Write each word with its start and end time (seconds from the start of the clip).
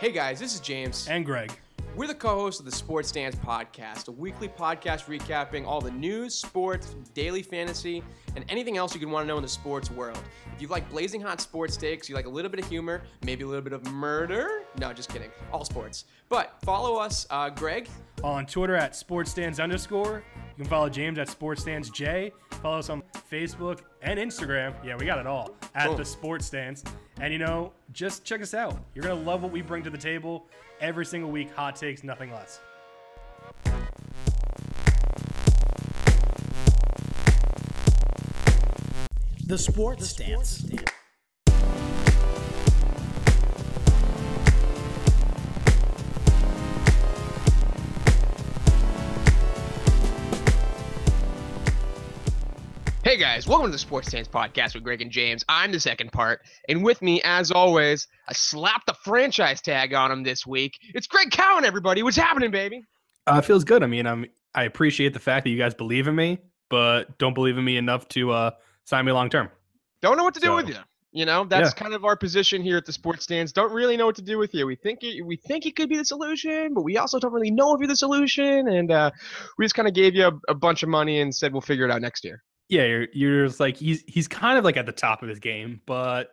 Hey 0.00 0.12
guys, 0.12 0.38
this 0.38 0.54
is 0.54 0.60
James. 0.60 1.08
And 1.08 1.24
Greg. 1.24 1.52
We're 1.96 2.06
the 2.06 2.14
co 2.14 2.28
hosts 2.40 2.60
of 2.60 2.66
the 2.66 2.72
Sports 2.72 3.08
Stance 3.08 3.34
Podcast, 3.34 4.06
a 4.06 4.12
weekly 4.12 4.46
podcast 4.48 5.06
recapping 5.06 5.66
all 5.66 5.80
the 5.80 5.90
news, 5.90 6.34
sports, 6.34 6.94
daily 7.14 7.42
fantasy, 7.42 8.04
and 8.36 8.44
anything 8.48 8.76
else 8.76 8.94
you 8.94 9.00
could 9.00 9.08
want 9.08 9.24
to 9.24 9.28
know 9.28 9.36
in 9.36 9.42
the 9.42 9.48
sports 9.48 9.90
world. 9.90 10.20
If 10.54 10.62
you 10.62 10.68
like 10.68 10.88
blazing 10.90 11.20
hot 11.20 11.40
sports 11.40 11.76
takes, 11.76 12.08
you 12.08 12.14
like 12.14 12.26
a 12.26 12.30
little 12.30 12.50
bit 12.50 12.60
of 12.60 12.68
humor, 12.68 13.02
maybe 13.24 13.42
a 13.42 13.46
little 13.48 13.62
bit 13.64 13.72
of 13.72 13.90
murder. 13.90 14.62
No, 14.78 14.92
just 14.92 15.08
kidding. 15.08 15.30
All 15.52 15.64
sports. 15.64 16.04
But 16.28 16.54
follow 16.64 16.96
us, 16.96 17.26
uh, 17.30 17.50
Greg. 17.50 17.88
On 18.22 18.46
Twitter 18.46 18.76
at 18.76 18.92
sportsstands 18.92 19.60
underscore. 19.60 20.22
You 20.56 20.64
can 20.64 20.70
follow 20.70 20.88
James 20.88 21.18
at 21.18 21.26
sportsstandsj. 21.28 22.30
Follow 22.62 22.78
us 22.78 22.90
on 22.90 23.02
Facebook 23.30 23.80
and 24.02 24.20
Instagram. 24.20 24.74
Yeah, 24.84 24.96
we 24.96 25.06
got 25.06 25.18
it 25.18 25.26
all 25.26 25.56
at 25.74 25.86
Cool. 25.86 25.96
the 25.96 26.04
Sports 26.04 26.46
Stance. 26.46 26.84
And 27.20 27.32
you 27.32 27.38
know, 27.38 27.72
just 27.92 28.24
check 28.24 28.42
us 28.42 28.54
out. 28.54 28.76
You're 28.94 29.04
gonna 29.04 29.20
love 29.20 29.42
what 29.42 29.50
we 29.50 29.60
bring 29.60 29.82
to 29.82 29.90
the 29.90 29.98
table 29.98 30.46
every 30.80 31.04
single 31.04 31.30
week. 31.30 31.52
Hot 31.54 31.74
takes, 31.74 32.04
nothing 32.04 32.30
less. 32.32 32.60
The 39.46 39.56
Sports 39.56 40.08
Stance. 40.10 40.64
Hey 53.08 53.16
guys, 53.16 53.48
welcome 53.48 53.68
to 53.68 53.72
the 53.72 53.78
Sports 53.78 54.08
Stance 54.08 54.28
Podcast 54.28 54.74
with 54.74 54.84
Greg 54.84 55.00
and 55.00 55.10
James. 55.10 55.42
I'm 55.48 55.72
the 55.72 55.80
second 55.80 56.12
part, 56.12 56.42
and 56.68 56.84
with 56.84 57.00
me, 57.00 57.22
as 57.24 57.50
always, 57.50 58.06
I 58.28 58.34
slapped 58.34 58.86
the 58.86 58.92
franchise 58.92 59.62
tag 59.62 59.94
on 59.94 60.12
him 60.12 60.22
this 60.22 60.46
week. 60.46 60.78
It's 60.92 61.06
Greg 61.06 61.30
Cowan, 61.30 61.64
everybody. 61.64 62.02
What's 62.02 62.18
happening, 62.18 62.50
baby? 62.50 62.82
Uh, 63.26 63.36
it 63.42 63.46
feels 63.46 63.64
good. 63.64 63.82
I 63.82 63.86
mean, 63.86 64.06
I'm 64.06 64.26
I 64.54 64.64
appreciate 64.64 65.14
the 65.14 65.20
fact 65.20 65.44
that 65.44 65.50
you 65.50 65.56
guys 65.56 65.72
believe 65.72 66.06
in 66.06 66.16
me, 66.16 66.38
but 66.68 67.16
don't 67.16 67.32
believe 67.32 67.56
in 67.56 67.64
me 67.64 67.78
enough 67.78 68.06
to 68.08 68.30
uh, 68.30 68.50
sign 68.84 69.06
me 69.06 69.12
long 69.12 69.30
term. 69.30 69.48
Don't 70.02 70.18
know 70.18 70.24
what 70.24 70.34
to 70.34 70.40
do 70.40 70.52
with 70.54 70.68
you. 70.68 70.76
You 71.10 71.24
know, 71.24 71.44
that's 71.44 71.70
Yeah. 71.70 71.82
kind 71.82 71.94
of 71.94 72.04
our 72.04 72.14
position 72.14 72.60
here 72.60 72.76
at 72.76 72.84
the 72.84 72.92
Sports 72.92 73.24
Stance. 73.24 73.52
Don't 73.52 73.72
really 73.72 73.96
know 73.96 74.04
what 74.04 74.16
to 74.16 74.22
do 74.22 74.36
with 74.36 74.52
you. 74.52 74.66
We 74.66 74.76
think 74.76 75.02
it, 75.02 75.24
we 75.24 75.36
think 75.36 75.64
it 75.64 75.76
could 75.76 75.88
be 75.88 75.96
the 75.96 76.04
solution, 76.04 76.74
but 76.74 76.82
we 76.82 76.98
also 76.98 77.18
don't 77.18 77.32
really 77.32 77.52
know 77.52 77.72
if 77.72 77.80
you're 77.80 77.88
the 77.88 77.96
solution. 77.96 78.68
And 78.68 78.92
uh, 78.92 79.12
we 79.56 79.64
just 79.64 79.74
kind 79.74 79.88
of 79.88 79.94
gave 79.94 80.14
you 80.14 80.26
a, 80.26 80.32
a 80.50 80.54
bunch 80.54 80.82
of 80.82 80.90
money 80.90 81.22
and 81.22 81.34
said 81.34 81.54
we'll 81.54 81.62
figure 81.62 81.86
it 81.86 81.90
out 81.90 82.02
next 82.02 82.22
year. 82.22 82.44
Yeah, 82.68 82.84
you're 82.84 83.06
you're 83.12 83.46
just 83.46 83.60
like 83.60 83.76
he's 83.76 84.02
he's 84.06 84.28
kind 84.28 84.58
of 84.58 84.64
like 84.64 84.76
at 84.76 84.86
the 84.86 84.92
top 84.92 85.22
of 85.22 85.28
his 85.28 85.38
game, 85.38 85.80
but 85.86 86.30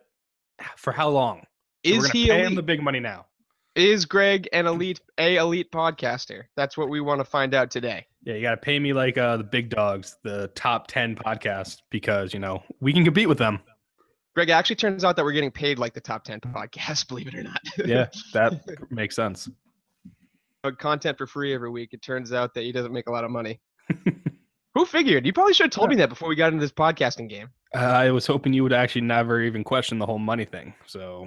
for 0.76 0.92
how 0.92 1.08
long? 1.08 1.40
So 1.86 1.92
Is 1.92 1.98
gonna 2.02 2.12
he 2.12 2.26
pay 2.26 2.34
elite? 2.34 2.46
him 2.46 2.54
the 2.54 2.62
big 2.62 2.82
money 2.82 3.00
now? 3.00 3.26
Is 3.74 4.04
Greg 4.06 4.48
an 4.52 4.66
elite 4.66 5.00
a 5.18 5.36
elite 5.36 5.70
podcaster? 5.70 6.44
That's 6.56 6.76
what 6.76 6.88
we 6.88 7.00
want 7.00 7.20
to 7.20 7.24
find 7.24 7.54
out 7.54 7.70
today. 7.70 8.06
Yeah, 8.24 8.34
you 8.34 8.42
got 8.42 8.52
to 8.52 8.56
pay 8.56 8.78
me 8.78 8.92
like 8.92 9.16
uh, 9.18 9.36
the 9.36 9.44
big 9.44 9.70
dogs, 9.70 10.16
the 10.24 10.48
top 10.54 10.88
ten 10.88 11.14
podcast, 11.14 11.78
because 11.90 12.34
you 12.34 12.40
know 12.40 12.62
we 12.80 12.92
can 12.92 13.04
compete 13.04 13.28
with 13.28 13.38
them. 13.38 13.60
Greg, 14.36 14.50
it 14.50 14.52
actually 14.52 14.76
turns 14.76 15.02
out 15.02 15.16
that 15.16 15.24
we're 15.24 15.32
getting 15.32 15.50
paid 15.50 15.78
like 15.78 15.94
the 15.94 16.00
top 16.00 16.22
10 16.24 16.40
podcasts, 16.40 17.08
believe 17.08 17.26
it 17.28 17.34
or 17.34 17.42
not. 17.42 17.58
Yeah, 17.86 18.08
that 18.34 18.60
makes 18.90 19.16
sense. 19.16 19.48
But 20.62 20.78
content 20.78 21.16
for 21.16 21.26
free 21.26 21.54
every 21.54 21.70
week. 21.70 21.94
It 21.94 22.02
turns 22.02 22.34
out 22.34 22.52
that 22.52 22.62
he 22.64 22.70
doesn't 22.70 22.92
make 22.92 23.08
a 23.08 23.10
lot 23.10 23.24
of 23.24 23.30
money. 23.30 23.62
Who 24.76 24.84
figured? 24.84 25.24
You 25.24 25.32
probably 25.32 25.54
should 25.54 25.64
have 25.64 25.70
told 25.70 25.88
me 25.88 25.96
that 25.96 26.10
before 26.10 26.28
we 26.28 26.36
got 26.36 26.52
into 26.52 26.60
this 26.60 26.70
podcasting 26.70 27.30
game. 27.30 27.48
Uh, 27.74 27.78
I 27.78 28.10
was 28.10 28.26
hoping 28.26 28.52
you 28.52 28.62
would 28.62 28.74
actually 28.74 29.00
never 29.00 29.40
even 29.40 29.64
question 29.64 29.98
the 29.98 30.04
whole 30.04 30.18
money 30.18 30.44
thing. 30.44 30.74
So 30.84 31.26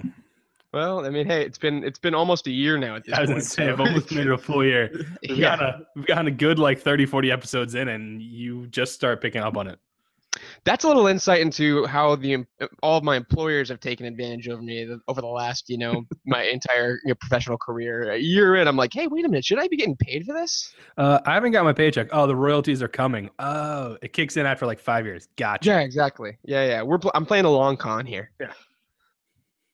Well, 0.72 1.04
I 1.04 1.10
mean, 1.10 1.26
hey, 1.26 1.46
it's 1.46 1.58
been 1.58 1.82
it's 1.82 1.98
been 1.98 2.14
almost 2.14 2.46
a 2.46 2.52
year 2.52 2.78
now 2.78 2.94
at 2.94 3.04
this 3.04 3.14
I 3.14 3.22
was 3.22 3.30
point. 3.30 3.42
say 3.42 3.68
I've 3.68 3.80
almost 3.80 4.12
made 4.12 4.28
it 4.28 4.32
a 4.32 4.38
full 4.38 4.64
year. 4.64 4.92
We've 5.28 5.38
yeah. 5.38 5.56
gotten 5.56 5.66
a 5.66 5.86
we've 5.96 6.06
gotten 6.06 6.28
a 6.28 6.30
good 6.30 6.60
like 6.60 6.80
30, 6.80 7.06
40 7.06 7.32
episodes 7.32 7.74
in, 7.74 7.88
and 7.88 8.22
you 8.22 8.68
just 8.68 8.94
start 8.94 9.20
picking 9.20 9.42
up 9.42 9.56
on 9.56 9.66
it. 9.66 9.80
That's 10.64 10.84
a 10.84 10.88
little 10.88 11.06
insight 11.06 11.40
into 11.40 11.86
how 11.86 12.16
the 12.16 12.44
all 12.82 12.98
of 12.98 13.04
my 13.04 13.16
employers 13.16 13.68
have 13.68 13.80
taken 13.80 14.06
advantage 14.06 14.46
of 14.48 14.62
me 14.62 14.88
over 15.08 15.20
the 15.20 15.26
last, 15.26 15.68
you 15.68 15.78
know, 15.78 16.02
my 16.26 16.42
entire 16.42 17.00
you 17.04 17.08
know, 17.10 17.14
professional 17.14 17.58
career. 17.58 18.12
A 18.12 18.18
year 18.18 18.56
in, 18.56 18.68
I'm 18.68 18.76
like, 18.76 18.92
hey, 18.92 19.06
wait 19.06 19.24
a 19.24 19.28
minute, 19.28 19.44
should 19.44 19.58
I 19.58 19.68
be 19.68 19.76
getting 19.76 19.96
paid 19.96 20.26
for 20.26 20.34
this? 20.34 20.72
Uh, 20.96 21.20
I 21.24 21.34
haven't 21.34 21.52
got 21.52 21.64
my 21.64 21.72
paycheck. 21.72 22.08
Oh, 22.12 22.26
the 22.26 22.36
royalties 22.36 22.82
are 22.82 22.88
coming. 22.88 23.30
Oh, 23.38 23.96
it 24.02 24.12
kicks 24.12 24.36
in 24.36 24.46
after 24.46 24.66
like 24.66 24.80
five 24.80 25.06
years. 25.06 25.28
Gotcha. 25.36 25.70
Yeah, 25.70 25.80
exactly. 25.80 26.38
Yeah, 26.44 26.66
yeah. 26.66 26.82
We're 26.82 26.98
pl- 26.98 27.12
I'm 27.14 27.26
playing 27.26 27.44
a 27.46 27.50
long 27.50 27.76
con 27.76 28.06
here. 28.06 28.30
Yeah. 28.40 28.52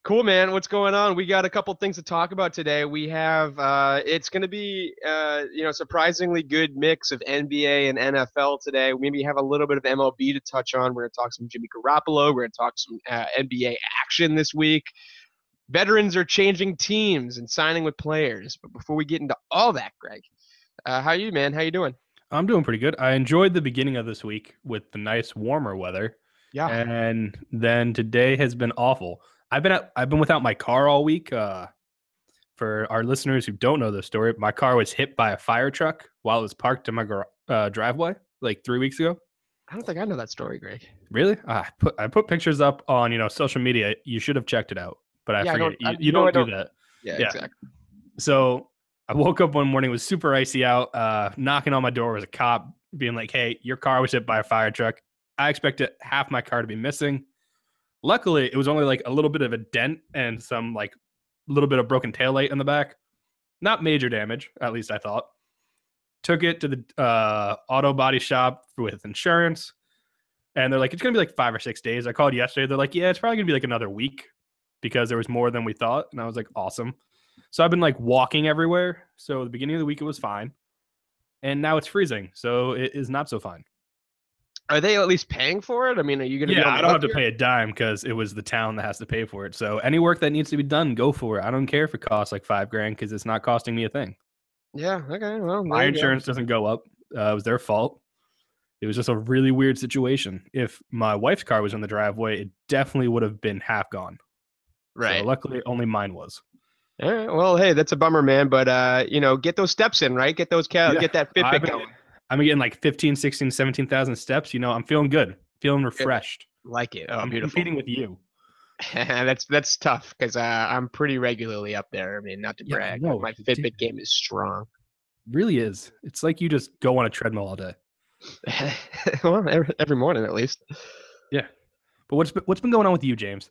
Cool, 0.06 0.22
man. 0.22 0.52
What's 0.52 0.68
going 0.68 0.94
on? 0.94 1.16
We 1.16 1.26
got 1.26 1.44
a 1.44 1.50
couple 1.50 1.74
things 1.74 1.96
to 1.96 2.02
talk 2.02 2.30
about 2.30 2.52
today. 2.52 2.84
We 2.84 3.08
have 3.08 3.58
uh, 3.58 4.02
it's 4.06 4.28
going 4.28 4.42
to 4.42 4.48
be 4.48 4.94
uh, 5.04 5.46
you 5.52 5.64
know 5.64 5.72
surprisingly 5.72 6.44
good 6.44 6.76
mix 6.76 7.10
of 7.10 7.20
NBA 7.26 7.90
and 7.90 7.98
NFL 7.98 8.62
today. 8.62 8.92
We 8.92 9.00
maybe 9.00 9.24
have 9.24 9.36
a 9.36 9.42
little 9.42 9.66
bit 9.66 9.78
of 9.78 9.82
MLB 9.82 10.32
to 10.34 10.38
touch 10.48 10.76
on. 10.76 10.94
We're 10.94 11.02
going 11.02 11.10
to 11.10 11.16
talk 11.16 11.32
some 11.32 11.48
Jimmy 11.48 11.66
Garoppolo. 11.76 12.32
We're 12.32 12.42
going 12.42 12.52
to 12.52 12.56
talk 12.56 12.74
some 12.76 13.00
uh, 13.10 13.24
NBA 13.36 13.74
action 14.00 14.36
this 14.36 14.54
week. 14.54 14.84
Veterans 15.70 16.14
are 16.14 16.24
changing 16.24 16.76
teams 16.76 17.38
and 17.38 17.50
signing 17.50 17.82
with 17.82 17.96
players. 17.96 18.56
But 18.62 18.72
before 18.72 18.94
we 18.94 19.04
get 19.04 19.22
into 19.22 19.36
all 19.50 19.72
that, 19.72 19.90
Greg, 19.98 20.22
uh, 20.84 21.02
how 21.02 21.10
are 21.10 21.16
you, 21.16 21.32
man? 21.32 21.52
How 21.52 21.62
you 21.62 21.72
doing? 21.72 21.96
I'm 22.30 22.46
doing 22.46 22.62
pretty 22.62 22.78
good. 22.78 22.94
I 23.00 23.14
enjoyed 23.14 23.54
the 23.54 23.60
beginning 23.60 23.96
of 23.96 24.06
this 24.06 24.22
week 24.22 24.54
with 24.62 24.92
the 24.92 24.98
nice 24.98 25.34
warmer 25.34 25.74
weather. 25.74 26.16
Yeah. 26.52 26.68
and 26.68 27.36
then 27.50 27.92
today 27.92 28.36
has 28.36 28.54
been 28.54 28.72
awful. 28.76 29.20
I've 29.50 29.62
been 29.62 29.72
at, 29.72 29.92
I've 29.96 30.08
been 30.08 30.18
without 30.18 30.42
my 30.42 30.54
car 30.54 30.88
all 30.88 31.04
week. 31.04 31.32
Uh, 31.32 31.66
for 32.56 32.86
our 32.90 33.04
listeners 33.04 33.44
who 33.44 33.52
don't 33.52 33.80
know 33.80 33.90
the 33.90 34.02
story, 34.02 34.34
my 34.38 34.50
car 34.50 34.76
was 34.76 34.90
hit 34.90 35.14
by 35.14 35.32
a 35.32 35.36
fire 35.36 35.70
truck 35.70 36.08
while 36.22 36.38
it 36.38 36.42
was 36.42 36.54
parked 36.54 36.88
in 36.88 36.94
my 36.94 37.04
gar- 37.04 37.26
uh, 37.48 37.68
driveway 37.68 38.14
like 38.40 38.64
three 38.64 38.78
weeks 38.78 38.98
ago. 38.98 39.18
I 39.68 39.74
don't 39.74 39.84
think 39.84 39.98
I 39.98 40.04
know 40.04 40.16
that 40.16 40.30
story, 40.30 40.58
Greg. 40.58 40.88
Really? 41.10 41.36
Ah, 41.46 41.66
I 41.66 41.70
put 41.78 41.94
I 41.98 42.06
put 42.06 42.28
pictures 42.28 42.60
up 42.60 42.82
on 42.88 43.12
you 43.12 43.18
know 43.18 43.28
social 43.28 43.60
media. 43.60 43.94
You 44.04 44.18
should 44.20 44.36
have 44.36 44.46
checked 44.46 44.72
it 44.72 44.78
out, 44.78 44.98
but 45.26 45.36
I 45.36 45.42
Yeah, 45.42 45.50
I 45.50 45.54
forget 45.54 45.78
don't- 45.80 46.00
you, 46.00 46.06
you 46.06 46.12
no, 46.12 46.26
I 46.26 46.30
don't 46.30 46.46
do 46.46 46.52
don't. 46.52 46.60
that. 46.60 46.70
Yeah, 47.02 47.18
Yeah. 47.18 47.26
exactly. 47.26 47.68
So 48.18 48.70
I 49.08 49.12
woke 49.14 49.40
up 49.40 49.54
one 49.54 49.68
morning, 49.68 49.90
it 49.90 49.92
was 49.92 50.02
super 50.02 50.34
icy 50.34 50.64
out. 50.64 50.94
Uh, 50.94 51.30
knocking 51.36 51.72
on 51.74 51.82
my 51.82 51.90
door 51.90 52.14
was 52.14 52.24
a 52.24 52.28
cop 52.28 52.68
being 52.96 53.14
like, 53.14 53.30
"Hey, 53.30 53.58
your 53.62 53.76
car 53.76 54.00
was 54.00 54.12
hit 54.12 54.24
by 54.26 54.38
a 54.38 54.42
fire 54.42 54.70
truck." 54.70 55.00
I 55.38 55.50
expected 55.50 55.90
half 56.00 56.30
my 56.30 56.40
car 56.40 56.62
to 56.62 56.68
be 56.68 56.76
missing. 56.76 57.24
Luckily, 58.02 58.46
it 58.46 58.56
was 58.56 58.68
only 58.68 58.84
like 58.84 59.02
a 59.06 59.10
little 59.10 59.30
bit 59.30 59.42
of 59.42 59.52
a 59.52 59.58
dent 59.58 60.00
and 60.14 60.42
some 60.42 60.74
like 60.74 60.94
a 61.48 61.52
little 61.52 61.68
bit 61.68 61.78
of 61.78 61.88
broken 61.88 62.12
taillight 62.12 62.52
in 62.52 62.58
the 62.58 62.64
back. 62.64 62.96
Not 63.60 63.82
major 63.82 64.08
damage, 64.08 64.50
at 64.60 64.72
least 64.72 64.90
I 64.90 64.98
thought. 64.98 65.26
Took 66.22 66.42
it 66.42 66.60
to 66.60 66.68
the 66.68 66.84
uh, 67.02 67.56
auto 67.68 67.92
body 67.92 68.18
shop 68.18 68.64
with 68.76 69.04
insurance, 69.04 69.72
and 70.54 70.72
they're 70.72 70.80
like, 70.80 70.92
"It's 70.92 71.02
gonna 71.02 71.12
be 71.12 71.18
like 71.18 71.34
five 71.34 71.54
or 71.54 71.58
six 71.58 71.80
days." 71.80 72.06
I 72.06 72.12
called 72.12 72.34
yesterday. 72.34 72.66
They're 72.66 72.76
like, 72.76 72.94
"Yeah, 72.94 73.10
it's 73.10 73.18
probably 73.18 73.36
gonna 73.36 73.46
be 73.46 73.52
like 73.52 73.64
another 73.64 73.88
week 73.88 74.26
because 74.82 75.08
there 75.08 75.18
was 75.18 75.28
more 75.28 75.50
than 75.50 75.64
we 75.64 75.72
thought." 75.72 76.06
And 76.12 76.20
I 76.20 76.26
was 76.26 76.36
like, 76.36 76.48
"Awesome." 76.54 76.94
So 77.50 77.64
I've 77.64 77.70
been 77.70 77.80
like 77.80 77.98
walking 77.98 78.48
everywhere. 78.48 79.04
So 79.16 79.44
the 79.44 79.50
beginning 79.50 79.76
of 79.76 79.80
the 79.80 79.86
week 79.86 80.00
it 80.00 80.04
was 80.04 80.18
fine. 80.18 80.52
And 81.42 81.62
now 81.62 81.76
it's 81.76 81.86
freezing. 81.86 82.30
So 82.34 82.72
it 82.72 82.92
is 82.94 83.08
not 83.08 83.28
so 83.28 83.38
fine. 83.38 83.64
Are 84.69 84.81
they 84.81 84.97
at 84.97 85.06
least 85.06 85.28
paying 85.28 85.60
for 85.60 85.91
it? 85.91 85.99
I 85.99 86.03
mean, 86.03 86.21
are 86.21 86.25
you 86.25 86.38
going 86.41 86.49
to? 86.49 86.54
Yeah, 86.56 86.69
I 86.69 86.81
don't 86.81 86.91
have 86.91 87.00
to 87.03 87.09
pay 87.09 87.27
a 87.27 87.31
dime 87.31 87.69
because 87.69 88.03
it 88.04 88.12
was 88.12 88.34
the 88.34 88.43
town 88.43 88.75
that 88.77 88.84
has 88.84 88.99
to 88.99 89.06
pay 89.06 89.25
for 89.25 89.47
it. 89.47 89.54
So 89.54 89.78
any 89.78 89.99
work 90.00 90.19
that 90.21 90.31
needs 90.31 90.50
to 90.50 90.56
be 90.56 90.65
done, 90.65 90.94
go 90.97 91.12
for 91.12 91.38
it. 91.38 91.44
I 91.44 91.50
don't 91.53 91.66
care 91.69 91.84
if 91.84 91.94
it 91.94 91.99
costs 92.00 92.32
like 92.32 92.44
five 92.44 92.69
grand 92.69 92.97
because 92.97 93.12
it's 93.12 93.25
not 93.25 93.43
costing 93.43 93.77
me 93.77 93.84
a 93.84 93.88
thing. 93.88 94.16
Yeah. 94.75 95.03
Okay. 95.09 95.38
Well, 95.41 95.65
My 95.65 95.84
you 95.84 95.93
go. 95.93 95.97
insurance 95.97 96.25
doesn't 96.25 96.47
go 96.47 96.66
up. 96.66 96.82
Uh, 97.16 97.31
it 97.31 97.34
was 97.34 97.44
their 97.44 97.59
fault. 97.60 98.00
It 98.81 98.87
was 98.87 98.97
just 98.97 99.09
a 99.09 99.16
really 99.16 99.53
weird 99.53 99.78
situation. 99.78 100.43
If 100.53 100.83
my 100.91 101.15
wife's 101.15 101.44
car 101.44 101.62
was 101.62 101.72
in 101.72 101.81
the 101.81 101.87
driveway, 101.87 102.41
it 102.43 102.50
definitely 102.69 103.09
would 103.09 103.22
have 103.22 103.41
been 103.41 103.60
half 103.60 103.88
gone. 103.91 104.19
So 104.97 105.03
Right. 105.03 105.25
luckily, 105.25 105.62
only 105.65 105.87
mine 105.87 106.12
was. 106.12 106.43
All 107.03 107.12
right. 107.12 107.33
Well, 107.33 107.56
hey, 107.56 107.72
that's 107.72 107.92
a 107.92 107.97
bummer, 107.97 108.21
man. 108.22 108.48
But 108.48 108.69
uh, 108.69 109.04
you 109.09 109.21
know, 109.21 109.36
get 109.36 109.54
those 109.57 109.71
steps 109.71 110.03
in, 110.03 110.15
right? 110.15 110.36
Get 110.36 110.51
those 110.51 110.66
cal- 110.66 110.95
Yeah, 110.95 111.01
get 111.01 111.12
that 111.12 111.33
Fitbit 111.34 111.62
been- 111.62 111.71
going. 111.71 111.86
I'm 112.30 112.40
getting 112.40 112.58
like 112.58 112.80
15, 112.82 113.16
16, 113.16 113.50
17,000 113.50 114.16
steps. 114.16 114.52
You 114.52 114.60
know, 114.60 114.72
I'm 114.72 114.84
feeling 114.84 115.08
good, 115.08 115.36
feeling 115.60 115.84
refreshed. 115.84 116.46
Like 116.64 116.94
it. 116.96 117.06
Oh, 117.08 117.18
I'm 117.18 117.30
beautiful. 117.30 117.52
competing 117.52 117.76
with 117.76 117.88
you. 117.88 118.18
that's 118.94 119.46
that's 119.46 119.76
tough 119.78 120.14
because 120.18 120.36
uh, 120.36 120.66
I'm 120.68 120.88
pretty 120.88 121.18
regularly 121.18 121.74
up 121.74 121.86
there. 121.92 122.18
I 122.18 122.20
mean, 122.20 122.40
not 122.40 122.58
to 122.58 122.64
Yeah, 122.66 122.76
brag, 122.76 123.02
know, 123.02 123.18
my 123.18 123.32
Fitbit 123.32 123.78
game 123.78 123.98
is 123.98 124.12
strong. 124.12 124.66
really 125.30 125.58
is. 125.58 125.92
It's 126.02 126.22
like 126.22 126.40
you 126.40 126.48
just 126.48 126.78
go 126.80 126.98
on 126.98 127.06
a 127.06 127.10
treadmill 127.10 127.46
all 127.46 127.56
day. 127.56 127.74
well, 129.24 129.48
every, 129.48 129.68
every 129.78 129.96
morning 129.96 130.24
at 130.24 130.34
least. 130.34 130.62
Yeah, 131.32 131.46
but 132.08 132.16
what's 132.16 132.32
been, 132.32 132.42
what's 132.46 132.60
been 132.60 132.70
going 132.70 132.86
on 132.86 132.92
with 132.92 133.04
you, 133.04 133.16
James? 133.16 133.50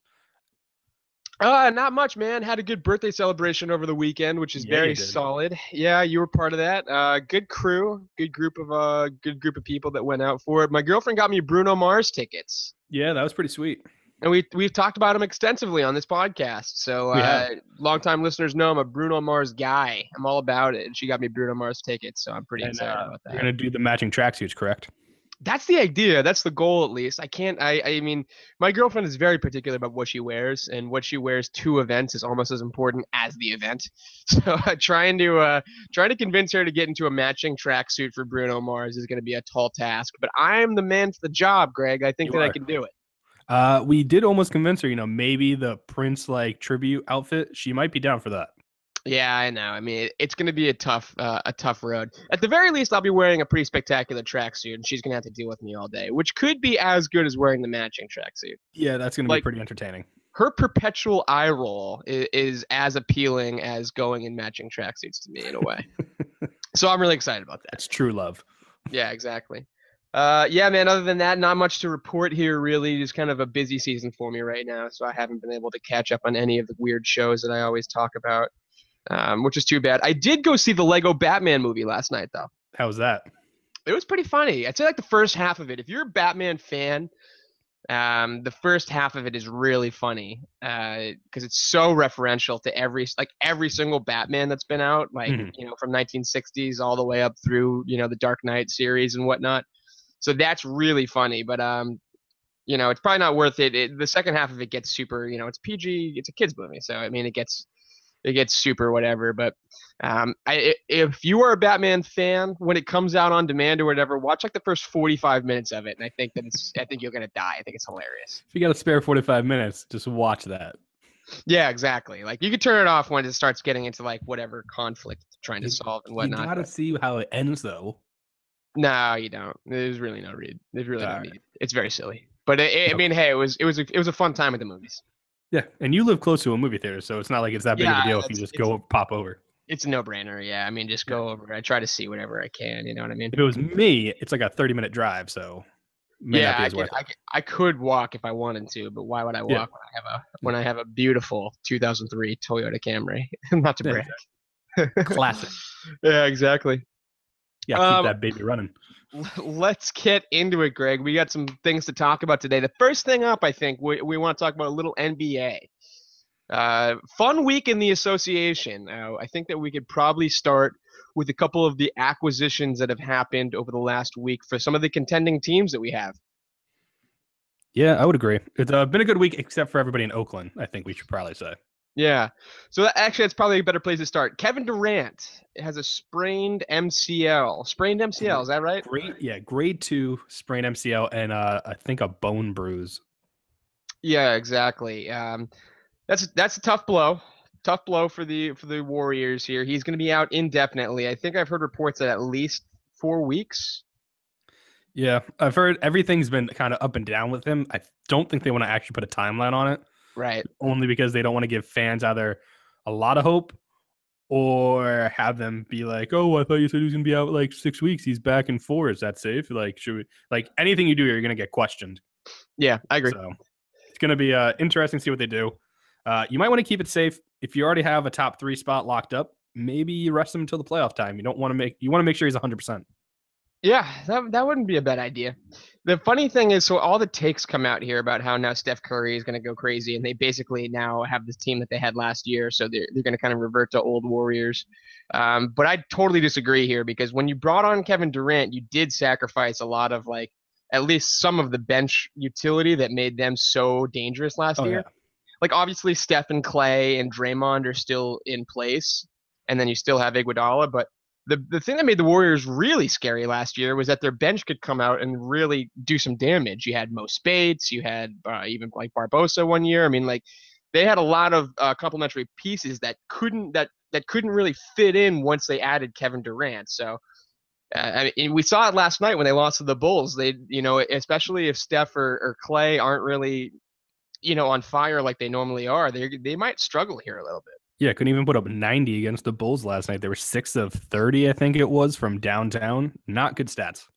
Uh, 1.39 1.69
not 1.73 1.91
much, 1.93 2.15
man. 2.15 2.41
Had 2.41 2.59
a 2.59 2.63
good 2.63 2.81
birthday 2.83 3.11
celebration 3.11 3.69
over 3.69 3.85
the 3.85 3.95
weekend, 3.95 4.39
which 4.39 4.55
is 4.55 4.65
Yeah, 4.65 4.75
very 4.75 4.95
solid. 4.95 5.57
Yeah, 5.71 6.01
you 6.01 6.19
were 6.19 6.27
part 6.27 6.53
of 6.53 6.59
that. 6.59 6.87
Uh, 6.89 7.19
good 7.19 7.49
crew, 7.49 8.07
good 8.17 8.31
group 8.31 8.57
of 8.57 8.71
uh, 8.71 9.09
good 9.21 9.39
group 9.39 9.57
of 9.57 9.63
people 9.63 9.91
that 9.91 10.03
went 10.03 10.21
out 10.21 10.41
for 10.41 10.63
it. 10.63 10.71
My 10.71 10.81
girlfriend 10.81 11.17
got 11.17 11.29
me 11.29 11.39
Bruno 11.41 11.75
Mars 11.75 12.09
tickets. 12.11 12.73
Yeah, 12.89 13.13
that 13.13 13.23
was 13.23 13.33
pretty 13.33 13.49
sweet. 13.49 13.81
and 14.21 14.31
we 14.31 14.45
we've 14.53 14.71
talked 14.71 14.95
about 14.95 15.13
him 15.15 15.23
extensively 15.23 15.83
on 15.83 15.93
this 15.93 16.05
podcast. 16.05 16.77
So 16.77 17.11
uh, 17.11 17.49
longtime 17.79 18.23
listeners 18.23 18.55
know 18.55 18.71
I'm 18.71 18.77
a 18.77 18.85
Bruno 18.85 19.19
Mars 19.19 19.51
guy. 19.51 20.05
I'm 20.15 20.25
all 20.25 20.37
about 20.37 20.73
it, 20.75 20.85
and 20.85 20.95
she 20.95 21.05
got 21.05 21.19
me 21.19 21.27
Bruno 21.27 21.53
Mars 21.53 21.81
tickets, 21.81 22.23
so 22.23 22.31
I'm 22.31 22.45
pretty 22.45 22.63
And, 22.63 22.73
excited 22.73 22.91
uh, 22.97 23.07
about 23.07 23.21
that. 23.25 23.33
You're 23.33 23.41
gonna 23.41 23.51
do 23.51 23.69
the 23.69 23.79
matching 23.79 24.09
tracksuits, 24.09 24.55
correct? 24.55 24.89
That's 25.41 25.65
the 25.65 25.77
idea. 25.77 26.23
That's 26.23 26.43
the 26.43 26.51
goal, 26.51 26.85
at 26.85 26.91
least. 26.91 27.19
I 27.19 27.27
can't. 27.27 27.61
I. 27.61 27.81
I 27.85 27.99
mean, 27.99 28.23
my 28.59 28.71
girlfriend 28.71 29.05
is 29.05 29.17
very 29.17 29.37
particular 29.37 29.75
about 29.75 29.93
what 29.93 30.07
she 30.07 30.21
wears, 30.21 30.69
and 30.69 30.89
what 30.89 31.03
she 31.03 31.17
wears 31.17 31.49
to 31.49 31.79
events 31.79 32.15
is 32.15 32.23
almost 32.23 32.51
as 32.51 32.61
important 32.61 33.05
as 33.13 33.35
the 33.35 33.47
event. 33.47 33.83
So 34.27 34.41
uh, 34.45 34.75
trying 34.79 35.19
to 35.19 35.37
uh, 35.37 35.61
trying 35.93 36.09
to 36.09 36.15
convince 36.15 36.51
her 36.53 36.65
to 36.65 36.71
get 36.71 36.87
into 36.87 37.05
a 37.05 37.11
matching 37.11 37.55
tracksuit 37.55 38.11
for 38.13 38.25
Bruno 38.25 38.59
Mars 38.59 38.97
is 38.97 39.05
going 39.05 39.19
to 39.19 39.23
be 39.23 39.35
a 39.35 39.41
tall 39.41 39.69
task. 39.69 40.15
But 40.19 40.31
I'm 40.35 40.73
the 40.73 40.81
man 40.81 41.11
for 41.11 41.19
the 41.21 41.29
job, 41.29 41.71
Greg. 41.73 42.03
I 42.03 42.11
think 42.11 42.33
You 42.33 42.39
that 42.39 42.45
I 42.45 42.49
can 42.49 42.65
do 42.65 42.83
it. 42.83 42.91
Uh, 43.47 43.83
we 43.85 44.03
did 44.03 44.23
almost 44.23 44.51
convince 44.51 44.81
her. 44.81 44.87
You 44.87 44.95
know, 44.95 45.05
maybe 45.05 45.53
the 45.53 45.77
Prince 45.87 46.27
like 46.27 46.59
tribute 46.59 47.03
outfit. 47.07 47.49
She 47.53 47.71
might 47.71 47.91
be 47.91 47.99
down 47.99 48.19
for 48.19 48.31
that. 48.31 48.49
Yeah, 49.05 49.37
I 49.37 49.51
know. 49.51 49.61
I 49.69 49.79
mean, 49.81 50.09
it's 50.17 50.33
going 50.33 50.47
to 50.47 50.53
be 50.53 50.69
a 50.69 50.73
tough, 50.73 51.13
uh, 51.19 51.39
a 51.45 51.53
tough 51.53 51.83
road. 51.83 52.09
At 52.31 52.41
the 52.41 52.47
very 52.47 52.71
least, 52.71 52.91
I'll 52.91 53.01
be 53.01 53.11
wearing 53.11 53.41
a 53.41 53.45
pretty 53.45 53.65
spectacular 53.65 54.23
tracksuit, 54.23 54.73
and 54.73 54.85
she's 54.87 55.01
going 55.01 55.11
to 55.11 55.15
have 55.15 55.23
to 55.25 55.29
deal 55.29 55.47
with 55.47 55.61
me 55.61 55.75
all 55.75 55.87
day, 55.87 56.09
which 56.09 56.33
could 56.33 56.59
be 56.59 56.79
as 56.79 57.07
good 57.07 57.25
as 57.25 57.37
wearing 57.37 57.61
the 57.61 57.67
matching 57.67 58.07
tracksuit. 58.07 58.55
Yeah, 58.73 58.97
that's 58.97 59.15
gonna 59.17 59.29
Like- 59.29 59.41
be 59.41 59.43
pretty 59.43 59.59
entertaining. 59.61 60.05
Her 60.31 60.51
perpetual 60.51 61.23
eye 61.29 61.49
roll 61.49 62.03
is, 62.05 62.27
is 62.33 62.65
as 62.69 62.97
appealing 62.97 63.61
as 63.61 63.91
going 63.91 64.23
in 64.23 64.35
matching 64.35 64.69
tracksuits 64.69 65.21
to 65.23 65.31
me 65.31 65.45
in 65.45 65.55
a 65.55 65.61
way. 65.61 65.85
so 66.75 66.89
I'm 66.89 66.99
really 66.99 67.15
excited 67.15 67.41
about 67.43 67.61
that. 67.63 67.75
It's 67.75 67.87
true 67.87 68.11
love. 68.11 68.43
Yeah, 68.91 69.11
exactly. 69.11 69.65
Uh, 70.13 70.47
yeah, 70.49 70.69
man. 70.69 70.87
Other 70.89 71.03
than 71.03 71.19
that, 71.19 71.39
not 71.39 71.55
much 71.57 71.79
to 71.79 71.89
report 71.89 72.33
here. 72.33 72.59
Really, 72.59 72.97
just 72.97 73.13
kind 73.15 73.29
of 73.29 73.39
a 73.39 73.45
busy 73.45 73.79
season 73.79 74.11
for 74.11 74.29
me 74.31 74.41
right 74.41 74.65
now, 74.65 74.89
so 74.89 75.05
I 75.05 75.13
haven't 75.13 75.41
been 75.41 75.53
able 75.53 75.71
to 75.71 75.79
catch 75.79 76.11
up 76.11 76.21
on 76.25 76.35
any 76.35 76.59
of 76.59 76.67
the 76.67 76.75
weird 76.77 77.05
shows 77.07 77.41
that 77.41 77.51
I 77.51 77.61
always 77.61 77.87
talk 77.87 78.11
about, 78.17 78.49
um, 79.09 79.43
which 79.43 79.57
is 79.57 79.65
too 79.65 79.79
bad. 79.81 79.99
I 80.03 80.13
did 80.13 80.43
go 80.43 80.55
see 80.55 80.73
the 80.73 80.83
Lego 80.83 81.13
Batman 81.13 81.61
movie 81.61 81.85
last 81.85 82.11
night, 82.11 82.29
though. 82.33 82.47
How 82.75 82.87
was 82.87 82.97
that? 82.97 83.23
It 83.85 83.93
was 83.93 84.05
pretty 84.05 84.23
funny. 84.23 84.67
I'd 84.67 84.75
say 84.77 84.83
like 84.85 84.95
the 84.95 85.01
first 85.03 85.35
half 85.35 85.59
of 85.59 85.69
it. 85.69 85.79
If 85.79 85.87
you're 85.89 86.01
a 86.03 86.07
Batman 86.09 86.57
fan, 86.57 87.09
um, 87.87 88.41
the 88.41 88.49
first 88.49 88.89
half 88.89 89.15
of 89.15 89.27
it 89.27 89.35
is 89.35 89.47
really 89.47 89.91
funny 89.91 90.41
because 90.59 91.43
it's 91.43 91.69
so 91.69 91.93
referential 91.93 92.59
to 92.63 92.75
every 92.75 93.05
like 93.19 93.29
every 93.43 93.69
single 93.69 93.99
Batman 93.99 94.49
that's 94.49 94.63
been 94.63 94.81
out, 94.81 95.09
like 95.13 95.29
Mhm. 95.31 95.51
you 95.55 95.67
know 95.67 95.75
from 95.79 95.91
1960s 95.91 96.79
all 96.79 96.95
the 96.95 97.05
way 97.05 97.21
up 97.21 97.35
through 97.45 97.83
you 97.85 97.97
know 97.99 98.07
the 98.07 98.15
Dark 98.15 98.39
Knight 98.43 98.71
series 98.71 99.13
and 99.13 99.27
whatnot. 99.27 99.65
So 100.19 100.33
that's 100.33 100.65
really 100.65 101.05
funny, 101.05 101.43
but 101.43 101.59
um, 101.59 101.99
you 102.65 102.77
know 102.79 102.89
it's 102.89 103.01
probably 103.01 103.19
not 103.19 103.35
worth 103.35 103.59
it. 103.59 103.75
it. 103.75 103.99
The 103.99 104.07
second 104.07 104.33
half 104.33 104.49
of 104.51 104.59
it 104.61 104.71
gets 104.71 104.89
super, 104.89 105.27
you 105.27 105.37
know, 105.37 105.45
it's 105.45 105.59
PG, 105.59 106.13
it's 106.15 106.29
a 106.29 106.33
kids 106.33 106.55
movie, 106.57 106.79
so 106.81 106.95
I 106.95 107.09
mean 107.09 107.27
it 107.27 107.35
gets 107.35 107.67
it 108.25 108.33
gets 108.33 108.53
super 108.53 108.91
whatever. 108.91 109.31
But 109.31 109.55
um, 110.03 110.35
I, 110.45 110.53
i- 110.57 110.75
if 110.89 111.23
you 111.23 111.41
are 111.43 111.53
a 111.53 111.57
Batman 111.57 112.03
fan, 112.03 112.55
when 112.59 112.75
it 112.75 112.85
comes 112.85 113.15
out 113.15 113.31
on 113.31 113.45
demand 113.47 113.79
or 113.79 113.85
whatever, 113.85 114.17
watch 114.17 114.43
like 114.43 114.51
the 114.53 114.59
first 114.59 114.85
45 114.87 115.45
minutes 115.45 115.71
of 115.71 115.85
it, 115.87 115.95
and 115.97 116.05
I 116.05 116.09
think 116.17 116.33
that 116.33 116.45
it's, 116.45 116.73
I 116.77 116.83
think 116.85 117.01
you're 117.01 117.11
gonna 117.11 117.29
die. 117.35 117.55
I 117.59 117.63
think 117.63 117.75
it's 117.75 117.85
hilarious. 117.85 118.43
If 118.49 118.53
you 118.55 118.59
got 118.61 118.71
a 118.71 118.75
spare 118.75 118.99
45 118.99 119.45
minutes, 119.45 119.85
just 119.89 120.07
watch 120.07 120.43
that. 120.45 120.75
Yeah, 121.45 121.69
exactly. 121.69 122.23
Like 122.23 122.43
you 122.43 122.51
could 122.51 122.61
turn 122.61 122.81
it 122.81 122.87
off 122.87 123.09
when 123.09 123.25
it 123.25 123.33
starts 123.33 123.61
getting 123.61 123.85
into 123.85 124.03
like 124.03 124.21
whatever 124.25 124.63
conflict 124.69 125.23
trying 125.43 125.61
to 125.61 125.67
You- 125.67 125.71
solve 125.71 126.03
and 126.05 126.15
whatnot. 126.15 126.39
You 126.41 126.45
gotta 126.45 126.61
but- 126.61 126.67
see 126.69 126.95
how 127.01 127.17
it 127.19 127.29
ends, 127.31 127.61
though. 127.61 127.99
No, 128.77 129.15
you 129.15 129.29
don't. 129.29 129.55
There's 129.65 129.99
really 129.99 130.19
no 130.19 130.33
read. 130.33 130.59
There's 130.73 130.87
really 130.87 131.05
no 131.05 131.11
Alright. 131.11 131.31
need. 131.31 131.41
It's 131.61 131.71
very 131.73 131.89
silly. 131.89 132.27
But 132.45 132.59
it, 132.59 132.73
it- 132.73 132.91
I 132.91 132.93
mean, 132.97 133.11
hey, 133.11 133.29
it 133.29 133.35
was 133.35 133.55
it 133.57 133.65
was 133.65 133.79
a, 133.79 133.83
it 133.93 133.97
was 133.97 134.07
a 134.09 134.13
fun 134.13 134.33
time 134.33 134.53
at 134.53 134.59
the 134.59 134.65
movies. 134.65 135.01
Yeah, 135.55 135.61
and 135.79 135.95
you 135.95 136.03
live 136.03 136.19
close 136.19 136.43
to 136.43 136.51
a 136.51 136.57
movie 136.57 136.77
theater, 136.77 136.99
so 136.99 137.17
it's 137.17 137.29
not 137.29 137.39
like 137.39 137.53
it's 137.53 137.63
that 137.63 137.77
big 137.77 137.87
of 137.87 137.97
a 137.97 138.03
deal 138.03 138.19
if 138.19 138.29
you 138.29 138.35
just 138.35 138.57
go 138.57 138.77
pop 138.89 139.13
over. 139.13 139.41
It's 139.69 139.85
a 139.85 139.89
no 139.89 140.03
brainer. 140.03 140.45
Yeah, 140.45 140.67
I 140.67 140.69
mean, 140.69 140.89
just 140.89 141.05
go 141.05 141.29
over. 141.29 141.53
I 141.53 141.61
try 141.61 141.79
to 141.79 141.87
see 141.87 142.09
whatever 142.09 142.43
I 142.43 142.49
can. 142.49 142.85
You 142.85 142.93
know 142.93 143.03
what 143.03 143.11
I 143.11 143.13
mean? 143.13 143.29
If 143.31 143.39
it 143.39 143.43
was 143.43 143.57
me, 143.57 144.13
it's 144.19 144.33
like 144.33 144.41
a 144.41 144.49
30 144.49 144.73
minute 144.73 144.91
drive, 144.91 145.29
so 145.29 145.63
yeah, 146.19 146.57
I 146.59 146.69
could, 146.69 146.89
I, 146.91 147.03
could, 147.03 147.15
I 147.33 147.39
could 147.39 147.79
walk 147.79 148.15
if 148.15 148.25
I 148.25 148.33
wanted 148.33 148.69
to, 148.71 148.91
but 148.91 149.03
why 149.03 149.23
would 149.23 149.35
I 149.35 149.43
walk 149.43 149.49
Yeah. 149.49 149.59
when 149.59 149.81
I 149.81 149.95
have 149.95 150.05
a 150.05 150.23
when 150.41 150.55
I 150.55 150.61
have 150.61 150.77
a 150.77 150.83
beautiful 150.83 151.53
2003 151.65 152.35
Toyota 152.37 152.79
Camry? 152.85 153.23
Not 153.53 153.77
to 153.77 153.83
Yeah, 153.85 154.01
brag. 154.75 155.05
Classic. 155.05 155.49
yeah, 156.03 156.25
exactly. 156.25 156.83
Yeah, 157.67 157.77
keep 157.77 157.83
Um, 157.83 158.05
that 158.05 158.21
baby 158.21 158.43
running. 158.43 158.69
Let's 159.37 159.91
get 159.91 160.25
into 160.31 160.61
it, 160.63 160.71
Greg. 160.71 161.01
We 161.01 161.13
got 161.13 161.31
some 161.31 161.47
things 161.63 161.85
to 161.85 161.93
talk 161.93 162.23
about 162.23 162.41
today. 162.41 162.59
The 162.59 162.71
first 162.79 163.05
thing 163.05 163.23
up, 163.23 163.43
I 163.43 163.51
think, 163.51 163.79
we, 163.81 164.01
we 164.01 164.17
want 164.17 164.37
to 164.37 164.43
talk 164.43 164.55
about 164.55 164.67
a 164.67 164.75
little 164.75 164.95
NBA. 164.97 165.59
Uh, 166.49 166.95
fun 167.17 167.43
week 167.43 167.67
in 167.67 167.79
the 167.79 167.91
association. 167.91 168.87
Uh, 168.89 169.15
I 169.19 169.27
think 169.27 169.47
that 169.47 169.57
we 169.57 169.71
could 169.71 169.87
probably 169.87 170.29
start 170.29 170.75
with 171.15 171.29
a 171.29 171.33
couple 171.33 171.65
of 171.65 171.77
the 171.77 171.91
acquisitions 171.97 172.79
that 172.79 172.89
have 172.89 172.99
happened 172.99 173.55
over 173.55 173.71
the 173.71 173.79
last 173.79 174.17
week 174.17 174.41
for 174.47 174.59
some 174.59 174.75
of 174.75 174.81
the 174.81 174.89
contending 174.89 175.39
teams 175.39 175.71
that 175.71 175.79
we 175.79 175.91
have. 175.91 176.15
Yeah, 177.73 177.95
I 177.95 178.05
would 178.05 178.15
agree. 178.15 178.39
It's 178.57 178.71
uh, 178.71 178.85
been 178.85 179.01
a 179.01 179.05
good 179.05 179.17
week, 179.17 179.35
except 179.37 179.71
for 179.71 179.79
everybody 179.79 180.03
in 180.03 180.11
Oakland. 180.11 180.51
I 180.57 180.65
think 180.65 180.85
we 180.85 180.93
should 180.93 181.07
probably 181.07 181.33
say. 181.33 181.55
Yeah. 181.95 182.29
So 182.69 182.83
that, 182.83 182.97
actually, 182.97 183.23
that's 183.23 183.33
probably 183.33 183.59
a 183.59 183.63
better 183.63 183.79
place 183.79 183.99
to 183.99 184.05
start. 184.05 184.37
Kevin 184.37 184.65
Durant 184.65 185.41
has 185.57 185.77
a 185.77 185.83
sprained 185.83 186.65
MCL. 186.69 187.65
Sprained 187.67 188.01
MCL, 188.01 188.41
is 188.41 188.47
that 188.49 188.61
right? 188.61 188.83
Great, 188.83 189.21
yeah, 189.21 189.39
grade 189.39 189.81
two 189.81 190.19
sprained 190.27 190.65
MCL 190.65 191.09
and 191.13 191.31
uh, 191.31 191.61
I 191.65 191.73
think 191.75 192.01
a 192.01 192.07
bone 192.07 192.53
bruise. 192.53 193.01
Yeah, 194.01 194.35
exactly. 194.35 195.09
Um, 195.09 195.49
that's 196.07 196.27
that's 196.35 196.57
a 196.57 196.61
tough 196.61 196.85
blow. 196.85 197.21
Tough 197.63 197.85
blow 197.85 198.07
for 198.07 198.25
the 198.25 198.53
for 198.53 198.67
the 198.67 198.81
Warriors 198.81 199.43
here. 199.43 199.63
He's 199.63 199.83
going 199.83 199.93
to 199.93 200.03
be 200.03 200.11
out 200.11 200.31
indefinitely. 200.31 201.09
I 201.09 201.15
think 201.15 201.35
I've 201.35 201.49
heard 201.49 201.61
reports 201.61 201.99
that 201.99 202.09
at 202.09 202.21
least 202.21 202.63
four 202.93 203.23
weeks. 203.23 203.83
Yeah, 204.93 205.21
I've 205.39 205.55
heard 205.55 205.77
everything's 205.81 206.29
been 206.29 206.47
kind 206.47 206.73
of 206.73 206.81
up 206.81 206.95
and 206.95 207.05
down 207.05 207.31
with 207.31 207.45
him. 207.45 207.65
I 207.71 207.81
don't 208.07 208.29
think 208.29 208.43
they 208.43 208.51
want 208.51 208.63
to 208.63 208.69
actually 208.69 208.93
put 208.93 209.03
a 209.03 209.07
timeline 209.07 209.53
on 209.53 209.71
it, 209.71 209.81
Right. 210.15 210.45
only 210.61 210.87
because 210.87 211.13
they 211.13 211.21
don't 211.21 211.33
want 211.33 211.43
to 211.43 211.47
give 211.47 211.65
fans 211.65 212.03
either 212.03 212.39
a 212.85 212.91
lot 212.91 213.17
of 213.17 213.23
hope 213.23 213.51
or 214.29 215.11
have 215.15 215.37
them 215.37 215.65
be 215.69 215.85
like, 215.85 216.13
"Oh, 216.13 216.37
I 216.37 216.43
thought 216.43 216.55
you 216.55 216.67
said 216.67 216.77
he 216.77 216.83
was 216.83 216.93
gonna 216.93 217.03
be 217.03 217.15
out 217.15 217.29
like 217.31 217.53
six 217.53 217.81
weeks. 217.81 218.03
He's 218.03 218.19
back 218.19 218.49
in 218.49 218.57
four. 218.59 218.89
Is 218.89 218.99
that 219.01 219.19
safe? 219.19 219.51
Like, 219.51 219.77
should 219.77 219.97
we 219.97 220.05
like 220.31 220.49
anything 220.57 220.87
you 220.87 220.95
do, 220.95 221.03
here, 221.03 221.13
you're 221.13 221.21
gonna 221.21 221.35
get 221.35 221.51
questioned." 221.51 222.01
Yeah, 222.57 222.79
I 222.89 222.97
agree. 222.97 223.11
So 223.11 223.31
it's 223.89 223.99
going 223.99 224.09
to 224.09 224.15
be 224.15 224.33
uh, 224.33 224.53
interesting 224.59 224.99
to 224.99 225.03
see 225.03 225.09
what 225.09 225.19
they 225.19 225.25
do. 225.25 225.51
Uh, 226.05 226.25
you 226.29 226.37
might 226.37 226.49
want 226.49 226.59
to 226.59 226.63
keep 226.63 226.81
it 226.81 226.87
safe. 226.87 227.17
If 227.41 227.55
you 227.55 227.63
already 227.63 227.81
have 227.81 228.05
a 228.05 228.09
top 228.09 228.39
three 228.39 228.55
spot 228.55 228.85
locked 228.85 229.13
up, 229.13 229.31
maybe 229.55 229.93
you 229.93 230.11
rest 230.11 230.35
him 230.35 230.41
until 230.41 230.57
the 230.57 230.63
playoff 230.63 230.95
time. 230.95 231.17
You 231.17 231.23
don't 231.23 231.37
want 231.37 231.51
to 231.51 231.55
make 231.55 231.77
you 231.79 231.91
want 231.91 232.01
to 232.01 232.03
make 232.03 232.15
sure 232.15 232.27
he's 232.27 232.35
100. 232.35 232.55
percent 232.57 232.85
Yeah, 233.65 233.87
that 234.05 234.31
that 234.31 234.45
wouldn't 234.45 234.67
be 234.67 234.77
a 234.77 234.81
bad 234.81 234.99
idea. 234.99 235.35
The 235.85 235.97
funny 235.97 236.29
thing 236.29 236.51
is, 236.51 236.63
so 236.65 236.77
all 236.77 236.99
the 236.99 237.07
takes 237.07 237.47
come 237.47 237.65
out 237.65 237.81
here 237.81 237.97
about 237.97 238.21
how 238.21 238.37
now 238.37 238.53
Steph 238.53 238.81
Curry 238.83 239.17
is 239.17 239.23
going 239.23 239.33
to 239.33 239.39
go 239.39 239.55
crazy, 239.55 239.95
and 239.95 240.05
they 240.05 240.13
basically 240.13 240.67
now 240.67 241.01
have 241.03 241.25
this 241.25 241.35
team 241.35 241.59
that 241.61 241.69
they 241.71 241.79
had 241.79 241.95
last 241.95 242.27
year, 242.27 242.51
so 242.51 242.67
they're 242.67 242.85
they're 242.93 243.01
going 243.01 243.15
to 243.15 243.17
kind 243.19 243.33
of 243.33 243.39
revert 243.39 243.71
to 243.71 243.81
old 243.81 244.05
Warriors. 244.05 244.67
Um, 245.15 245.51
but 245.55 245.65
I 245.65 245.83
totally 245.89 246.21
disagree 246.21 246.67
here 246.67 246.83
because 246.83 247.11
when 247.11 247.27
you 247.27 247.33
brought 247.33 247.65
on 247.65 247.83
Kevin 247.83 248.11
Durant, 248.11 248.53
you 248.53 248.61
did 248.69 248.93
sacrifice 248.93 249.61
a 249.61 249.65
lot 249.65 249.91
of 249.91 250.05
like 250.05 250.31
at 250.71 250.83
least 250.83 251.19
some 251.19 251.39
of 251.39 251.49
the 251.49 251.59
bench 251.59 252.07
utility 252.15 252.75
that 252.75 252.91
made 252.91 253.17
them 253.17 253.35
so 253.35 253.87
dangerous 253.87 254.37
last 254.37 254.59
Oh 254.59 254.65
year. 254.65 254.83
yeah, 254.85 254.89
Like 255.41 255.53
obviously 255.53 255.95
Steph 255.95 256.29
and 256.29 256.43
Clay 256.43 256.99
and 256.99 257.11
Draymond 257.11 257.65
are 257.65 257.73
still 257.73 258.19
in 258.27 258.45
place, 258.45 259.07
and 259.47 259.59
then 259.59 259.67
you 259.67 259.75
still 259.75 259.97
have 259.97 260.13
Iguodala, 260.13 260.71
but 260.71 260.87
the 261.27 261.43
the 261.49 261.59
thing 261.59 261.77
that 261.77 261.85
made 261.85 261.97
the 261.97 262.03
Warriors 262.03 262.45
really 262.45 262.87
scary 262.87 263.25
last 263.25 263.57
year 263.57 263.75
was 263.75 263.87
that 263.87 264.01
their 264.01 264.11
bench 264.11 264.45
could 264.45 264.61
come 264.61 264.79
out 264.79 265.01
and 265.01 265.29
really 265.29 265.69
do 265.83 265.97
some 265.97 266.15
damage. 266.17 266.65
You 266.65 266.73
had 266.73 266.91
Mo 266.91 267.07
Speights, 267.07 267.71
you 267.71 267.81
had 267.81 268.13
uh, 268.25 268.43
even 268.47 268.71
like 268.75 268.91
Barbosa 268.93 269.45
one 269.45 269.65
year. 269.65 269.85
I 269.85 269.89
mean, 269.89 270.05
like 270.05 270.23
they 270.73 270.85
had 270.85 270.97
a 270.97 271.01
lot 271.01 271.33
of 271.33 271.49
uh, 271.57 271.73
complementary 271.75 272.27
pieces 272.37 272.79
that 272.79 272.97
couldn't 273.09 273.53
that 273.53 273.69
that 273.91 274.07
couldn't 274.07 274.31
really 274.31 274.55
fit 274.75 274.95
in 274.95 275.23
once 275.23 275.47
they 275.47 275.59
added 275.59 275.95
Kevin 275.95 276.21
Durant. 276.21 276.69
So. 276.69 276.97
Uh, 277.73 277.79
I 277.79 278.13
mean, 278.15 278.31
we 278.31 278.43
saw 278.43 278.69
it 278.69 278.75
last 278.75 279.01
night 279.01 279.15
when 279.15 279.25
they 279.25 279.31
lost 279.31 279.57
to 279.57 279.63
the 279.63 279.75
Bulls. 279.75 280.15
They, 280.15 280.35
you 280.47 280.61
know, 280.61 280.79
especially 280.79 281.49
if 281.49 281.57
Steph 281.57 281.95
or, 281.95 282.19
or 282.21 282.37
Clay 282.39 282.77
aren't 282.77 283.01
really, 283.03 283.53
you 284.21 284.35
know, 284.35 284.47
on 284.47 284.61
fire 284.61 285.01
like 285.01 285.17
they 285.17 285.29
normally 285.29 285.67
are, 285.67 285.91
they 285.91 286.15
they 286.21 286.35
might 286.35 286.59
struggle 286.59 287.01
here 287.03 287.17
a 287.17 287.23
little 287.23 287.41
bit. 287.43 287.59
Yeah. 287.79 287.93
Couldn't 287.93 288.09
even 288.09 288.25
put 288.25 288.35
up 288.35 288.45
90 288.45 288.99
against 288.99 289.23
the 289.23 289.33
Bulls 289.33 289.65
last 289.65 289.89
night. 289.89 290.01
They 290.01 290.07
were 290.07 290.15
six 290.15 290.55
of 290.55 290.73
30, 290.73 291.29
I 291.29 291.33
think 291.33 291.55
it 291.55 291.69
was, 291.69 291.95
from 291.95 292.19
downtown. 292.19 292.93
Not 293.07 293.35
good 293.35 293.47
stats. 293.47 293.87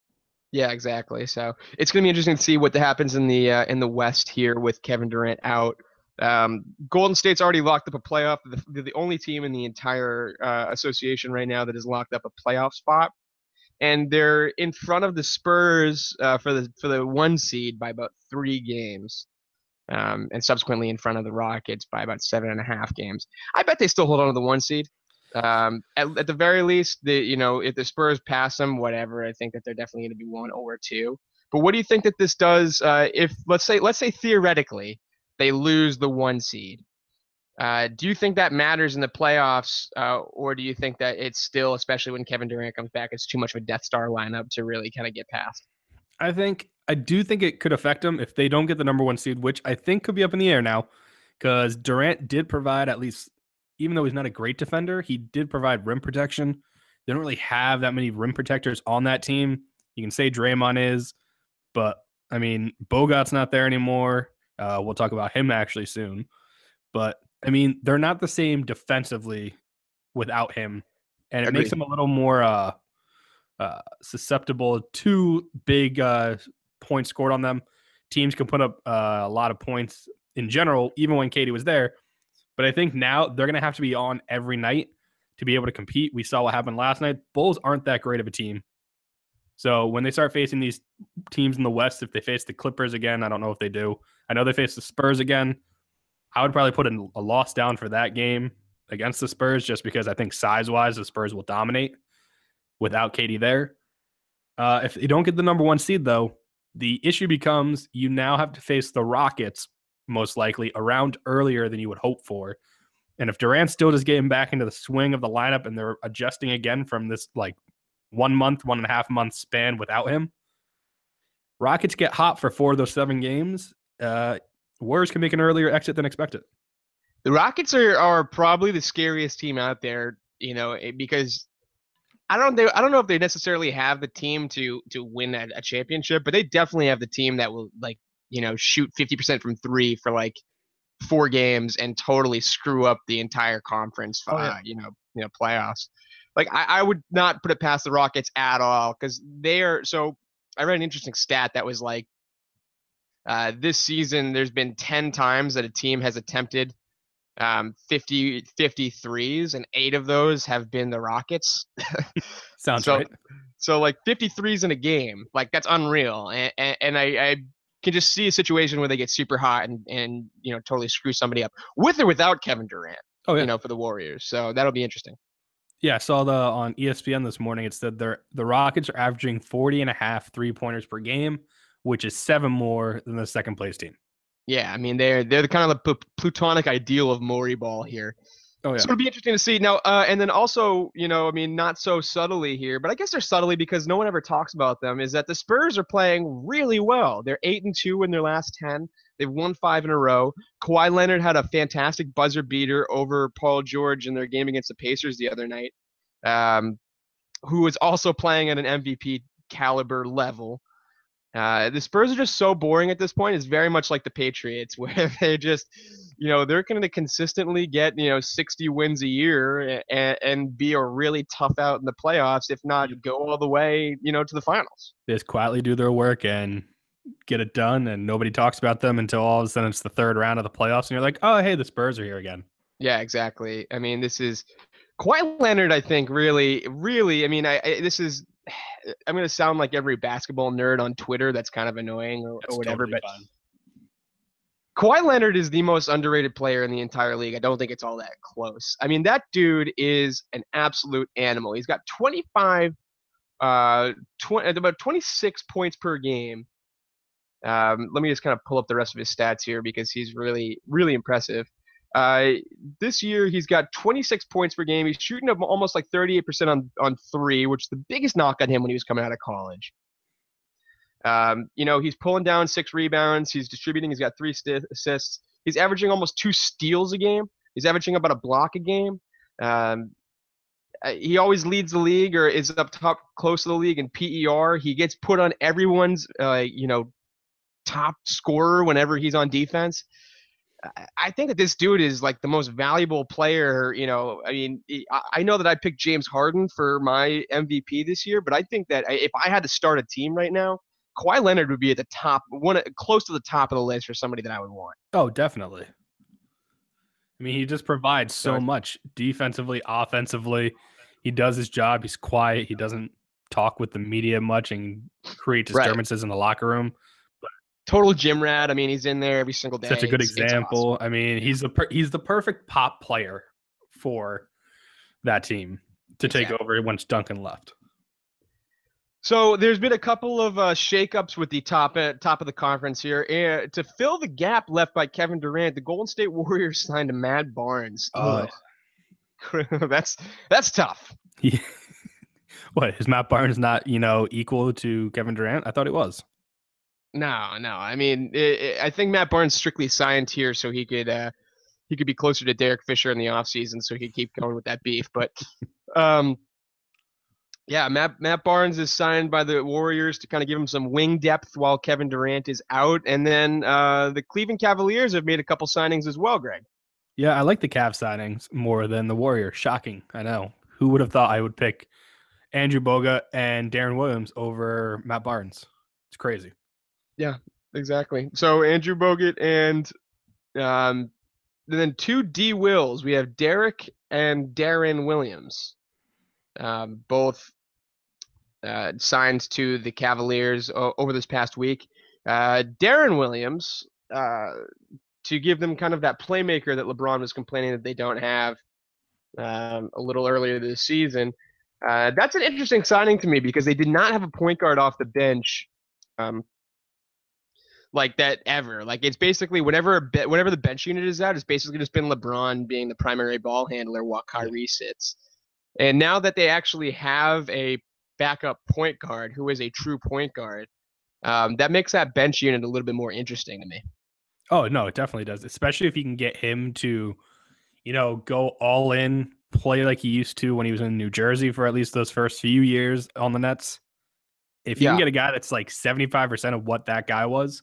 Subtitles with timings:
[0.51, 1.27] Yeah, exactly.
[1.27, 3.89] So it's going to be interesting to see what happens in the uh, in the
[3.89, 5.77] West here with Kevin Durant out.
[6.21, 8.39] Um, Golden State's already locked up a playoff.
[8.47, 12.15] The- They're the only team in the entire uh, association right now that has locked
[12.15, 13.13] up a playoff spot,
[13.81, 17.91] and they're in front of the Spurs uh, for the for the one seed by
[17.91, 19.27] about three games.
[19.91, 23.27] Um, and subsequently in front of the Rockets by about seven and a half games.
[23.55, 24.87] I bet they still hold on to the one seed.
[25.35, 29.25] Um, at, at the very least, the you know if the Spurs pass them, whatever,
[29.25, 31.19] I think that they're definitely going to be one or two.
[31.53, 35.01] But what do you think that this does uh, if let's say let's say theoretically
[35.39, 36.81] they lose the one seed?
[37.59, 41.19] Uh, do you think that matters in the playoffs, uh, or do you think that
[41.19, 44.09] it's still, especially when Kevin Durant comes back, it's too much of a Death Star
[44.11, 45.67] lineup to really kind of get past?
[46.21, 49.05] I think I do think it could affect them if they don't get the number
[49.05, 50.89] one seed, which I think could be up in the air now,
[51.39, 53.29] because Durant did provide at least,
[53.79, 56.63] even though he's not a great defender, he did provide rim protection.
[57.07, 59.63] They don't really have that many rim protectors on that team.
[59.95, 61.15] You can say Draymond is,
[61.75, 61.99] but
[62.31, 64.31] I mean Bogut's not there anymore.
[64.59, 66.27] Uh, we'll talk about him actually soon,
[66.93, 69.55] but I mean, they're not the same defensively
[70.15, 70.83] without him,
[71.31, 71.61] and it Agreed.
[71.61, 72.73] makes them a little more uh,
[73.59, 76.37] uh, susceptible to big uh,
[76.81, 77.63] points scored on them.
[78.11, 81.65] Teams can put up uh, a lot of points in general, even when KD was
[81.65, 81.95] there.
[82.57, 84.89] But I think now they're going to have to be on every night
[85.39, 86.13] to be able to compete.
[86.15, 87.17] We saw what happened last night.
[87.35, 88.63] Bulls aren't that great of a team.
[89.57, 90.81] So when they start facing these
[91.31, 93.69] teams in the West, if they face the Clippers again, I don't know if they
[93.69, 93.97] do.
[94.29, 95.57] I know they face the Spurs again.
[96.35, 98.53] I would probably put a, a loss down for that game
[98.91, 101.97] against the Spurs just because I think size wise, the Spurs will dominate
[102.81, 103.75] without KD there.
[104.57, 106.37] Uh, if they don't get the number one seed, though,
[106.75, 109.69] the issue becomes you now have to face the Rockets
[110.07, 112.57] most likely around earlier than you would hope for.
[113.19, 115.97] And if Durant still just getting back into the swing of the lineup and they're
[116.03, 117.57] adjusting again from this like
[118.11, 120.33] one month, one and a half month span without him,
[121.61, 123.75] Rockets get hot for four of those seven games.
[124.01, 124.39] Uh,
[124.81, 126.43] Warriors can make an earlier exit than expected.
[127.25, 131.48] The Rockets are, are probably the scariest team out there, you know, eh, because
[132.31, 135.35] I don't they, I don't know if they necessarily have the team to to win
[135.35, 137.99] a, a championship, but they definitely have the team that will like
[138.31, 140.37] you know shoot fifty percent from three for like
[141.09, 144.59] four games and totally screw up the entire conference, uh, Oh, yeah.
[144.65, 145.89] you know, you know playoffs.
[146.37, 149.85] Like I, I would not put it past the Rockets at all because they are
[149.85, 150.17] so.
[150.57, 152.07] I read an interesting stat that was like
[153.27, 156.75] uh, this season there's been 10 times that a team has attempted
[157.41, 161.67] um, 50 53s and eight of those have been the rockets
[162.59, 163.07] Sounds So- right.
[163.59, 167.37] so like 53s in a game like that's unreal and, and, and I, I
[167.83, 170.89] can just see a situation where they get super hot and, and you know totally
[170.89, 173.43] screw somebody up with or without kevin durant Oh yeah.
[173.43, 175.15] you know for the warriors so that'll be interesting
[175.81, 177.65] Yeah, I saw the on ESPN this morning.
[177.65, 181.39] It said they're the Rockets are averaging 40 and a half three pointers per game,
[181.85, 183.95] which is seven more than the second place team.
[184.49, 187.85] Yeah i mean they're they're the kind of the pl- plutonic ideal of Morey ball
[187.85, 188.17] here
[188.65, 189.77] Oh So it'll be interesting to see now.
[189.85, 193.11] Uh, and then also, you know, I mean, not so subtly here, but I guess
[193.11, 195.01] they're subtly because no one ever talks about them.
[195.01, 197.23] Is that the Spurs are playing really well?
[197.23, 198.89] They're eight and two in their last ten.
[199.19, 200.35] They've won five in a row.
[200.63, 204.75] Kawhi Leonard had a fantastic buzzer beater over Paul George in their game against the
[204.75, 205.73] Pacers the other night,
[206.27, 206.79] um,
[207.45, 210.61] who was also playing at an MVP caliber level.
[211.35, 213.37] Uh, the Spurs are just so boring at this point.
[213.37, 215.67] It's very much like the Patriots, where they just,
[216.17, 220.59] you know, they're going to consistently get, you know, 60 wins a year and, and
[220.59, 224.13] be a really tough out in the playoffs, if not go all the way, you
[224.13, 224.95] know, to the finals.
[225.07, 226.65] They just quietly do their work and
[227.27, 229.89] get it done, and nobody talks about them until all of a sudden it's the
[229.89, 232.45] third round of the playoffs, and you're like, oh hey, the Spurs are here again.
[232.79, 233.67] Yeah, exactly.
[233.73, 234.45] I mean, this is
[235.01, 235.73] Kawhi Leonard.
[235.73, 237.25] I think really, really.
[237.25, 238.25] I mean, I, I this is.
[239.07, 241.33] I'm going to sound like every basketball nerd on Twitter.
[241.33, 242.87] That's kind of annoying or, or whatever.
[242.87, 243.29] totally but fine.
[244.79, 247.35] Kawhi Leonard is the most underrated player in the entire league.
[247.35, 248.77] I don't think it's all that close.
[248.81, 251.53] I mean, that dude is an absolute animal.
[251.53, 252.75] He's got 25,
[253.41, 256.47] uh, 20, about 26 points per game.
[257.45, 259.91] Um, let me just kind of pull up the rest of his stats here because
[259.91, 261.49] he's really, really impressive.
[261.95, 262.33] Uh,
[262.81, 264.87] this year he's got 26 points per game.
[264.87, 268.49] He's shooting up almost like 38% on on three, which is the biggest knock on
[268.49, 269.73] him when he was coming out of college.
[271.05, 273.31] Um, you know, he's pulling down six rebounds.
[273.31, 273.91] He's distributing.
[273.91, 275.21] He's got three sti- assists.
[275.45, 277.25] He's averaging almost two steals a game.
[277.55, 279.01] He's averaging about a block a game.
[279.41, 279.93] Um,
[280.87, 284.59] he always leads the league or is up top close to the league in PER.
[284.59, 286.93] He gets put on everyone's, uh, you know,
[287.67, 289.85] top scorer whenever he's on defense.
[290.97, 293.73] I- think that this dude is like the most valuable player.
[293.73, 294.63] You know, I mean,
[295.15, 298.69] I- know that I picked James Harden for my MVP this year, but I think
[298.69, 300.59] that if I had to start a team right now,
[300.99, 303.63] Kawhi Leonard would be at the top, one uh, close to the top of the
[303.63, 304.75] list for somebody that I would want.
[304.93, 305.65] Oh, definitely.
[307.21, 308.41] I mean, he just provides so Sorry.
[308.41, 310.55] much defensively, offensively.
[311.03, 311.83] He does his job.
[311.83, 312.49] He's quiet.
[312.49, 312.91] He doesn't
[313.31, 314.83] talk with the media much and
[315.19, 315.63] create Right.
[315.65, 316.73] disturbances in the locker room.
[317.69, 318.51] Total gym rat.
[318.51, 319.69] I mean, he's in there every single day.
[319.69, 320.73] Such a good It's- it's example.
[320.73, 320.85] awesome.
[320.87, 323.23] I mean, he's the per- he's the perfect pop player
[323.79, 324.29] for
[325.05, 325.61] that team
[326.01, 326.45] to take Exactly.
[326.45, 327.53] over once Duncan left.
[329.01, 332.33] So there's been a couple of uh, shakeups with the top uh, top of the
[332.33, 333.07] conference here.
[333.09, 336.93] Uh, to fill the gap left by Kevin Durant, the Golden State Warriors signed a
[336.93, 337.91] Matt Barnes.
[337.95, 338.29] Ugh.
[339.69, 339.97] that's
[340.31, 340.95] that's tough.
[341.21, 341.41] He,
[342.55, 345.47] what is Matt Barnes not you know equal to Kevin Durant?
[345.47, 346.03] I thought it was.
[346.95, 347.51] No, no.
[347.51, 351.11] I mean, i i I think Matt Barnes strictly signed here so he could uh,
[351.69, 354.35] he could be closer to Derek Fisher in the offseason so he could keep going
[354.35, 354.89] with that beef.
[354.93, 355.13] But
[355.77, 356.17] um,
[357.47, 360.71] yeah, Matt Matt Barnes is signed by the Warriors to kind of give him some
[360.71, 365.21] wing depth while Kevin Durant is out, and then uh, the Cleveland Cavaliers have made
[365.21, 366.19] a couple signings as well.
[366.19, 366.45] Greg.
[366.97, 369.37] Yeah, I like the Cavs signings more than the Warriors.
[369.37, 370.33] Shocking, I know.
[370.59, 371.69] Who would have thought I would pick
[372.33, 375.47] Andrew Bogut and Deron Williams over Matt Barnes?
[375.91, 376.33] It's crazy.
[376.99, 377.15] Yeah,
[377.55, 378.11] exactly.
[378.15, 379.71] So Andrew Bogut and
[380.37, 380.91] um,
[381.47, 382.85] then two D Wills.
[382.85, 385.55] We have Derrick and Deron Williams,
[386.39, 387.31] um, both
[388.43, 391.69] uh, signed to the Cavaliers o- over this past week.
[392.07, 394.33] Uh, Deron Williams uh,
[395.05, 398.37] to give them kind of that playmaker that LeBron was complaining that they don't have
[399.17, 401.13] um, a little earlier this season.
[401.67, 404.59] Uh, that's an interesting signing to me because they did not have a point guard
[404.59, 405.49] off the bench
[405.99, 406.23] um,
[407.73, 408.65] like that ever.
[408.65, 411.73] Like it's basically whenever a be- whenever the bench unit is out, it's basically just
[411.73, 414.97] been LeBron being the primary ball handler while Kyrie sits.
[415.61, 417.59] And now that they actually have a
[417.99, 420.47] backup point guard who is a true point guard,
[421.03, 423.63] um, that makes that bench unit a little bit more interesting to me.
[424.31, 425.25] Oh no, it definitely does.
[425.25, 426.95] Especially if you can get him to,
[427.65, 430.91] you know, go all in, play like he used to when he was in New
[430.91, 433.61] Jersey for at least those first few years on the Nets.
[434.45, 434.71] If you Yeah.
[434.73, 437.43] can get a guy that's like seventy five percent of what that guy was,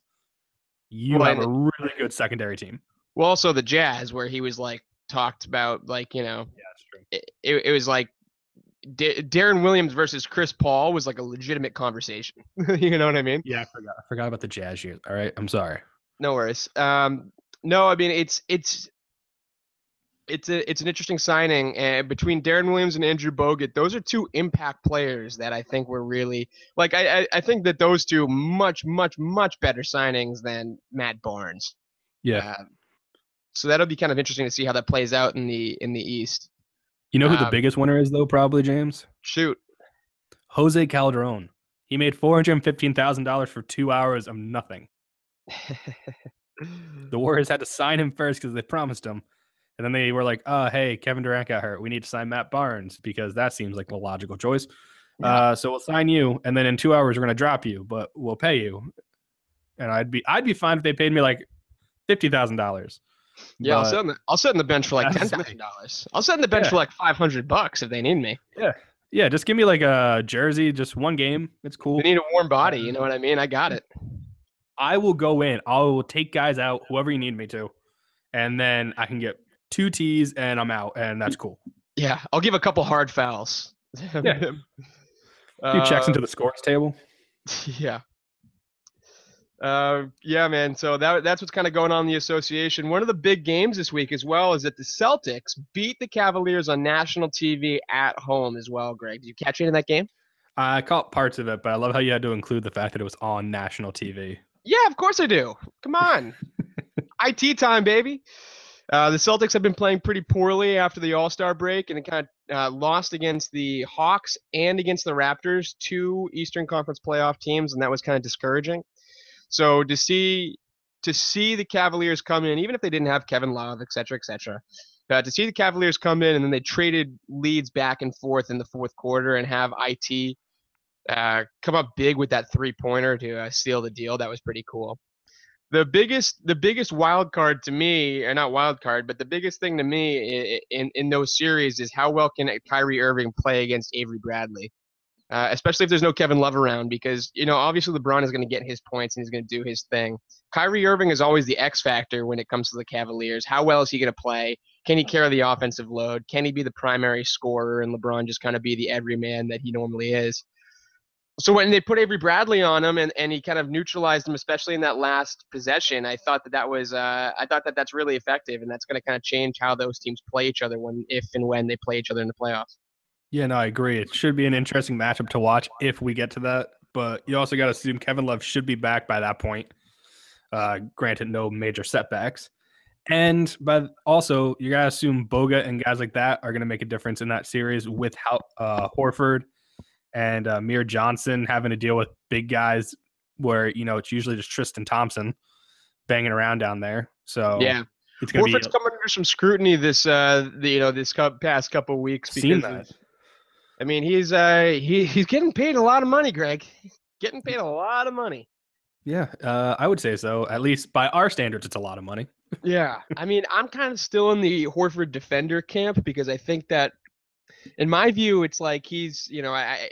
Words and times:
you 0.95 1.17
Well, 1.19 1.35
have 1.35 1.43
a 1.43 1.47
really 1.49 1.93
good 1.97 2.13
secondary 2.13 2.55
team. 2.57 2.79
Well, 3.15 3.27
also 3.29 3.53
the 3.53 3.61
Jazz, 3.61 4.11
where 4.13 4.27
he 4.27 4.41
was 4.41 4.57
like 4.59 4.83
talked 5.09 5.45
about, 5.45 5.87
like 5.87 6.13
you 6.15 6.23
know, 6.23 6.47
Yeah, 6.55 6.63
that's 6.71 6.83
true. 6.89 6.99
it, 7.11 7.31
it, 7.43 7.65
it 7.67 7.71
was 7.71 7.87
like 7.87 8.09
D- 8.95 9.21
Deron 9.23 9.63
Williams 9.63 9.93
versus 9.93 10.25
Chris 10.27 10.51
Paul 10.51 10.93
was 10.93 11.07
like 11.07 11.17
a 11.19 11.23
legitimate 11.23 11.73
conversation. 11.73 12.43
you 12.79 12.97
know 12.97 13.05
what 13.05 13.15
I 13.17 13.21
mean? 13.21 13.41
Yeah, 13.45 13.61
I 13.61 13.65
forgot. 13.65 13.95
I 13.97 14.01
forgot 14.07 14.27
about 14.27 14.41
the 14.41 14.47
Jazz 14.47 14.83
years. 14.83 14.99
All 15.09 15.15
right, 15.15 15.33
I'm 15.37 15.47
sorry. 15.47 15.79
No 16.19 16.33
worries. 16.33 16.69
Um, 16.75 17.31
no, 17.63 17.87
I 17.87 17.95
mean 17.95 18.11
it's 18.11 18.41
it's 18.47 18.89
it's 20.27 20.49
a 20.49 20.69
it's 20.69 20.81
an 20.81 20.87
interesting 20.87 21.17
signing 21.17 21.77
and 21.77 22.09
between 22.09 22.41
Deron 22.41 22.67
Williams 22.71 22.95
and 22.95 23.05
Andrew 23.05 23.31
Bogut. 23.31 23.73
Those 23.73 23.93
are 23.95 23.99
two 23.99 24.27
impact 24.33 24.83
players 24.83 25.37
that 25.37 25.53
I 25.53 25.61
think 25.61 25.87
were 25.87 26.03
really 26.03 26.49
like 26.77 26.93
I 26.93 27.19
I, 27.21 27.27
I 27.33 27.41
think 27.41 27.63
that 27.65 27.77
those 27.79 28.05
two 28.05 28.27
much 28.27 28.83
much 28.85 29.17
much 29.17 29.59
better 29.59 29.81
signings 29.81 30.41
than 30.41 30.77
Matt 30.91 31.21
Barnes. 31.21 31.75
Yeah, 32.23 32.55
Uh, 32.59 32.63
so 33.53 33.67
that'll 33.67 33.85
be 33.85 33.95
kind 33.95 34.11
of 34.11 34.17
interesting 34.17 34.47
to 34.47 34.51
see 34.51 34.65
how 34.65 34.73
that 34.73 34.87
plays 34.87 35.13
out 35.13 35.35
in 35.35 35.45
the 35.47 35.77
in 35.79 35.93
the 35.93 36.01
East. 36.01 36.49
you 37.11 37.19
know 37.19 37.29
who 37.29 37.37
the 37.37 37.45
um, 37.45 37.51
biggest 37.51 37.77
winner 37.77 37.99
is 37.99 38.09
though? 38.09 38.25
Probably 38.25 38.63
James 38.63 39.05
Shoot. 39.21 39.59
Jose 40.49 40.87
Calderon. 40.87 41.49
He 41.85 41.97
made 41.97 42.15
four 42.17 42.35
hundred 42.35 42.63
fifteen 42.63 42.93
thousand 42.95 43.25
dollars 43.25 43.49
for 43.51 43.61
two 43.61 43.91
hours 43.91 44.27
of 44.27 44.35
nothing. 44.35 44.87
The 47.11 47.19
Warriors 47.19 47.49
had 47.49 47.59
to 47.59 47.65
sign 47.65 47.99
him 47.99 48.11
first 48.13 48.41
because 48.41 48.53
they 48.55 48.61
promised 48.61 49.05
him. 49.05 49.23
And 49.77 49.83
then 49.85 49.91
they 49.91 50.11
were 50.11 50.23
like, 50.23 50.41
"Oh, 50.45 50.69
hey, 50.69 50.95
Kevin 50.97 51.21
Durant 51.23 51.47
got 51.49 51.61
hurt. 51.63 51.81
We 51.81 51.89
need 51.89 52.03
to 52.03 52.09
sign 52.09 52.29
Matt 52.29 52.49
Barnes 52.49 52.97
because 52.97 53.33
that 53.35 53.51
seems 53.53 53.75
like 53.75 53.87
the 53.89 53.97
logical 53.97 54.37
choice. 54.37 54.67
Yeah. 55.19 55.27
Uh, 55.27 55.55
so 55.55 55.69
we'll 55.71 55.79
sign 55.79 56.07
you, 56.07 56.39
and 56.45 56.55
then 56.55 56.65
in 56.65 56.77
two 56.77 56.93
hours 56.93 57.17
we're 57.17 57.23
gonna 57.23 57.33
drop 57.33 57.65
you, 57.65 57.83
but 57.83 58.11
we'll 58.15 58.35
pay 58.37 58.57
you. 58.59 58.91
And 59.77 59.91
I'd 59.91 60.11
be 60.11 60.23
I'd 60.27 60.45
be 60.45 60.53
fine 60.53 60.77
if 60.77 60.83
they 60.83 60.93
paid 60.93 61.11
me 61.11 61.21
like 61.21 61.45
fifty 62.07 62.29
thousand 62.29 62.55
dollars. 62.57 63.01
yeah, 63.59 63.77
I'll 63.77 63.85
sit 63.85 63.99
on 63.99 64.07
the 64.07 64.17
I'll 64.29 64.37
sit 64.37 64.51
on 64.51 64.57
the 64.57 64.63
bench 64.63 64.87
for 64.87 64.95
like 64.95 65.11
ten 65.13 65.27
thousand 65.27 65.57
dollars. 65.57 66.07
I'll 66.13 66.21
sit 66.21 66.33
on 66.33 66.41
the 66.41 66.47
bench 66.47 66.65
Yeah. 66.65 66.69
for 66.69 66.75
like 66.77 66.91
five 66.91 67.17
hundred 67.17 67.47
bucks 67.47 67.81
if 67.83 67.89
they 67.89 68.01
need 68.01 68.15
me. 68.15 68.39
Yeah, 68.57 68.71
yeah, 69.11 69.27
just 69.27 69.45
give 69.45 69.57
me 69.57 69.65
like 69.65 69.81
a 69.81 70.23
jersey, 70.25 70.71
just 70.71 70.95
one 70.95 71.17
game. 71.17 71.49
It's 71.65 71.75
cool. 71.75 71.97
They 71.97 72.03
need 72.03 72.17
a 72.17 72.21
warm 72.31 72.47
body. 72.47 72.79
You 72.79 72.93
know 72.93 73.01
what 73.01 73.11
I 73.11 73.17
mean? 73.17 73.39
I 73.39 73.47
got 73.47 73.73
it. 73.73 73.83
I 74.77 74.97
will 74.97 75.13
go 75.13 75.41
in. 75.41 75.59
I 75.67 75.79
will 75.79 76.03
take 76.03 76.31
guys 76.33 76.59
out, 76.59 76.83
whoever 76.89 77.11
you 77.11 77.17
need 77.17 77.35
me 77.37 77.47
to, 77.47 77.71
and 78.33 78.57
then 78.59 78.93
I 78.97 79.05
can 79.05 79.19
get 79.19 79.39
two 79.71 79.89
tees 79.89 80.33
and 80.33 80.59
I'm 80.59 80.71
out, 80.71 80.93
and 80.95 81.21
that's 81.21 81.35
cool. 81.35 81.59
Yeah, 81.95 82.19
I'll 82.33 82.41
give 82.41 82.53
a 82.53 82.59
couple 82.59 82.83
hard 82.83 83.09
fouls. 83.09 83.73
Yeah. 84.13 84.21
Do 85.63 85.79
checks 85.85 86.07
Uh, 86.07 86.09
into 86.09 86.19
the 86.21 86.27
scores 86.27 86.59
table. 86.61 86.95
yeah. 87.65 88.01
Uh, 89.61 90.07
yeah, 90.21 90.47
man. 90.49 90.75
So 90.75 90.97
that 90.97 91.23
that's 91.23 91.41
what's 91.41 91.51
kind 91.51 91.65
of 91.65 91.73
going 91.73 91.91
on 91.91 92.01
in 92.01 92.07
the 92.07 92.15
association. 92.17 92.89
One 92.89 93.01
of 93.01 93.07
the 93.07 93.13
big 93.13 93.45
games 93.45 93.77
this 93.77 93.93
week 93.93 94.11
as 94.11 94.25
well 94.25 94.53
is 94.53 94.63
that 94.63 94.75
the 94.75 94.83
Celtics 94.83 95.57
beat 95.73 95.97
the 95.99 96.07
Cavaliers 96.07 96.67
on 96.67 96.83
national 96.83 97.29
TV 97.31 97.79
at 97.89 98.19
home 98.19 98.57
as 98.57 98.69
well. 98.69 98.93
Greg, 98.93 99.21
did 99.21 99.27
you 99.27 99.33
catch 99.35 99.61
any 99.61 99.69
of 99.69 99.73
that 99.73 99.87
game? 99.87 100.07
I 100.57 100.81
caught 100.81 101.11
parts 101.11 101.39
of 101.39 101.47
it, 101.47 101.63
but 101.63 101.71
I 101.71 101.75
love 101.75 101.93
how 101.93 101.99
you 101.99 102.11
had 102.11 102.21
to 102.23 102.31
include 102.33 102.63
the 102.63 102.71
fact 102.71 102.93
that 102.93 103.01
it 103.01 103.05
was 103.05 103.15
on 103.21 103.49
national 103.49 103.91
TV. 103.93 104.37
Yeah, 104.65 104.85
of 104.87 104.97
course 104.97 105.19
I 105.21 105.25
do. 105.25 105.53
Come 105.83 105.95
on, 105.95 106.33
IT 107.25 107.57
time, 107.57 107.83
baby. 107.85 108.23
Uh, 108.91 109.09
the 109.09 109.17
Celtics 109.17 109.53
have 109.53 109.63
been 109.63 109.73
playing 109.73 109.99
pretty 109.99 110.21
poorly 110.21 110.77
after 110.77 110.99
the 110.99 111.13
All 111.13 111.29
Star 111.29 111.53
break, 111.53 111.89
and 111.89 111.97
it 111.97 112.05
kind 112.05 112.27
of 112.49 112.55
uh, 112.55 112.69
lost 112.75 113.13
against 113.13 113.51
the 113.51 113.81
Hawks 113.83 114.37
and 114.53 114.79
against 114.79 115.05
the 115.05 115.11
Raptors, 115.11 115.73
two 115.79 116.29
Eastern 116.33 116.67
Conference 116.67 116.99
playoff 116.99 117.39
teams, 117.39 117.73
and 117.73 117.81
that 117.81 117.89
was 117.89 118.01
kind 118.01 118.15
of 118.15 118.21
discouraging. 118.21 118.83
So 119.49 119.83
to 119.83 119.97
see 119.97 120.57
to 121.03 121.13
see 121.13 121.55
the 121.55 121.65
Cavaliers 121.65 122.21
come 122.21 122.45
in, 122.45 122.59
even 122.59 122.75
if 122.75 122.81
they 122.81 122.89
didn't 122.89 123.07
have 123.07 123.27
Kevin 123.27 123.51
Love, 123.51 123.79
et 123.81 123.91
cetera, 123.91 124.17
et 124.17 124.25
cetera, 124.25 124.59
uh, 125.09 125.21
to 125.21 125.31
see 125.31 125.45
the 125.45 125.51
Cavaliers 125.51 125.97
come 125.97 126.23
in 126.23 126.35
and 126.35 126.43
then 126.43 126.51
they 126.51 126.59
traded 126.59 127.17
leads 127.29 127.69
back 127.69 128.01
and 128.01 128.15
forth 128.17 128.49
in 128.49 128.57
the 128.57 128.65
fourth 128.65 128.95
quarter 128.95 129.35
and 129.35 129.47
have 129.47 129.71
IT 129.79 130.35
uh, 131.09 131.43
come 131.61 131.75
up 131.75 131.89
big 131.95 132.17
with 132.17 132.31
that 132.31 132.51
three 132.51 132.73
pointer 132.81 133.17
to 133.17 133.37
uh, 133.37 133.49
seal 133.49 133.81
the 133.81 133.91
deal. 133.91 134.17
That 134.17 134.29
was 134.29 134.41
pretty 134.41 134.63
cool. 134.69 134.97
The 135.71 135.83
biggest, 135.83 136.45
the 136.45 136.55
biggest 136.55 136.91
wild 136.91 137.31
card 137.31 137.63
to 137.63 137.71
me, 137.71 138.23
or 138.23 138.33
not 138.33 138.51
wild 138.51 138.81
card, 138.81 139.07
but 139.07 139.17
the 139.17 139.25
biggest 139.25 139.59
thing 139.59 139.77
to 139.77 139.83
me 139.83 140.61
in 140.69 140.91
in 140.93 141.09
those 141.09 141.35
series 141.35 141.79
is 141.79 141.91
how 141.93 142.11
well 142.11 142.29
can 142.29 142.49
Kyrie 142.69 143.01
Irving 143.01 143.33
play 143.37 143.63
against 143.63 143.95
Avery 143.95 144.19
Bradley, 144.19 144.71
uh, 145.31 145.49
especially 145.51 145.85
if 145.85 145.89
there's 145.89 146.03
no 146.03 146.13
Kevin 146.13 146.39
Love 146.39 146.55
around, 146.55 146.89
because 146.89 147.31
you 147.33 147.45
know 147.47 147.57
obviously 147.57 147.97
LeBron 147.97 148.23
is 148.23 148.31
going 148.31 148.47
to 148.47 148.47
get 148.47 148.63
his 148.63 148.79
points 148.81 149.17
and 149.17 149.23
he's 149.23 149.31
going 149.31 149.45
to 149.45 149.57
do 149.57 149.63
his 149.67 149.83
thing. 149.89 150.17
Kyrie 150.53 150.85
Irving 150.85 151.09
is 151.09 151.19
always 151.19 151.45
the 151.47 151.57
X 151.57 151.81
factor 151.81 152.25
when 152.27 152.39
it 152.39 152.47
comes 152.47 152.69
to 152.69 152.77
the 152.77 152.85
Cavaliers. 152.85 153.45
How 153.45 153.63
well 153.63 153.81
is 153.81 153.89
he 153.89 153.99
going 153.99 154.13
to 154.13 154.21
play? 154.21 154.57
Can 154.85 154.99
he 154.99 155.03
carry 155.03 155.29
the 155.29 155.39
offensive 155.41 155.89
load? 155.89 156.27
Can 156.29 156.45
he 156.45 156.51
be 156.51 156.63
the 156.63 156.71
primary 156.71 157.23
scorer 157.23 157.81
and 157.81 157.93
LeBron 157.93 158.27
just 158.27 158.39
kind 158.39 158.55
of 158.55 158.61
be 158.61 158.75
the 158.75 158.91
everyman 158.91 159.47
that 159.47 159.61
he 159.61 159.71
normally 159.71 160.13
is? 160.13 160.45
So 161.39 161.51
when 161.51 161.69
they 161.69 161.81
put 161.81 161.99
Avery 161.99 162.17
Bradley 162.17 162.61
on 162.61 162.83
him 162.83 162.97
and, 162.97 163.11
and 163.17 163.29
he 163.29 163.41
kind 163.41 163.59
of 163.59 163.69
neutralized 163.69 164.27
him, 164.27 164.35
especially 164.35 164.73
in 164.73 164.81
that 164.81 164.97
last 164.97 165.45
possession, 165.51 166.05
I 166.05 166.15
thought 166.15 166.45
that 166.45 166.51
that 166.51 166.69
was 166.69 166.93
uh, 166.93 167.31
I 167.37 167.45
thought 167.45 167.63
that 167.65 167.75
that's 167.75 167.93
really 167.93 168.15
effective 168.15 168.61
and 168.61 168.71
that's 168.71 168.85
going 168.85 168.95
to 168.95 169.01
kind 169.01 169.17
of 169.17 169.23
change 169.23 169.55
how 169.59 169.75
those 169.75 169.99
teams 169.99 170.21
play 170.31 170.47
each 170.47 170.61
other 170.61 170.79
when 170.79 171.05
if 171.09 171.25
and 171.33 171.45
when 171.45 171.67
they 171.67 171.75
play 171.83 171.97
each 171.97 172.09
other 172.09 172.21
in 172.21 172.27
the 172.27 172.33
playoffs. 172.33 172.77
Yeah, 173.31 173.47
no, 173.47 173.55
I 173.55 173.65
agree. 173.65 173.99
It 173.99 174.13
should 174.15 174.37
be 174.37 174.45
an 174.45 174.53
interesting 174.53 174.97
matchup 174.97 175.27
to 175.29 175.39
watch 175.39 175.67
if 175.81 176.01
we 176.01 176.13
get 176.13 176.31
to 176.31 176.39
that. 176.41 176.69
But 176.93 177.23
you 177.27 177.37
also 177.37 177.57
got 177.57 177.65
to 177.65 177.71
assume 177.71 177.99
Kevin 177.99 178.25
Love 178.25 178.41
should 178.41 178.65
be 178.65 178.75
back 178.75 179.05
by 179.05 179.19
that 179.19 179.39
point. 179.39 179.67
Uh, 180.53 180.79
granted, 180.95 181.27
no 181.27 181.49
major 181.49 181.83
setbacks. 181.83 182.49
And 183.09 183.55
but 183.59 183.93
also 184.05 184.55
you 184.59 184.69
gotta 184.69 184.87
assume 184.87 185.27
Bogut 185.27 185.67
and 185.67 185.83
guys 185.83 185.99
like 185.99 186.13
that 186.13 186.39
are 186.43 186.51
gonna 186.51 186.65
make 186.65 186.81
a 186.81 186.85
difference 186.85 187.21
in 187.21 187.27
that 187.27 187.45
series 187.45 187.87
with 187.87 188.15
how 188.15 188.39
uh, 188.57 188.87
Horford 188.97 189.41
and 190.15 190.47
uh, 190.47 190.59
Mir 190.61 190.83
Johnson 190.83 191.45
having 191.45 191.69
to 191.69 191.75
deal 191.75 191.95
with 191.95 192.07
big 192.29 192.49
guys 192.49 192.95
where 193.37 193.67
you 193.69 193.85
know 193.85 193.97
it's 193.97 194.11
usually 194.11 194.35
just 194.35 194.49
Tristan 194.49 194.85
Thompson 194.85 195.35
banging 196.07 196.31
around 196.31 196.59
down 196.59 196.79
there. 196.79 197.11
So 197.25 197.59
Yeah, 197.61 197.83
it's 198.21 198.31
gonna 198.31 198.45
Horford's 198.45 198.67
be 198.67 198.71
coming 198.71 198.93
under 198.93 199.07
some 199.07 199.25
scrutiny 199.25 199.75
this 199.75 200.05
uh 200.05 200.49
the, 200.57 200.69
you 200.69 200.79
know 200.79 200.91
this 200.91 201.13
past 201.41 201.69
couple 201.69 202.01
weeks 202.01 202.33
because 202.33 202.63
of- 202.63 202.91
I 203.79 203.83
mean 203.83 204.03
he's 204.03 204.31
uh 204.33 204.79
he 204.81 205.05
he's 205.05 205.25
getting 205.25 205.51
paid 205.51 205.75
a 205.75 205.81
lot 205.81 206.01
of 206.01 206.09
money, 206.09 206.31
Greg. 206.31 206.65
Getting 207.21 207.41
paid 207.41 207.55
a 207.55 207.63
lot 207.65 208.07
of 208.07 208.13
money. 208.13 208.49
Yeah, 209.05 209.27
uh, 209.41 209.75
I 209.79 209.87
would 209.87 210.01
say 210.01 210.17
so. 210.17 210.47
At 210.49 210.59
least 210.59 210.91
by 210.91 211.07
our 211.07 211.29
standards, 211.29 211.65
it's 211.65 211.77
a 211.77 211.79
lot 211.79 211.97
of 211.97 212.03
money. 212.03 212.27
Yeah, 212.63 212.97
I 213.17 213.25
mean, 213.25 213.43
I'm 213.49 213.67
kind 213.67 213.91
of 213.91 213.99
still 213.99 214.31
in 214.31 214.39
the 214.39 214.65
Horford 214.67 215.11
defender 215.11 215.61
camp 215.61 216.03
because 216.03 216.29
I 216.29 216.37
think 216.37 216.67
that, 216.67 216.93
in 217.77 217.89
my 217.89 218.11
view, 218.11 218.43
it's 218.43 218.59
like 218.59 218.85
he's, 218.85 219.27
you 219.29 219.41
know, 219.41 219.53
I, 219.53 219.89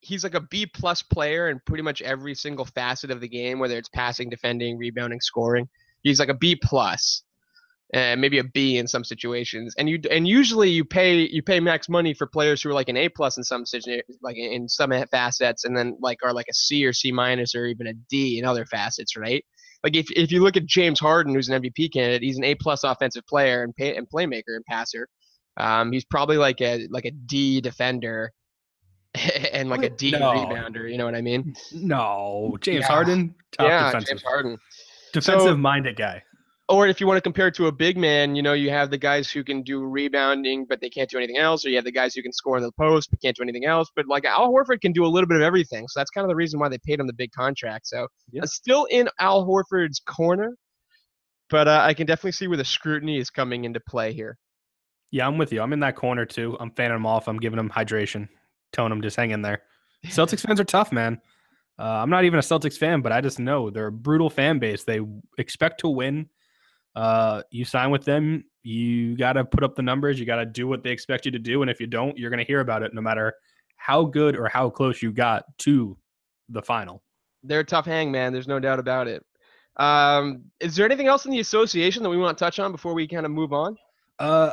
he's 0.00 0.24
like 0.24 0.34
a 0.34 0.40
B 0.40 0.66
plus 0.66 1.02
player 1.02 1.48
in 1.48 1.60
pretty 1.66 1.82
much 1.82 2.02
every 2.02 2.34
single 2.34 2.64
facet 2.64 3.10
of 3.10 3.20
the 3.20 3.28
game, 3.28 3.58
whether 3.58 3.76
it's 3.76 3.88
passing, 3.88 4.28
defending, 4.28 4.78
rebounding, 4.78 5.20
scoring. 5.20 5.68
He's 6.02 6.18
like 6.18 6.28
a 6.28 6.34
B 6.34 6.56
plus, 6.56 7.22
and 7.94 8.20
maybe 8.20 8.38
a 8.38 8.44
B 8.44 8.78
in 8.78 8.88
some 8.88 9.04
situations. 9.04 9.74
And 9.78 9.88
you 9.88 10.00
and 10.10 10.26
usually 10.26 10.70
you 10.70 10.84
pay 10.84 11.28
you 11.28 11.42
pay 11.42 11.60
max 11.60 11.88
money 11.88 12.14
for 12.14 12.26
players 12.26 12.62
who 12.62 12.70
are 12.70 12.74
like 12.74 12.88
an 12.88 12.96
A 12.96 13.08
plus 13.08 13.36
in 13.36 13.44
some 13.44 13.64
like 14.20 14.36
in 14.36 14.68
some 14.68 14.92
facets, 15.10 15.64
and 15.64 15.76
then 15.76 15.96
like 16.00 16.18
are 16.24 16.32
like 16.32 16.48
a 16.50 16.54
C 16.54 16.84
or 16.84 16.92
C 16.92 17.12
minus 17.12 17.54
or 17.54 17.66
even 17.66 17.86
a 17.86 17.94
D 18.10 18.38
in 18.38 18.44
other 18.44 18.66
facets, 18.66 19.16
right? 19.16 19.44
like 19.82 19.96
if, 19.96 20.10
if 20.12 20.30
you 20.30 20.42
look 20.42 20.56
at 20.56 20.66
James 20.66 21.00
Harden, 21.00 21.34
who's 21.34 21.48
an 21.48 21.60
MVP 21.60 21.92
candidate, 21.92 22.22
he's 22.22 22.38
an 22.38 22.44
A 22.44 22.54
plus 22.54 22.84
offensive 22.84 23.26
player 23.26 23.62
and 23.62 23.74
pay, 23.74 23.96
and 23.96 24.08
playmaker 24.08 24.54
and 24.54 24.64
passer. 24.64 25.08
Um, 25.56 25.92
he's 25.92 26.04
probably 26.04 26.36
like 26.38 26.60
a 26.60 26.86
like 26.90 27.04
a 27.04 27.10
D 27.10 27.60
defender 27.60 28.32
and 29.52 29.68
like 29.68 29.82
a 29.82 29.90
D 29.90 30.10
No. 30.12 30.32
rebounder. 30.32 30.90
You 30.90 30.96
know 30.98 31.04
what 31.04 31.14
I 31.14 31.20
mean? 31.20 31.54
No, 31.72 32.56
James 32.60 32.80
Yeah. 32.80 32.86
Harden, 32.86 33.34
top 33.52 33.68
yeah, 33.68 33.86
defensive, 33.86 34.08
James 34.08 34.22
Harden. 34.22 34.58
defensive 35.12 35.58
minded 35.58 35.96
guy. 35.96 36.22
Or 36.68 36.86
if 36.86 37.00
you 37.02 37.06
want 37.06 37.18
to 37.18 37.20
compare 37.20 37.48
it 37.48 37.54
to 37.56 37.66
a 37.66 37.72
big 37.72 37.98
man, 37.98 38.34
you 38.34 38.40
know, 38.40 38.54
you 38.54 38.70
have 38.70 38.88
the 38.88 38.96
guys 38.96 39.30
who 39.30 39.44
can 39.44 39.62
do 39.62 39.80
rebounding, 39.84 40.64
but 40.66 40.80
they 40.80 40.88
can't 40.88 41.10
do 41.10 41.18
anything 41.18 41.36
else, 41.36 41.66
or 41.66 41.68
you 41.68 41.76
have 41.76 41.84
the 41.84 41.92
guys 41.92 42.14
who 42.14 42.22
can 42.22 42.32
score 42.32 42.56
in 42.56 42.62
the 42.62 42.72
post 42.72 43.10
but 43.10 43.20
can't 43.20 43.36
do 43.36 43.42
anything 43.42 43.66
else. 43.66 43.90
But 43.94 44.06
like 44.06 44.24
Al 44.24 44.50
Horford 44.50 44.80
can 44.80 44.92
do 44.92 45.04
a 45.04 45.08
little 45.08 45.26
bit 45.26 45.36
of 45.36 45.42
everything, 45.42 45.86
so 45.88 46.00
that's 46.00 46.08
kind 46.10 46.24
of 46.24 46.28
the 46.30 46.36
reason 46.36 46.58
why 46.58 46.70
they 46.70 46.78
paid 46.78 46.98
him 46.98 47.06
the 47.06 47.12
big 47.12 47.32
contract. 47.32 47.88
So 47.88 48.06
Yeah. 48.30 48.42
Still 48.46 48.86
in 48.86 49.10
Al 49.20 49.44
Horford's 49.46 50.00
corner, 50.00 50.56
but 51.50 51.68
uh, 51.68 51.80
I 51.82 51.92
can 51.92 52.06
definitely 52.06 52.32
see 52.32 52.46
where 52.46 52.56
the 52.56 52.64
scrutiny 52.64 53.18
is 53.18 53.28
coming 53.28 53.64
into 53.64 53.80
play 53.80 54.14
here. 54.14 54.38
Yeah, 55.12 55.26
I'm 55.26 55.38
with 55.38 55.52
you. 55.52 55.60
I'm 55.60 55.72
in 55.72 55.80
that 55.80 55.94
corner 55.94 56.24
too. 56.24 56.56
I'm 56.58 56.72
fanning 56.72 56.96
them 56.96 57.06
off. 57.06 57.28
I'm 57.28 57.38
giving 57.38 57.58
them 57.58 57.70
hydration, 57.70 58.28
telling 58.72 58.90
them, 58.90 59.02
just 59.02 59.14
hang 59.14 59.30
in 59.30 59.42
there. 59.42 59.62
Celtics 60.06 60.40
fans 60.44 60.58
are 60.58 60.64
tough, 60.64 60.90
man. 60.90 61.20
Uh, 61.78 61.84
I'm 61.84 62.10
not 62.10 62.24
even 62.24 62.38
a 62.38 62.42
Celtics 62.42 62.76
fan, 62.76 63.02
but 63.02 63.12
I 63.12 63.20
just 63.20 63.38
know 63.38 63.70
they're 63.70 63.86
a 63.86 63.92
brutal 63.92 64.30
fan 64.30 64.58
base. 64.58 64.84
They 64.84 65.00
expect 65.38 65.80
to 65.80 65.88
win. 65.88 66.28
Uh, 66.96 67.42
you 67.50 67.64
sign 67.64 67.90
with 67.90 68.04
them, 68.04 68.44
you 68.62 69.16
got 69.16 69.34
to 69.34 69.44
put 69.44 69.64
up 69.64 69.76
the 69.76 69.82
numbers. 69.82 70.18
You 70.18 70.26
got 70.26 70.36
to 70.36 70.46
do 70.46 70.66
what 70.66 70.82
they 70.82 70.90
expect 70.90 71.24
you 71.24 71.32
to 71.32 71.38
do, 71.38 71.62
and 71.62 71.70
if 71.70 71.80
you 71.80 71.86
don't, 71.86 72.16
you're 72.18 72.30
going 72.30 72.38
to 72.38 72.44
hear 72.44 72.60
about 72.60 72.82
it, 72.82 72.94
no 72.94 73.00
matter 73.00 73.34
how 73.76 74.04
good 74.04 74.36
or 74.36 74.48
how 74.48 74.70
close 74.70 75.02
you 75.02 75.12
got 75.12 75.44
to 75.58 75.96
the 76.48 76.62
final. 76.62 77.02
They're 77.42 77.60
a 77.60 77.64
tough 77.64 77.86
hang, 77.86 78.12
man. 78.12 78.32
There's 78.32 78.46
no 78.46 78.60
doubt 78.60 78.78
about 78.78 79.08
it. 79.08 79.24
Um, 79.76 80.44
is 80.60 80.76
there 80.76 80.86
anything 80.86 81.08
else 81.08 81.24
in 81.24 81.32
the 81.32 81.40
association 81.40 82.02
that 82.02 82.10
we 82.10 82.16
want 82.16 82.36
to 82.38 82.44
touch 82.44 82.58
on 82.58 82.72
before 82.72 82.94
we 82.94 83.08
kind 83.08 83.26
of 83.26 83.32
move 83.32 83.52
on? 83.52 83.76
Uh, 84.18 84.52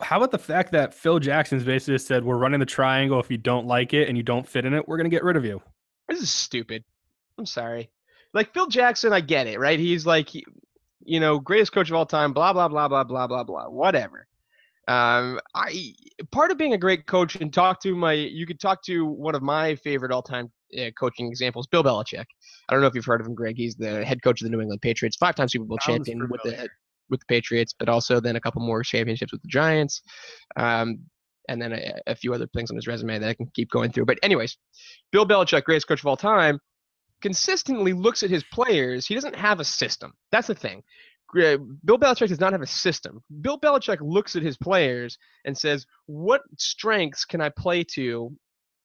how 0.00 0.18
about 0.18 0.30
the 0.30 0.38
fact 0.38 0.72
that 0.72 0.94
Phil 0.94 1.18
Jackson's 1.18 1.64
basically 1.64 1.98
said, 1.98 2.24
"We're 2.24 2.38
running 2.38 2.60
the 2.60 2.66
triangle. 2.66 3.20
If 3.20 3.30
you 3.30 3.38
don't 3.38 3.66
like 3.66 3.94
it 3.94 4.08
and 4.08 4.16
you 4.16 4.22
don't 4.22 4.46
fit 4.46 4.64
in 4.64 4.74
it, 4.74 4.86
we're 4.86 4.96
going 4.96 5.10
to 5.10 5.14
get 5.14 5.24
rid 5.24 5.36
of 5.36 5.44
you." 5.44 5.62
This 6.08 6.20
is 6.20 6.30
stupid. 6.30 6.84
I'm 7.38 7.46
sorry. 7.46 7.90
Like 8.34 8.52
Phil 8.52 8.66
Jackson, 8.66 9.12
I 9.12 9.20
get 9.20 9.46
it, 9.46 9.58
right? 9.58 9.78
He's 9.78 10.06
like, 10.06 10.34
you 10.34 11.20
know, 11.20 11.38
greatest 11.38 11.72
coach 11.72 11.90
of 11.90 11.96
all 11.96 12.06
time. 12.06 12.32
Blah 12.32 12.52
blah 12.52 12.68
blah 12.68 12.88
blah 12.88 13.04
blah 13.04 13.26
blah 13.26 13.44
blah. 13.44 13.68
Whatever. 13.68 14.26
Um, 14.88 15.40
I 15.54 15.94
part 16.30 16.50
of 16.50 16.58
being 16.58 16.74
a 16.74 16.78
great 16.78 17.06
coach 17.06 17.36
and 17.36 17.52
talk 17.52 17.80
to 17.82 17.96
my. 17.96 18.12
You 18.12 18.46
could 18.46 18.60
talk 18.60 18.82
to 18.84 19.04
one 19.04 19.34
of 19.34 19.42
my 19.42 19.74
favorite 19.76 20.12
all-time 20.12 20.52
uh, 20.78 20.90
coaching 20.98 21.26
examples, 21.26 21.66
Bill 21.66 21.82
Belichick. 21.82 22.24
I 22.68 22.72
don't 22.72 22.82
know 22.82 22.86
if 22.86 22.94
you've 22.94 23.04
heard 23.04 23.20
of 23.20 23.26
him, 23.26 23.34
Greg. 23.34 23.56
He's 23.56 23.74
the 23.74 24.04
head 24.04 24.22
coach 24.22 24.40
of 24.40 24.44
the 24.44 24.50
New 24.50 24.60
England 24.60 24.82
Patriots, 24.82 25.16
five-time 25.16 25.48
Super 25.48 25.64
Bowl 25.64 25.78
Sounds 25.80 26.06
champion 26.06 26.28
with 26.28 26.40
the 26.42 26.50
familiar. 26.50 26.70
With 27.10 27.20
the 27.20 27.26
Patriots, 27.26 27.74
but 27.78 27.88
also 27.88 28.20
then 28.20 28.36
a 28.36 28.40
couple 28.40 28.62
more 28.62 28.82
championships 28.82 29.32
with 29.32 29.42
the 29.42 29.48
Giants. 29.48 30.02
Um, 30.56 31.00
and 31.48 31.62
then 31.62 31.72
a, 31.72 31.94
a 32.08 32.16
few 32.16 32.34
other 32.34 32.48
things 32.48 32.70
on 32.70 32.76
his 32.76 32.86
resume 32.86 33.18
that 33.18 33.28
I 33.28 33.34
can 33.34 33.46
keep 33.54 33.70
going 33.70 33.92
through. 33.92 34.06
But 34.06 34.18
anyways, 34.22 34.56
Bill 35.12 35.26
Belichick, 35.26 35.64
greatest 35.64 35.86
coach 35.86 36.00
of 36.00 36.06
all 36.06 36.16
time, 36.16 36.58
consistently 37.22 37.92
looks 37.92 38.22
at 38.22 38.30
his 38.30 38.44
players. 38.52 39.06
He 39.06 39.14
doesn't 39.14 39.36
have 39.36 39.60
a 39.60 39.64
system. 39.64 40.12
That's 40.32 40.48
the 40.48 40.54
thing. 40.54 40.82
Bill 41.34 41.98
Belichick 41.98 42.28
does 42.28 42.40
not 42.40 42.52
have 42.52 42.62
a 42.62 42.66
system. 42.66 43.22
Bill 43.40 43.58
Belichick 43.58 43.98
looks 44.00 44.36
at 44.36 44.42
his 44.42 44.56
players 44.56 45.18
and 45.44 45.56
says, 45.56 45.84
"What 46.06 46.42
strengths 46.56 47.24
can 47.24 47.40
I 47.40 47.48
play 47.48 47.84
to 47.94 48.36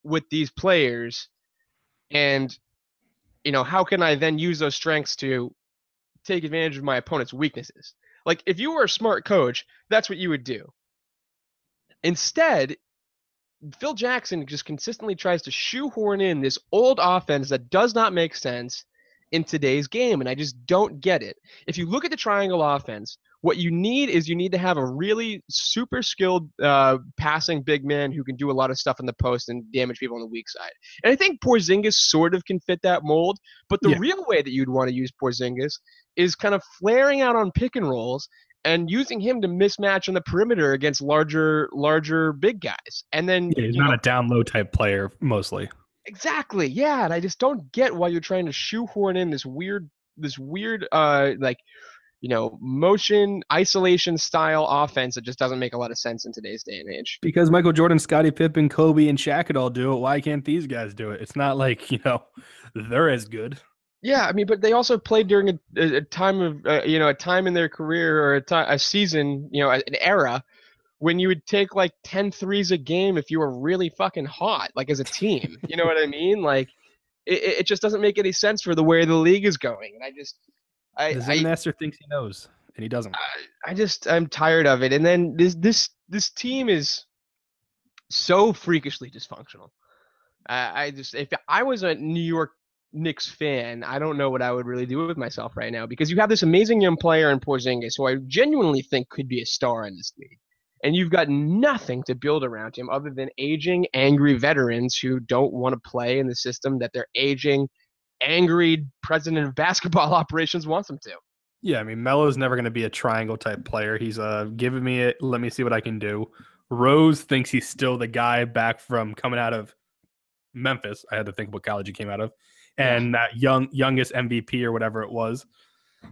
with 0.04 0.28
these 0.30 0.50
players?" 0.52 1.30
And 2.10 2.58
you 3.44 3.52
know, 3.52 3.64
how 3.64 3.84
can 3.84 4.02
I 4.02 4.16
then 4.16 4.38
use 4.40 4.60
those 4.60 4.76
strengths 4.76 5.16
to 5.18 5.54
take 6.26 6.44
advantage 6.44 6.78
of 6.78 6.84
my 6.84 6.98
opponent's 6.98 7.34
weaknesses? 7.34 7.94
Like 8.26 8.44
if 8.46 8.60
you 8.60 8.74
were 8.74 8.84
a 8.84 8.90
smart 8.90 9.26
coach, 9.26 9.66
that's 9.90 10.10
what 10.10 10.18
you 10.18 10.30
would 10.30 10.44
do. 10.44 10.72
Instead, 12.04 12.78
Phil 13.80 13.94
Jackson 13.94 14.46
just 14.48 14.66
consistently 14.66 15.16
tries 15.16 15.44
to 15.44 15.52
shoehorn 15.52 16.22
in 16.22 16.42
this 16.42 16.58
old 16.72 17.00
offense 17.02 17.50
that 17.50 17.70
does 17.70 17.94
not 17.94 18.14
make 18.14 18.36
sense 18.36 18.86
in 19.32 19.44
today's 19.44 19.88
game, 19.88 20.20
and 20.20 20.30
I 20.30 20.36
just 20.36 20.56
don't 20.65 21.00
get 21.02 21.24
it. 21.24 21.38
If 21.67 21.78
you 21.78 21.86
look 21.88 22.04
at 22.06 22.12
the 22.12 22.17
triangle 22.17 22.62
offense, 22.63 23.17
what 23.41 23.58
you 23.58 23.72
need 23.72 24.10
is 24.10 24.28
you 24.30 24.36
need 24.36 24.52
to 24.52 24.58
have 24.58 24.78
a 24.78 24.86
really 24.86 25.44
super 25.50 26.04
skilled 26.04 26.50
uh, 26.62 27.00
passing 27.17 27.63
big 27.63 27.84
man 27.84 28.12
who 28.12 28.24
can 28.24 28.36
do 28.36 28.52
a 28.52 28.54
lot 28.54 28.70
of 28.70 28.78
stuff 28.78 29.00
in 29.00 29.06
the 29.06 29.13
post 29.13 29.50
and 29.50 29.63
damage 29.74 29.98
people 30.00 30.15
on 30.15 30.22
the 30.22 30.28
weak 30.28 30.48
side. 30.48 30.72
And 31.04 31.12
I 31.12 31.15
think 31.15 31.41
Porzingis 31.41 31.94
sort 31.96 32.36
of 32.36 32.46
can 32.46 32.60
fit 32.60 32.82
that 32.84 33.04
mold, 33.04 33.39
but 33.70 33.80
the 33.82 33.89
Yeah. 33.91 33.98
real 34.00 34.24
way 34.28 34.41
that 34.41 34.52
you'd 34.52 34.70
want 34.70 34.89
to 34.89 34.96
use 34.96 35.12
Porzingis 35.22 35.80
is 36.15 36.36
kind 36.36 36.54
of 36.54 36.62
flaring 36.80 37.22
out 37.22 37.36
on 37.36 37.52
pick 37.52 37.76
and 37.76 37.89
rolls 37.89 38.28
and 38.63 38.91
using 38.91 39.20
him 39.20 39.41
to 39.41 39.48
mismatch 39.48 40.08
on 40.08 40.13
the 40.13 40.22
perimeter 40.22 40.74
against 40.74 41.02
larger 41.02 41.67
larger 41.74 42.34
big 42.34 42.60
guys. 42.62 43.06
And 43.12 43.28
then 43.28 43.52
Yeah, 43.58 43.65
he's 43.65 43.76
you 43.76 43.82
know, 43.82 43.88
not 43.88 43.96
a 43.96 44.02
down 44.04 44.28
low 44.28 44.44
type 44.44 44.72
player 44.72 45.10
mostly. 45.20 45.67
Exactly. 46.06 46.68
Yeah, 46.68 47.06
and 47.06 47.14
I 47.14 47.20
just 47.20 47.40
don't 47.40 47.72
get 47.72 47.96
why 47.96 48.08
you're 48.08 48.22
trying 48.22 48.48
to 48.48 48.52
shoehorn 48.52 49.18
in 49.18 49.30
this 49.30 49.46
weird 49.46 49.90
this 50.18 50.38
weird 50.38 50.88
uh 50.92 51.32
like 51.40 51.60
you 52.22 52.30
know, 52.30 52.58
motion 52.62 53.42
isolation 53.52 54.16
style 54.16 54.68
offense 54.70 55.16
that 55.16 55.24
just 55.24 55.40
doesn't 55.40 55.58
make 55.58 55.74
a 55.74 55.78
lot 55.78 55.90
of 55.90 55.98
sense 55.98 56.26
in 56.26 56.32
today's 56.32 56.64
day 56.64 56.80
and 56.80 56.88
age. 56.88 57.18
Because 57.22 57.50
Michael 57.50 57.74
Jordan, 57.74 57.98
Scottie 57.98 58.30
Pippen, 58.30 58.70
Kobe, 58.70 59.08
and 59.08 59.18
Shaq 59.18 59.48
could 59.48 59.58
all 59.58 59.72
do 59.72 59.92
it. 59.92 59.98
Why 59.98 60.22
can't 60.22 60.46
these 60.46 60.68
guys 60.68 60.94
do 60.94 61.10
it? 61.10 61.22
It's 61.22 61.36
not 61.36 61.58
like 61.58 61.92
you 61.92 62.00
know 62.06 62.24
they're 62.76 63.10
as 63.10 63.26
good. 63.26 63.60
Yeah, 64.04 64.26
I 64.26 64.32
mean, 64.32 64.48
but 64.48 64.62
they 64.62 64.74
also 64.74 64.98
played 64.98 65.28
during 65.28 65.50
a, 65.50 65.60
a, 65.78 66.02
time 66.02 66.42
of 66.42 66.66
uh, 66.66 66.84
you 66.86 67.00
know 67.00 67.10
a 67.10 67.14
time 67.14 67.48
in 67.48 67.54
their 67.54 67.70
career 67.70 68.24
or 68.24 68.36
a, 68.36 68.42
ti 68.42 68.56
a 68.56 68.78
season, 68.78 69.50
you 69.52 69.64
know, 69.64 69.72
an 69.72 69.82
era 70.00 70.44
when 71.02 71.18
you 71.18 71.28
would 71.30 71.44
take 71.48 71.74
like 71.74 71.94
10 72.04 72.32
threes 72.32 72.70
a 72.70 72.78
game 72.78 73.18
if 73.18 73.32
you 73.32 73.40
were 73.40 73.60
really 73.60 73.90
fucking 73.90 74.26
hot, 74.26 74.70
like 74.76 74.92
as 74.92 75.00
a 75.00 75.04
team. 75.04 75.58
You 75.68 75.76
know 75.76 75.86
what 75.86 75.98
I 75.98 76.06
mean? 76.06 76.44
Like 76.44 76.70
it, 77.26 77.60
it 77.60 77.66
just 77.66 77.82
doesn't 77.82 78.02
make 78.02 78.20
any 78.20 78.32
sense 78.32 78.62
for 78.62 78.76
the 78.76 78.84
way 78.84 79.04
the 79.04 79.16
league 79.16 79.46
is 79.46 79.58
going. 79.58 79.94
And 79.96 80.04
I 80.04 80.12
just 80.12 80.36
I, 80.96 81.14
The 81.14 81.20
I 81.20 81.24
Zen 81.24 81.44
master 81.44 81.72
thinks 81.72 81.98
he 81.98 82.06
knows, 82.08 82.50
and 82.76 82.84
he 82.84 82.90
doesn't. 82.90 83.16
I 83.66 83.74
just 83.74 84.08
I'm 84.08 84.28
tired 84.28 84.68
of 84.68 84.84
it. 84.84 84.94
And 84.94 85.04
then 85.04 85.36
this 85.36 85.56
this 85.56 85.90
this 86.08 86.30
team 86.30 86.70
is 86.70 87.06
so 88.12 88.54
freakishly 88.54 89.10
dysfunctional. 89.10 89.70
I, 90.48 90.84
I 90.84 90.92
just 90.92 91.16
if 91.16 91.30
I 91.48 91.64
was 91.64 91.82
a 91.82 91.96
New 91.96 92.22
York 92.22 92.52
Knicks 92.94 93.28
fan, 93.28 93.84
I 93.84 93.98
don't 93.98 94.18
know 94.18 94.30
what 94.30 94.44
I 94.44 94.52
would 94.52 94.68
really 94.68 94.86
do 94.86 95.08
with 95.08 95.18
myself 95.18 95.58
right 95.58 95.72
now 95.72 95.88
because 95.88 96.12
you 96.12 96.18
have 96.18 96.30
this 96.30 96.44
amazing 96.44 96.80
young 96.80 96.98
player 96.98 97.32
in 97.32 97.40
Porzingis 97.40 97.94
who 97.98 98.06
I 98.06 98.18
genuinely 98.28 98.84
think 98.84 99.10
could 99.10 99.28
be 99.28 99.42
a 99.42 99.46
star 99.48 99.88
in 99.88 99.96
this 99.96 100.14
league. 100.20 100.38
And 100.84 100.96
you've 100.96 101.12
got 101.12 101.30
nothing 101.30 102.04
to 102.04 102.15
build 102.15 102.44
around 102.44 102.76
him 102.76 102.89
other 102.89 103.12
than 103.12 103.30
aging, 103.38 103.86
angry 103.94 104.38
veterans 104.38 104.98
who 104.98 105.20
don't 105.20 105.54
want 105.54 105.74
to 105.74 105.89
play 105.89 106.20
in 106.20 106.28
the 106.28 106.36
system 106.36 106.80
that 106.80 106.91
their 106.94 107.06
aging, 107.15 107.67
angry 108.22 108.86
president 109.04 109.48
of 109.48 109.56
basketball 109.56 110.13
operations 110.13 110.65
wants 110.65 110.88
them 110.88 111.00
to. 111.04 111.12
Yeah, 111.63 111.80
I 111.80 111.84
mean 111.84 112.02
Melo's 112.02 112.38
never 112.38 112.56
going 112.56 112.65
to 112.65 112.72
be 112.72 112.86
a 112.86 112.89
triangle 112.89 113.38
type 113.38 113.63
player. 113.65 113.98
He's 113.98 114.17
uh 114.17 114.46
giving 114.56 114.84
me 114.84 115.02
it. 115.02 115.17
Let 115.22 115.41
me 115.41 115.50
see 115.50 115.63
what 115.63 115.74
I 115.74 115.82
can 115.82 116.00
do. 116.00 116.26
Rose 116.72 117.22
thinks 117.22 117.52
he's 117.52 117.67
still 117.67 117.98
the 117.98 118.08
guy 118.08 118.46
back 118.46 118.80
from 118.80 119.13
coming 119.13 119.39
out 119.39 119.54
of 119.54 119.76
Memphis. 120.54 121.06
I 121.12 121.17
had 121.17 121.28
to 121.28 121.32
think 121.32 121.54
what 121.54 121.63
college 121.63 121.88
he 121.88 121.94
came 121.94 122.10
out 122.10 122.20
of, 122.20 122.32
and 122.78 123.13
that 123.13 123.38
young 123.38 123.70
youngest 123.72 124.13
MVP 124.13 124.63
or 124.63 124.72
whatever 124.72 125.04
it 125.04 125.12
was. 125.12 125.46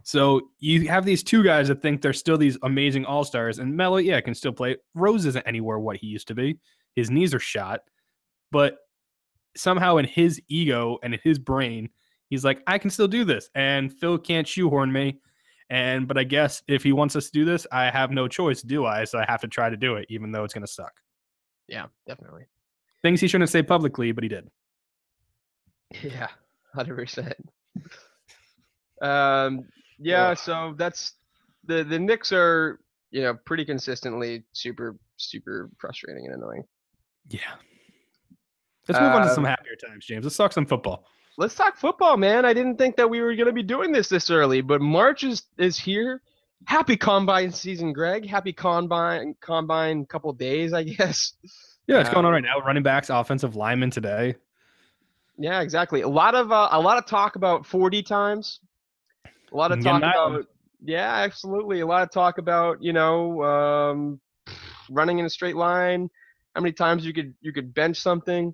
So 0.04 0.50
you 0.60 0.88
have 0.88 1.06
these 1.06 1.24
two 1.24 1.44
guys 1.44 1.68
that 1.68 1.82
think 1.82 2.02
they're 2.02 2.14
still 2.14 2.38
these 2.38 2.58
amazing 2.64 3.06
all 3.06 3.24
stars, 3.24 3.60
and 3.60 3.76
Melo, 3.76 3.98
yeah, 3.98 4.22
can 4.22 4.36
still 4.36 4.52
play. 4.52 4.78
Rose 4.94 5.26
isn't 5.26 5.48
anywhere 5.48 5.80
what 5.80 5.98
he 5.98 6.08
used 6.08 6.28
to 6.28 6.36
be. 6.36 6.58
His 6.96 7.10
knees 7.10 7.34
are 7.34 7.40
shot, 7.40 7.82
but 8.52 8.78
somehow 9.56 9.98
in 9.98 10.06
his 10.06 10.42
ego 10.48 10.98
and 11.04 11.14
in 11.14 11.20
his 11.24 11.40
brain, 11.40 11.90
he's 12.30 12.46
like, 12.46 12.62
I 12.68 12.78
can 12.78 12.90
still 12.90 13.08
do 13.08 13.26
this, 13.26 13.50
and 13.56 13.92
Phil 13.92 14.18
can't 14.18 14.48
shoehorn 14.48 14.92
me. 14.92 15.20
And 15.70 16.08
but 16.08 16.18
I 16.18 16.24
guess 16.24 16.64
if 16.68 16.84
he 16.84 16.94
wants 16.94 17.16
us 17.16 17.26
to 17.28 17.32
do 17.32 17.46
this, 17.46 17.68
I 17.72 17.92
have 17.92 18.12
no 18.12 18.28
choice, 18.28 18.62
do 18.62 18.86
I? 18.86 19.04
So 19.04 19.20
I 19.20 19.26
have 19.28 19.42
to 19.42 19.48
try 19.48 19.70
to 19.70 19.78
do 19.78 19.96
it, 19.96 20.08
even 20.10 20.32
though 20.32 20.44
it's 20.44 20.54
going 20.54 20.66
to 20.66 20.72
suck. 20.72 20.94
Yeah, 21.68 21.86
definitely. 22.08 22.46
Things 23.04 23.22
he 23.22 23.28
shouldn't 23.28 23.52
say 23.52 23.62
publicly, 23.62 24.12
but 24.12 24.24
he 24.24 24.30
did. 24.30 24.50
Yeah, 26.04 26.28
hundred 26.76 26.96
percent. 26.98 27.34
Um, 29.02 29.66
yeah, 29.98 30.30
Ugh. 30.30 30.38
so 30.38 30.76
that's 30.78 31.14
the 31.66 31.84
the 31.84 32.00
Knicks 32.00 32.32
are 32.32 32.80
you 33.12 33.22
know 33.22 33.34
pretty 33.46 33.66
consistently 33.66 34.44
super 34.54 34.98
super 35.18 35.70
frustrating 35.80 36.26
and 36.26 36.36
annoying. 36.36 36.64
Yeah. 37.30 37.40
Let's 38.88 39.00
move 39.00 39.12
on 39.12 39.22
to 39.22 39.28
Uh, 39.28 39.36
some 39.36 39.44
happier 39.44 39.76
times, 39.76 40.06
James. 40.06 40.26
Let's 40.26 40.36
talk 40.38 40.52
some 40.52 40.66
football. 40.66 41.06
Let's 41.38 41.54
talk 41.54 41.78
football, 41.78 42.18
man. 42.18 42.44
I 42.44 42.54
didn't 42.54 42.78
think 42.78 42.96
that 42.98 43.10
we 43.10 43.22
were 43.22 43.36
gonna 43.36 43.54
be 43.54 43.64
doing 43.64 43.92
this 43.92 44.10
this 44.10 44.30
early, 44.30 44.62
but 44.62 44.82
March 44.82 45.24
is 45.24 45.44
is 45.58 45.78
here. 45.78 46.22
Happy 46.66 46.98
combine 46.98 47.52
season, 47.52 47.94
Greg. 47.94 48.28
Happy 48.28 48.52
combine 48.52 49.36
combine 49.40 50.06
couple 50.06 50.34
days, 50.34 50.74
I 50.74 50.84
guess. 50.98 51.34
Yeah, 51.88 52.02
it's 52.02 52.10
going 52.10 52.26
on 52.26 52.28
um, 52.28 52.34
right 52.34 52.44
now. 52.44 52.60
Running 52.60 52.84
backs, 52.84 53.10
offensive 53.10 53.56
linemen 53.56 53.90
today. 53.90 54.36
Yeah, 55.38 55.62
exactly. 55.62 56.02
A 56.02 56.08
lot 56.08 56.36
of 56.36 56.52
uh, 56.52 56.68
a 56.72 56.80
lot 56.80 56.98
of 56.98 57.06
talk 57.06 57.36
about 57.36 57.66
40 57.66 58.04
times. 58.04 58.60
A 59.52 59.58
lot 59.58 59.72
of 59.72 59.80
talk 59.82 60.02
getting 60.02 60.02
that 60.02 60.18
one. 60.18 60.36
about 60.36 60.46
yeah, 60.84 61.14
absolutely. 61.16 61.82
A 61.82 61.86
lot 61.88 62.04
of 62.04 62.12
talk 62.12 62.38
about 62.38 62.82
you 62.82 62.94
know 62.94 63.44
um, 63.44 64.20
running 64.90 65.20
in 65.20 65.26
a 65.26 65.30
straight 65.30 65.56
line. 65.56 66.10
How 66.56 66.62
many 66.62 66.74
times 66.74 67.06
you 67.06 67.14
could 67.14 67.34
you 67.42 67.54
could 67.54 67.74
bench 67.74 67.98
something? 68.00 68.54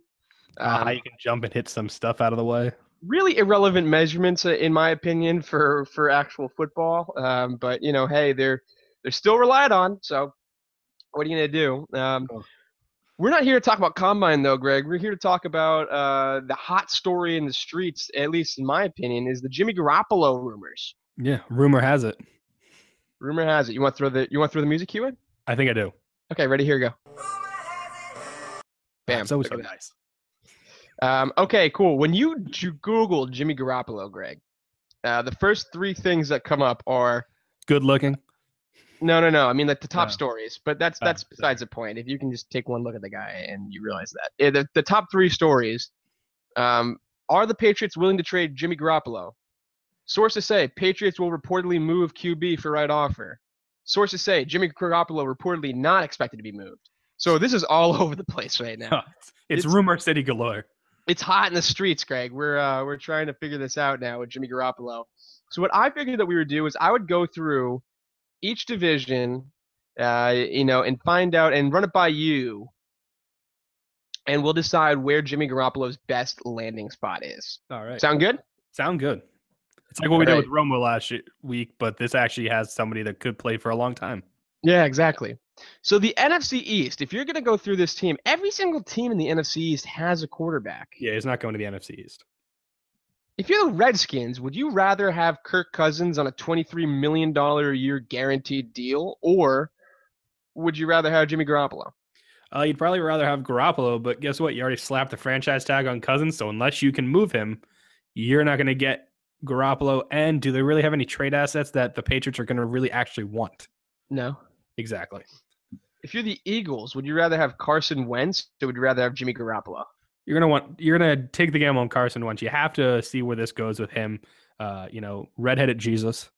Uh, 0.58 0.80
how 0.84 0.92
Um, 0.92 0.94
you 0.94 1.02
can 1.02 1.14
jump 1.20 1.44
and 1.44 1.54
hit 1.54 1.68
some 1.70 1.90
stuff 1.90 2.22
out 2.22 2.34
of 2.34 2.38
the 2.38 2.46
way. 2.46 2.72
really 3.06 3.38
irrelevant 3.38 3.88
measurements, 3.88 4.46
uh, 4.46 4.52
in 4.56 4.74
my 4.74 4.90
opinion, 4.90 5.42
for 5.42 5.86
for 5.94 6.10
actual 6.10 6.50
football. 6.50 7.14
Um, 7.18 7.58
but 7.58 7.82
you 7.84 7.94
know, 7.94 8.08
hey, 8.08 8.34
they're 8.34 8.62
they're 9.04 9.12
still 9.12 9.38
relied 9.38 9.72
on. 9.72 10.00
So 10.02 10.34
what 11.12 11.26
are 11.28 11.30
you 11.30 11.36
gonna 11.38 11.48
do? 11.48 11.88
Um, 11.98 12.28
Cool. 12.28 12.46
We're 13.18 13.30
not 13.30 13.44
here 13.44 13.56
to 13.56 13.62
talk 13.62 13.78
about 13.78 13.96
combine 13.96 14.44
though, 14.44 14.58
Greg. 14.58 14.86
We're 14.86 14.98
here 14.98 15.12
to 15.12 15.18
talk 15.18 15.46
about 15.46 15.90
uh, 15.90 16.42
the 16.46 16.56
hot 16.56 16.92
story 16.92 17.38
in 17.38 17.46
the 17.46 17.54
streets, 17.54 18.10
at 18.16 18.30
least 18.30 18.60
in 18.60 18.66
my 18.66 18.84
opinion, 18.84 19.28
is 19.28 19.42
the 19.42 19.50
Jimmy 19.50 19.74
Garoppolo 19.74 20.42
rumors. 20.42 20.96
Yeah, 21.18 21.40
rumor 21.50 21.80
has 21.80 22.04
it. 22.04 22.20
Rumor 23.22 23.46
has 23.46 23.70
it. 23.70 23.74
You 23.74 23.82
want 23.82 23.96
to 23.96 23.98
throw 23.98 24.10
the 24.10 24.28
you 24.30 24.40
want 24.40 24.52
to 24.52 24.54
throw 24.54 24.62
the 24.62 24.68
music 24.68 24.90
cue 24.90 25.06
in? 25.06 25.16
I 25.48 25.56
think 25.56 25.70
I 25.70 25.74
do. 25.74 25.94
Okay, 26.34 26.48
ready? 26.48 26.66
Here 26.66 26.76
we 26.76 26.82
go. 26.82 26.94
Bam. 29.08 29.22
It's 29.22 29.32
always 29.32 29.48
so 29.48 29.56
nice. 29.56 29.92
Um, 31.02 31.32
okay, 31.38 31.70
cool. 31.70 31.98
When 31.98 32.14
you 32.14 32.40
Google 32.82 33.28
Jimmy 33.28 33.56
Garoppolo, 33.56 34.12
Greg, 34.12 34.40
uh, 35.04 35.22
the 35.22 35.32
first 35.34 35.68
three 35.72 35.94
things 35.94 36.28
that 36.30 36.44
come 36.44 36.62
up 36.62 36.84
are 36.88 37.26
Good 37.68 37.84
looking. 37.84 38.18
No, 39.02 39.20
no, 39.22 39.30
no. 39.30 39.48
I 39.48 39.54
mean 39.54 39.68
like 39.68 39.82
the 39.82 39.88
top 39.88 40.08
Oh. 40.08 40.12
stories, 40.12 40.60
but 40.66 40.80
that's 40.80 41.00
Oh, 41.02 41.06
that's 41.06 41.22
sorry. 41.24 41.30
besides 41.32 41.60
the 41.62 41.68
point. 41.68 41.98
If 41.98 42.08
you 42.08 42.18
can 42.20 42.32
just 42.32 42.50
take 42.50 42.68
one 42.70 42.84
look 42.84 42.96
at 42.96 43.02
the 43.02 43.10
guy 43.10 43.46
and 43.50 43.72
you 43.74 43.82
realize 43.84 44.14
that 44.40 44.54
the 44.54 44.68
the 44.74 44.82
top 44.84 45.06
three 45.12 45.30
stories, 45.30 45.90
um, 46.56 46.98
are 47.30 47.46
the 47.46 47.56
Patriots 47.56 47.98
willing 47.98 48.18
to 48.18 48.24
trade 48.24 48.56
Jimmy 48.56 48.76
Garoppolo? 48.76 49.32
Sources 50.06 50.46
say 50.46 50.68
Patriots 50.76 51.20
will 51.20 51.32
reportedly 51.32 51.82
move 51.82 52.14
QB 52.14 52.60
for 52.60 52.72
right 52.72 52.90
offer. 52.90 53.40
Sources 53.86 54.22
say 54.24 54.46
Jimmy 54.46 54.70
Garoppolo 54.70 55.26
reportedly 55.26 55.74
not 55.74 56.04
expected 56.04 56.38
to 56.38 56.44
be 56.44 56.52
moved. 56.52 56.90
So 57.18 57.38
this 57.38 57.54
is 57.54 57.64
all 57.64 57.96
over 58.02 58.16
the 58.16 58.24
place 58.26 58.60
right 58.60 58.78
now. 58.78 59.04
it's, 59.22 59.32
It's- 59.50 59.66
rumor 59.74 59.98
city 59.98 60.22
galore. 60.24 60.66
it's 61.08 61.22
hot 61.22 61.48
in 61.48 61.54
the 61.54 61.62
streets, 61.62 62.04
Greg. 62.04 62.32
We're 62.32 62.58
uh, 62.58 62.84
we're 62.86 62.98
trying 62.98 63.28
to 63.28 63.34
figure 63.36 63.58
this 63.58 63.78
out 63.78 64.00
now 64.00 64.20
with 64.20 64.30
Jimmy 64.30 64.48
Garoppolo. 64.48 65.06
So 65.52 65.62
what 65.62 65.72
I 65.74 65.90
figured 65.90 66.20
that 66.20 66.26
we 66.26 66.36
would 66.36 66.48
do 66.50 66.66
is 66.66 66.76
I 66.82 66.92
would 66.92 67.08
go 67.08 67.26
through 67.26 67.82
each 68.42 68.66
division, 68.66 69.52
uh, 70.00 70.34
you 70.36 70.66
know, 70.66 70.84
and 70.84 71.02
find 71.04 71.36
out 71.36 71.54
and 71.54 71.72
run 71.72 71.84
it 71.84 71.94
by 71.94 72.08
you, 72.08 72.68
and 74.28 74.44
we'll 74.44 74.54
decide 74.54 74.98
where 74.98 75.22
Jimmy 75.22 75.48
Garoppolo's 75.48 75.98
best 76.08 76.46
landing 76.46 76.90
spot 76.90 77.24
is. 77.24 77.60
All 77.70 77.84
right. 77.84 78.00
Sound 78.02 78.20
good? 78.20 78.40
Sound 78.72 79.00
good. 79.00 79.22
It's 79.90 80.02
like 80.02 80.10
what 80.10 80.20
we 80.20 80.26
did 80.26 80.36
with 80.36 80.48
Romo 80.48 80.82
last 80.82 81.14
week, 81.42 81.74
but 81.80 81.98
this 81.98 82.16
actually 82.16 82.50
has 82.50 82.74
somebody 82.74 83.02
that 83.04 83.20
could 83.20 83.40
play 83.40 83.56
for 83.56 83.70
a 83.70 83.76
long 83.76 83.96
time. 83.96 84.24
Yeah, 84.62 84.84
exactly. 84.84 85.38
So 85.84 86.00
the 86.00 86.14
NFC 86.18 86.62
East, 86.64 87.02
if 87.02 87.14
you're 87.14 87.24
gonna 87.24 87.40
go 87.40 87.56
through 87.56 87.78
this 87.78 87.96
team, 87.96 88.18
every 88.26 88.52
single 88.52 88.84
team 88.84 89.12
in 89.12 89.18
the 89.18 89.28
NFC 89.28 89.58
East 89.58 89.86
has 89.86 90.22
a 90.24 90.28
quarterback. 90.28 90.90
Yeah, 91.00 91.14
he's 91.14 91.26
not 91.26 91.40
going 91.40 91.54
to 91.54 91.58
the 91.58 91.64
NFC 91.64 91.92
East. 91.92 92.26
If 93.38 93.50
you're 93.50 93.66
the 93.66 93.74
Redskins, 93.74 94.40
would 94.40 94.56
you 94.56 94.72
rather 94.72 95.12
have 95.12 95.44
Kirk 95.44 95.74
Cousins 95.74 96.18
on 96.18 96.28
a 96.28 96.32
$23 96.32 96.88
million 96.88 97.36
a 97.38 97.74
year 97.74 98.00
guaranteed 98.00 98.74
deal, 98.74 99.18
or 99.22 99.72
would 100.54 100.78
you 100.78 100.88
rather 100.88 101.12
have 101.12 101.28
Jimmy 101.28 101.46
Garoppolo? 101.46 101.92
Uh, 102.56 102.62
you'd 102.62 102.78
probably 102.78 103.02
rather 103.02 103.26
have 103.26 103.42
Garoppolo, 103.42 104.02
but 104.02 104.22
guess 104.22 104.40
what? 104.40 104.56
You 104.56 104.62
already 104.62 104.78
slapped 104.78 105.12
the 105.12 105.18
franchise 105.18 105.66
tag 105.66 105.86
on 105.86 106.00
Cousins, 106.00 106.38
so 106.38 106.50
unless 106.50 106.82
you 106.82 106.94
can 106.94 107.06
move 107.06 107.32
him, 107.32 107.62
you're 108.14 108.46
not 108.46 108.56
going 108.56 108.68
to 108.68 108.76
get 108.76 109.10
Garoppolo. 109.44 110.04
And 110.12 110.42
do 110.42 110.54
they 110.54 110.62
really 110.62 110.82
have 110.82 110.94
any 110.94 111.06
trade 111.06 111.34
assets 111.34 111.72
that 111.72 111.96
the 111.96 112.04
Patriots 112.04 112.40
are 112.40 112.46
going 112.46 112.58
to 112.58 112.66
really 112.66 112.92
actually 112.92 113.26
want? 113.26 113.68
No. 114.10 114.38
Exactly. 114.78 115.24
If 116.04 116.14
you're 116.14 116.24
the 116.24 116.40
Eagles, 116.46 116.96
would 116.96 117.06
you 117.06 117.16
rather 117.16 117.36
have 117.36 117.58
Carson 117.58 118.08
Wentz, 118.08 118.48
or 118.62 118.68
would 118.68 118.78
you 118.78 118.82
rather 118.82 119.02
have 119.02 119.14
Jimmy 119.14 119.34
Garoppolo? 119.34 119.84
You're 120.26 120.40
gonna 120.40 120.48
want 120.50 120.80
you're 120.80 120.98
gonna 120.98 121.28
take 121.28 121.52
the 121.52 121.60
gamble 121.60 121.82
on 121.82 121.90
Carson 121.90 122.26
Wentz. 122.26 122.42
You 122.42 122.50
have 122.50 122.74
to 122.74 123.02
see 123.02 123.22
where 123.22 123.36
this 123.36 123.52
goes 123.52 123.80
with 123.80 123.92
him. 123.92 124.20
Uh, 124.60 124.88
you 124.92 125.02
know, 125.02 125.28
redheaded 125.38 125.78
Jesus. 125.78 126.30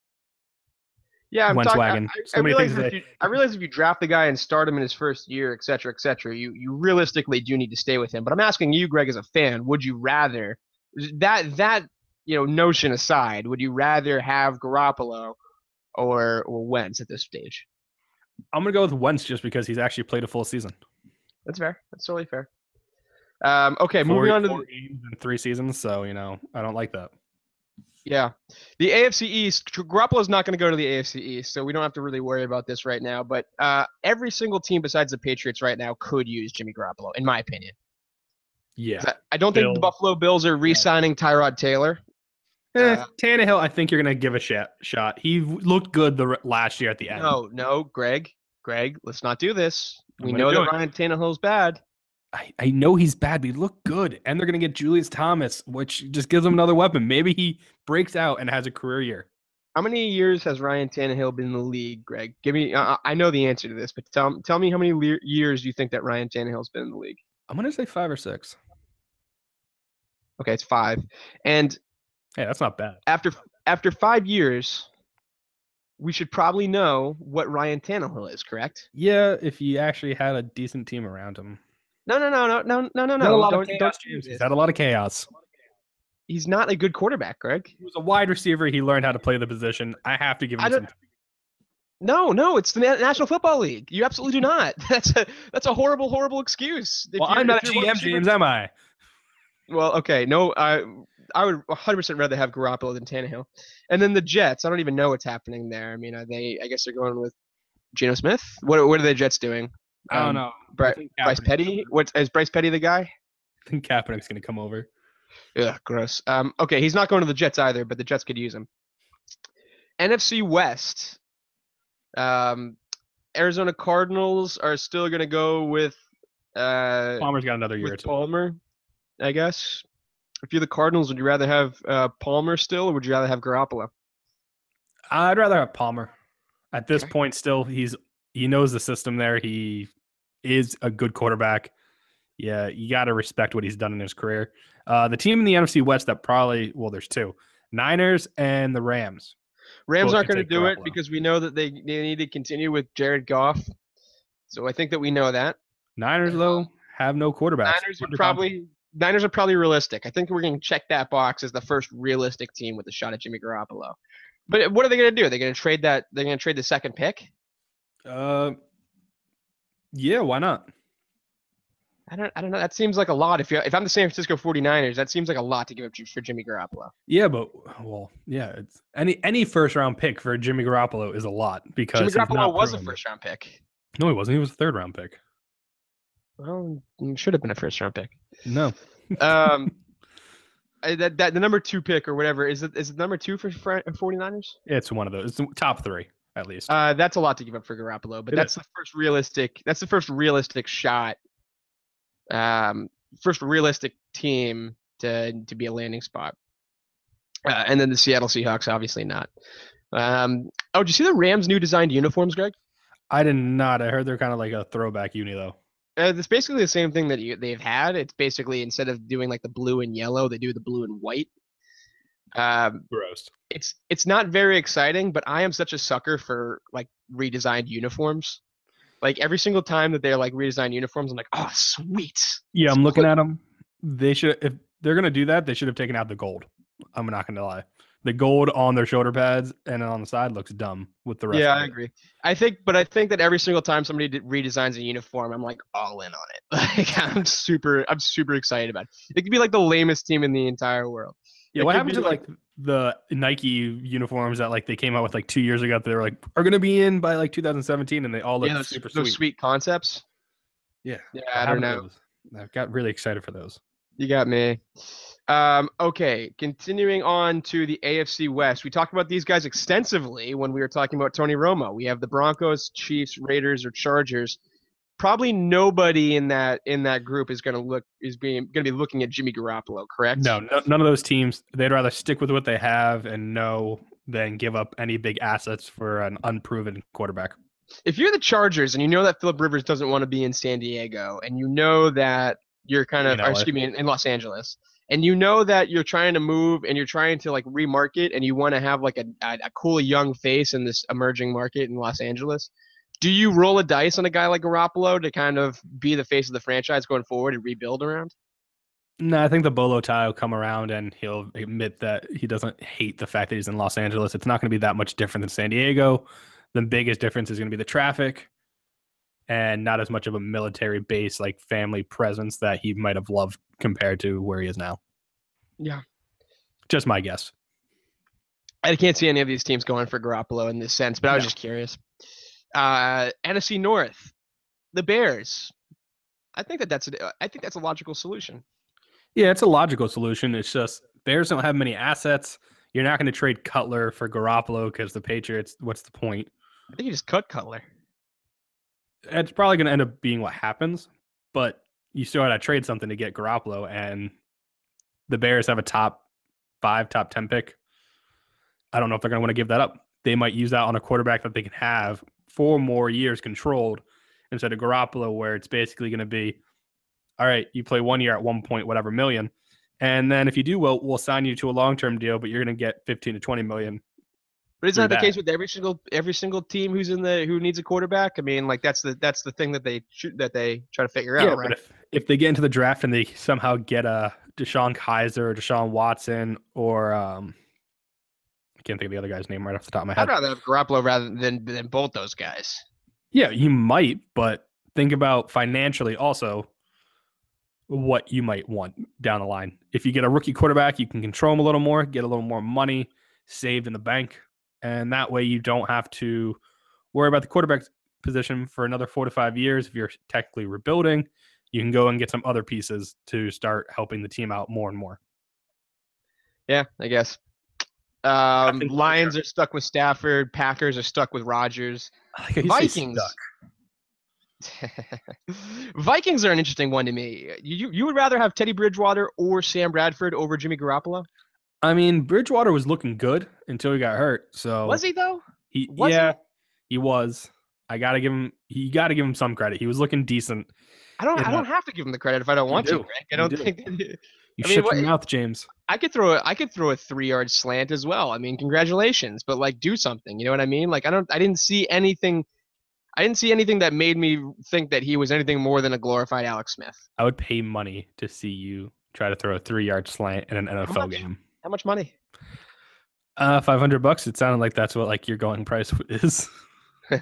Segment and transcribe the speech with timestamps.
[1.30, 1.82] Yeah, I'm Wentz talking.
[1.82, 2.10] I, wagon.
[2.15, 4.67] I- So I realize that- you, I realize if you draft the guy and start
[4.69, 7.76] him in his first year, et cetera, et cetera, you you realistically do need to
[7.78, 8.23] stay with him.
[8.23, 10.58] But I'm asking you, Greg, as a fan, would you rather
[11.15, 11.84] that that
[12.26, 15.34] you know notion aside, would you rather have Garoppolo
[15.95, 17.65] or or Wentz at this stage?
[18.54, 20.71] I'm gonna go with Wentz just because he's actually played a full season.
[21.45, 21.80] That's fair.
[21.91, 22.50] That's totally fair.
[23.45, 25.80] Um, okay, Four- moving on to the, games in three seasons.
[25.80, 27.10] So you know, I don't like that.
[28.06, 28.32] yeah,
[28.80, 29.71] the AFC East.
[29.73, 32.19] Garoppolo's not going to go to the AFC East, so we don't have to really
[32.21, 33.21] worry about this right now.
[33.23, 37.23] But uh, every single team besides the Patriots right now could use Jimmy Garoppolo, in
[37.26, 37.73] my opinion.
[38.76, 42.00] Yeah, I I don't think the Buffalo Bills are re-signing Tyrod Taylor.
[42.76, 44.71] Eh, Uh, Tannehill, I think you're gonna give a shot.
[44.84, 45.17] Shot.
[45.19, 47.21] He looked good the r- last year at the end.
[47.23, 48.30] No, no, Greg,
[48.63, 50.00] Greg, let's not do this.
[50.21, 50.71] We know that it.
[50.71, 51.82] Ryan Tannehill's bad.
[52.33, 55.63] I, I know he's bad, but he looked good, and they're gonna get Julius Thomas,
[55.65, 57.07] which just gives him another weapon.
[57.07, 59.27] Maybe he breaks out and has a career year.
[59.75, 62.33] How many years has Ryan Tannehill been in the league, Greg?
[62.43, 62.73] Give me.
[62.73, 65.63] Uh, I know the answer to this, but tell tell me how many le- years
[65.63, 67.17] you think that Ryan Tannehill's been in the league?
[67.47, 68.55] I'm gonna say five or six.
[70.41, 71.01] Okay, it's five.
[71.45, 71.77] And
[72.35, 72.95] Hey, that's not bad.
[73.07, 73.31] after
[73.65, 74.89] after five years,
[75.97, 78.43] we should probably know what Ryan Tannehill is.
[78.43, 78.89] Correct?
[78.93, 81.59] Yeah, if he actually had a decent team around him.
[82.07, 83.37] No, no, no, no, no, no, no, He's had a no.
[83.37, 84.25] lot Don't, of don't chaos, James.
[84.25, 85.27] He's had a lot of chaos.
[86.27, 87.67] He's not a good quarterback, Greg.
[87.67, 88.67] He was a wide receiver.
[88.67, 89.95] He learned how to play the position.
[90.05, 90.83] I have to give him some.
[90.83, 90.93] don't-
[92.01, 93.91] No, no, it's the National Football League.
[93.91, 94.75] You absolutely do not.
[94.89, 97.07] That's a that's a horrible, horrible excuse.
[97.11, 98.69] If Well, I'm not a GM, James, am I?
[99.69, 100.85] Well, okay, no, uh,
[101.35, 103.45] I would 100% rather have Garoppolo than Tannehill.
[103.89, 105.91] And then the Jets, I don't even know what's happening there.
[105.91, 106.57] I mean, are they?
[106.63, 107.33] I guess they're going with
[107.95, 108.43] Geno Smith.
[108.61, 109.69] What What are the Jets doing?
[110.09, 110.51] I don't Um, know.
[110.73, 111.85] Bri- I Bryce Petty.
[111.89, 113.11] What is Bryce Petty the guy?
[113.65, 114.89] I think Kaepernick's going to come over.
[115.55, 116.21] Yeah, gross.
[116.27, 118.67] Um, okay, he's not going to the Jets either, but the Jets could use him.
[119.99, 121.19] NFC West.
[122.15, 122.77] Um,
[123.35, 125.95] Arizona Cardinals are still going to go with
[126.55, 128.07] uh, Palmer's got another year or with two.
[128.07, 128.55] Palmer,
[129.19, 129.83] I guess.
[130.43, 133.27] If you're the Cardinals, would you rather have uh, Palmer still, or would you rather
[133.27, 133.89] have Garoppolo?
[135.11, 136.11] I'd rather have Palmer.
[136.73, 137.11] At this Okay.
[137.11, 137.95] point, still, he's
[138.33, 139.39] he knows the system there.
[139.39, 139.87] He
[140.43, 141.71] is a good quarterback.
[142.38, 144.52] Yeah, you got to respect what he's done in his career.
[144.86, 147.36] Uh, the team in the NFC West that probably well, there's two:
[147.71, 149.36] Niners and the Rams.
[149.88, 150.84] Rams Both aren't going to do it Garoppolo.
[150.84, 153.60] because we know that they, they need to continue with Jared Goff.
[154.47, 155.58] So I think that we know that.
[155.97, 157.82] Niners though have no quarterback.
[157.82, 160.06] Niners are probably Niners are probably realistic.
[160.06, 162.91] I think we're going to check that box as the first realistic team with a
[162.91, 163.93] shot at Jimmy Garoppolo.
[164.50, 165.30] But what are they going to do?
[165.30, 166.06] They're going to trade that.
[166.12, 167.30] They're going to trade the second pick.
[168.06, 168.52] Uh,
[169.93, 170.69] yeah, why not?
[172.10, 172.32] I don't.
[172.38, 172.58] I don't know.
[172.60, 173.41] That seems like a lot.
[173.41, 175.86] If you if I'm the San Francisco 49ers, that seems like a lot to give
[175.86, 176.89] up for Jimmy Garoppolo.
[177.06, 177.50] Yeah, but
[177.84, 182.00] well, yeah, it's any any first round pick for Jimmy Garoppolo is a lot because
[182.13, 183.62] Jimmy Garoppolo was a first round pick.
[184.00, 184.36] No, he wasn't.
[184.36, 185.19] He was a third round pick.
[186.38, 186.82] Well,
[187.15, 188.12] should have been a first round pick.
[188.45, 188.71] No,
[189.19, 189.71] Um,
[190.84, 193.52] that, that the number two pick or whatever is it is it number two for
[193.52, 194.45] Fri- 49ers?
[194.65, 195.38] it's one of those.
[195.39, 196.69] It's top three at least.
[196.69, 199.62] Uh, that's a lot to give up for Garoppolo, but It that's the first realistic.
[199.65, 201.17] That's the first realistic shot.
[202.32, 202.89] Um,
[203.21, 206.36] first realistic team to to be a landing spot.
[207.45, 209.30] Uh, and then the Seattle Seahawks, obviously not.
[209.93, 212.54] Um, oh, did you see the Rams' new designed uniforms, Greg?
[213.10, 213.82] I did not.
[213.82, 215.56] I heard they're kind of like a throwback uni though.
[215.97, 217.95] Uh, it's basically the same thing that you, they've had.
[217.95, 221.02] It's basically instead of doing like the blue and yellow, they do the blue and
[221.02, 221.30] white.
[222.35, 223.27] Um, Gross.
[223.49, 228.41] it's it's not very exciting, but I am such a sucker for like redesigned uniforms.
[229.01, 232.19] Like every single time that they're like redesigned uniforms, I'm like, oh sweet.
[232.53, 233.39] Yeah, I'm looking at them.
[233.83, 236.45] They should if they're gonna do that, they should have taken out the gold.
[236.95, 237.63] I'm not gonna lie.
[238.03, 241.41] The gold on their shoulder pads and on the side looks dumb with the rest.
[241.41, 241.67] Yeah, of I it.
[241.67, 241.89] agree.
[242.23, 245.59] I think, but I think that every single time somebody redesigns a uniform, I'm like
[245.73, 246.41] all in on it.
[246.77, 248.89] Like I'm super, I'm super excited about it.
[249.17, 251.15] It could be like the lamest team in the entire world.
[251.53, 252.23] Yeah, It what happened to like
[252.57, 255.73] the Nike uniforms that like they came out with like two years ago?
[255.75, 258.49] That they were like are gonna be in by like 2017, and they all look
[258.49, 259.13] yeah, those, super those sweet.
[259.13, 260.03] sweet concepts.
[260.83, 261.81] Yeah, Yeah, What I don't know.
[261.81, 261.99] those?
[262.38, 263.60] I got really excited for those.
[263.97, 264.60] You got me.
[265.27, 268.63] Um, okay, continuing on to the AFC West.
[268.63, 271.73] We talked about these guys extensively when we were talking about Tony Romo.
[271.73, 274.38] We have the Broncos, Chiefs, Raiders, or Chargers.
[274.97, 278.71] Probably nobody in that in that group is going to look is being going to
[278.71, 280.23] be looking at Jimmy Garoppolo, correct?
[280.23, 281.43] No, no, none of those teams.
[281.55, 285.67] They'd rather stick with what they have and know than give up any big assets
[285.67, 287.33] for an unproven quarterback.
[287.86, 290.31] If you're the Chargers and you know that Philip Rivers doesn't want to be in
[290.33, 293.86] San Diego, and you know that you're kind of, In or excuse me, in, in
[293.86, 294.57] Los Angeles,
[294.89, 298.23] and you know that you're trying to move and you're trying to like remarket, and
[298.23, 301.69] you want to have like a, a, a cool young face in this emerging market
[301.69, 302.49] in Los Angeles,
[302.99, 306.05] do you roll a dice on a guy like Garoppolo to kind of be the
[306.05, 308.13] face of the franchise going forward and rebuild around?
[308.99, 312.62] No, I think the Bolo tie will come around and he'll admit that he doesn't
[312.63, 314.15] hate the fact that he's in Los Angeles.
[314.15, 316.07] It's not going to be that much different than San Diego.
[316.53, 318.27] The biggest difference is going to be the traffic
[319.27, 323.10] and not as much of a military base, like family presence that he might have
[323.10, 324.79] loved compared to where he is now.
[325.60, 325.81] Yeah.
[326.69, 327.31] Just my guess.
[328.63, 331.15] I can't see any of these teams going for Garoppolo in this sense, but I
[331.15, 331.25] was No.
[331.27, 331.77] just curious.
[332.55, 334.13] Uh, NFC North,
[334.73, 335.51] the Bears.
[336.36, 338.43] I think that that's a, I think that's a logical solution.
[339.15, 340.36] Yeah, it's a logical solution.
[340.36, 342.38] It's just Bears don't have many assets.
[342.73, 346.27] You're not going to trade Cutler for Garoppolo because the Patriots, what's the point?
[346.71, 347.63] I think you just cut Cutler.
[349.10, 350.89] it's probably going to end up being what happens,
[351.33, 354.12] but you still got to trade something to get Garoppolo, and
[355.10, 356.03] the Bears have a top
[356.62, 357.55] five, top 10 pick.
[358.73, 359.85] I don't know if they're going to want to give that up.
[360.04, 362.04] They might use that on a quarterback that they can have
[362.38, 363.81] four more years controlled
[364.31, 366.38] instead of Garoppolo, where it's basically going to be,
[367.17, 369.31] all right, you play one year at one point, whatever million.
[369.79, 372.29] And then if you do well, we'll sign you to a long term deal, but
[372.29, 373.81] you're going to get 15 to 20 million.
[374.62, 377.25] But isn't that Pretty the case with every single every single team who's in the
[377.25, 378.13] who needs a quarterback?
[378.17, 380.90] I mean, like that's the that's the thing that they shoot that they try to
[380.90, 381.52] figure out, right?
[381.52, 385.35] if, if they get into the draft and they somehow get a DeShone Kizer or
[385.35, 387.35] Deshaun Watson or um,
[388.67, 390.09] can't think of the other guy's name right off the top of my head.
[390.09, 392.55] I'd rather have Garoppolo rather than than both those guys.
[393.11, 396.47] Yeah, you might, but think about financially also.
[397.67, 399.57] what you might want down the line.
[399.73, 402.07] If you get a rookie quarterback, you can control him a little more, get a
[402.07, 402.89] little more money
[403.25, 404.19] saved in the bank,
[404.61, 406.35] and that way you don't have to
[406.93, 407.63] worry about the quarterback
[408.03, 409.67] position for another four to five years.
[409.67, 411.07] If you're technically rebuilding,
[411.51, 414.69] you can go and get some other pieces to start helping the team out more
[414.69, 414.99] and more.
[416.47, 417.17] Yeah, I guess.
[418.04, 420.31] Um, Lions are stuck with Stafford.
[420.31, 421.91] Packers are stuck with Rodgers.
[422.35, 423.00] Vikings.
[425.77, 427.29] Vikings are an interesting one to me.
[427.41, 431.04] You you would rather have Teddy Bridgewater or Sam Bradford over Jimmy Garoppolo?
[431.63, 434.27] I mean, Bridgewater was looking good until he got hurt.
[434.31, 435.21] So was he though?
[435.50, 436.13] He was yeah,
[436.69, 436.75] he?
[436.75, 437.29] he was.
[437.69, 438.31] I gotta give him.
[438.48, 439.60] You gotta give him some credit.
[439.60, 440.48] He was looking decent.
[441.00, 441.27] I don't.
[441.27, 442.79] I don't have to give him the credit if I don't want do.
[442.79, 442.83] to.
[442.83, 443.06] Greg.
[443.12, 443.98] I don't think.
[444.38, 445.48] You I mean, shut what, your mouth, James.
[445.67, 446.13] I could throw.
[446.13, 448.12] A, I could throw a three-yard slant as well.
[448.12, 450.19] I mean, congratulations, but like, do something.
[450.19, 450.69] You know what I mean?
[450.69, 451.12] Like, I don't.
[451.12, 452.23] I didn't see anything.
[452.96, 455.77] I didn't see anything that made me think that he was anything more than a
[455.77, 456.75] glorified Alex Smith.
[456.98, 460.48] I would pay money to see you try to throw a three-yard slant in an
[460.48, 461.19] NFL How game.
[461.44, 461.94] How much money?
[463.17, 464.06] Uh, five hundred bucks.
[464.06, 466.29] It sounded like that's what like your going price is.
[466.92, 467.02] I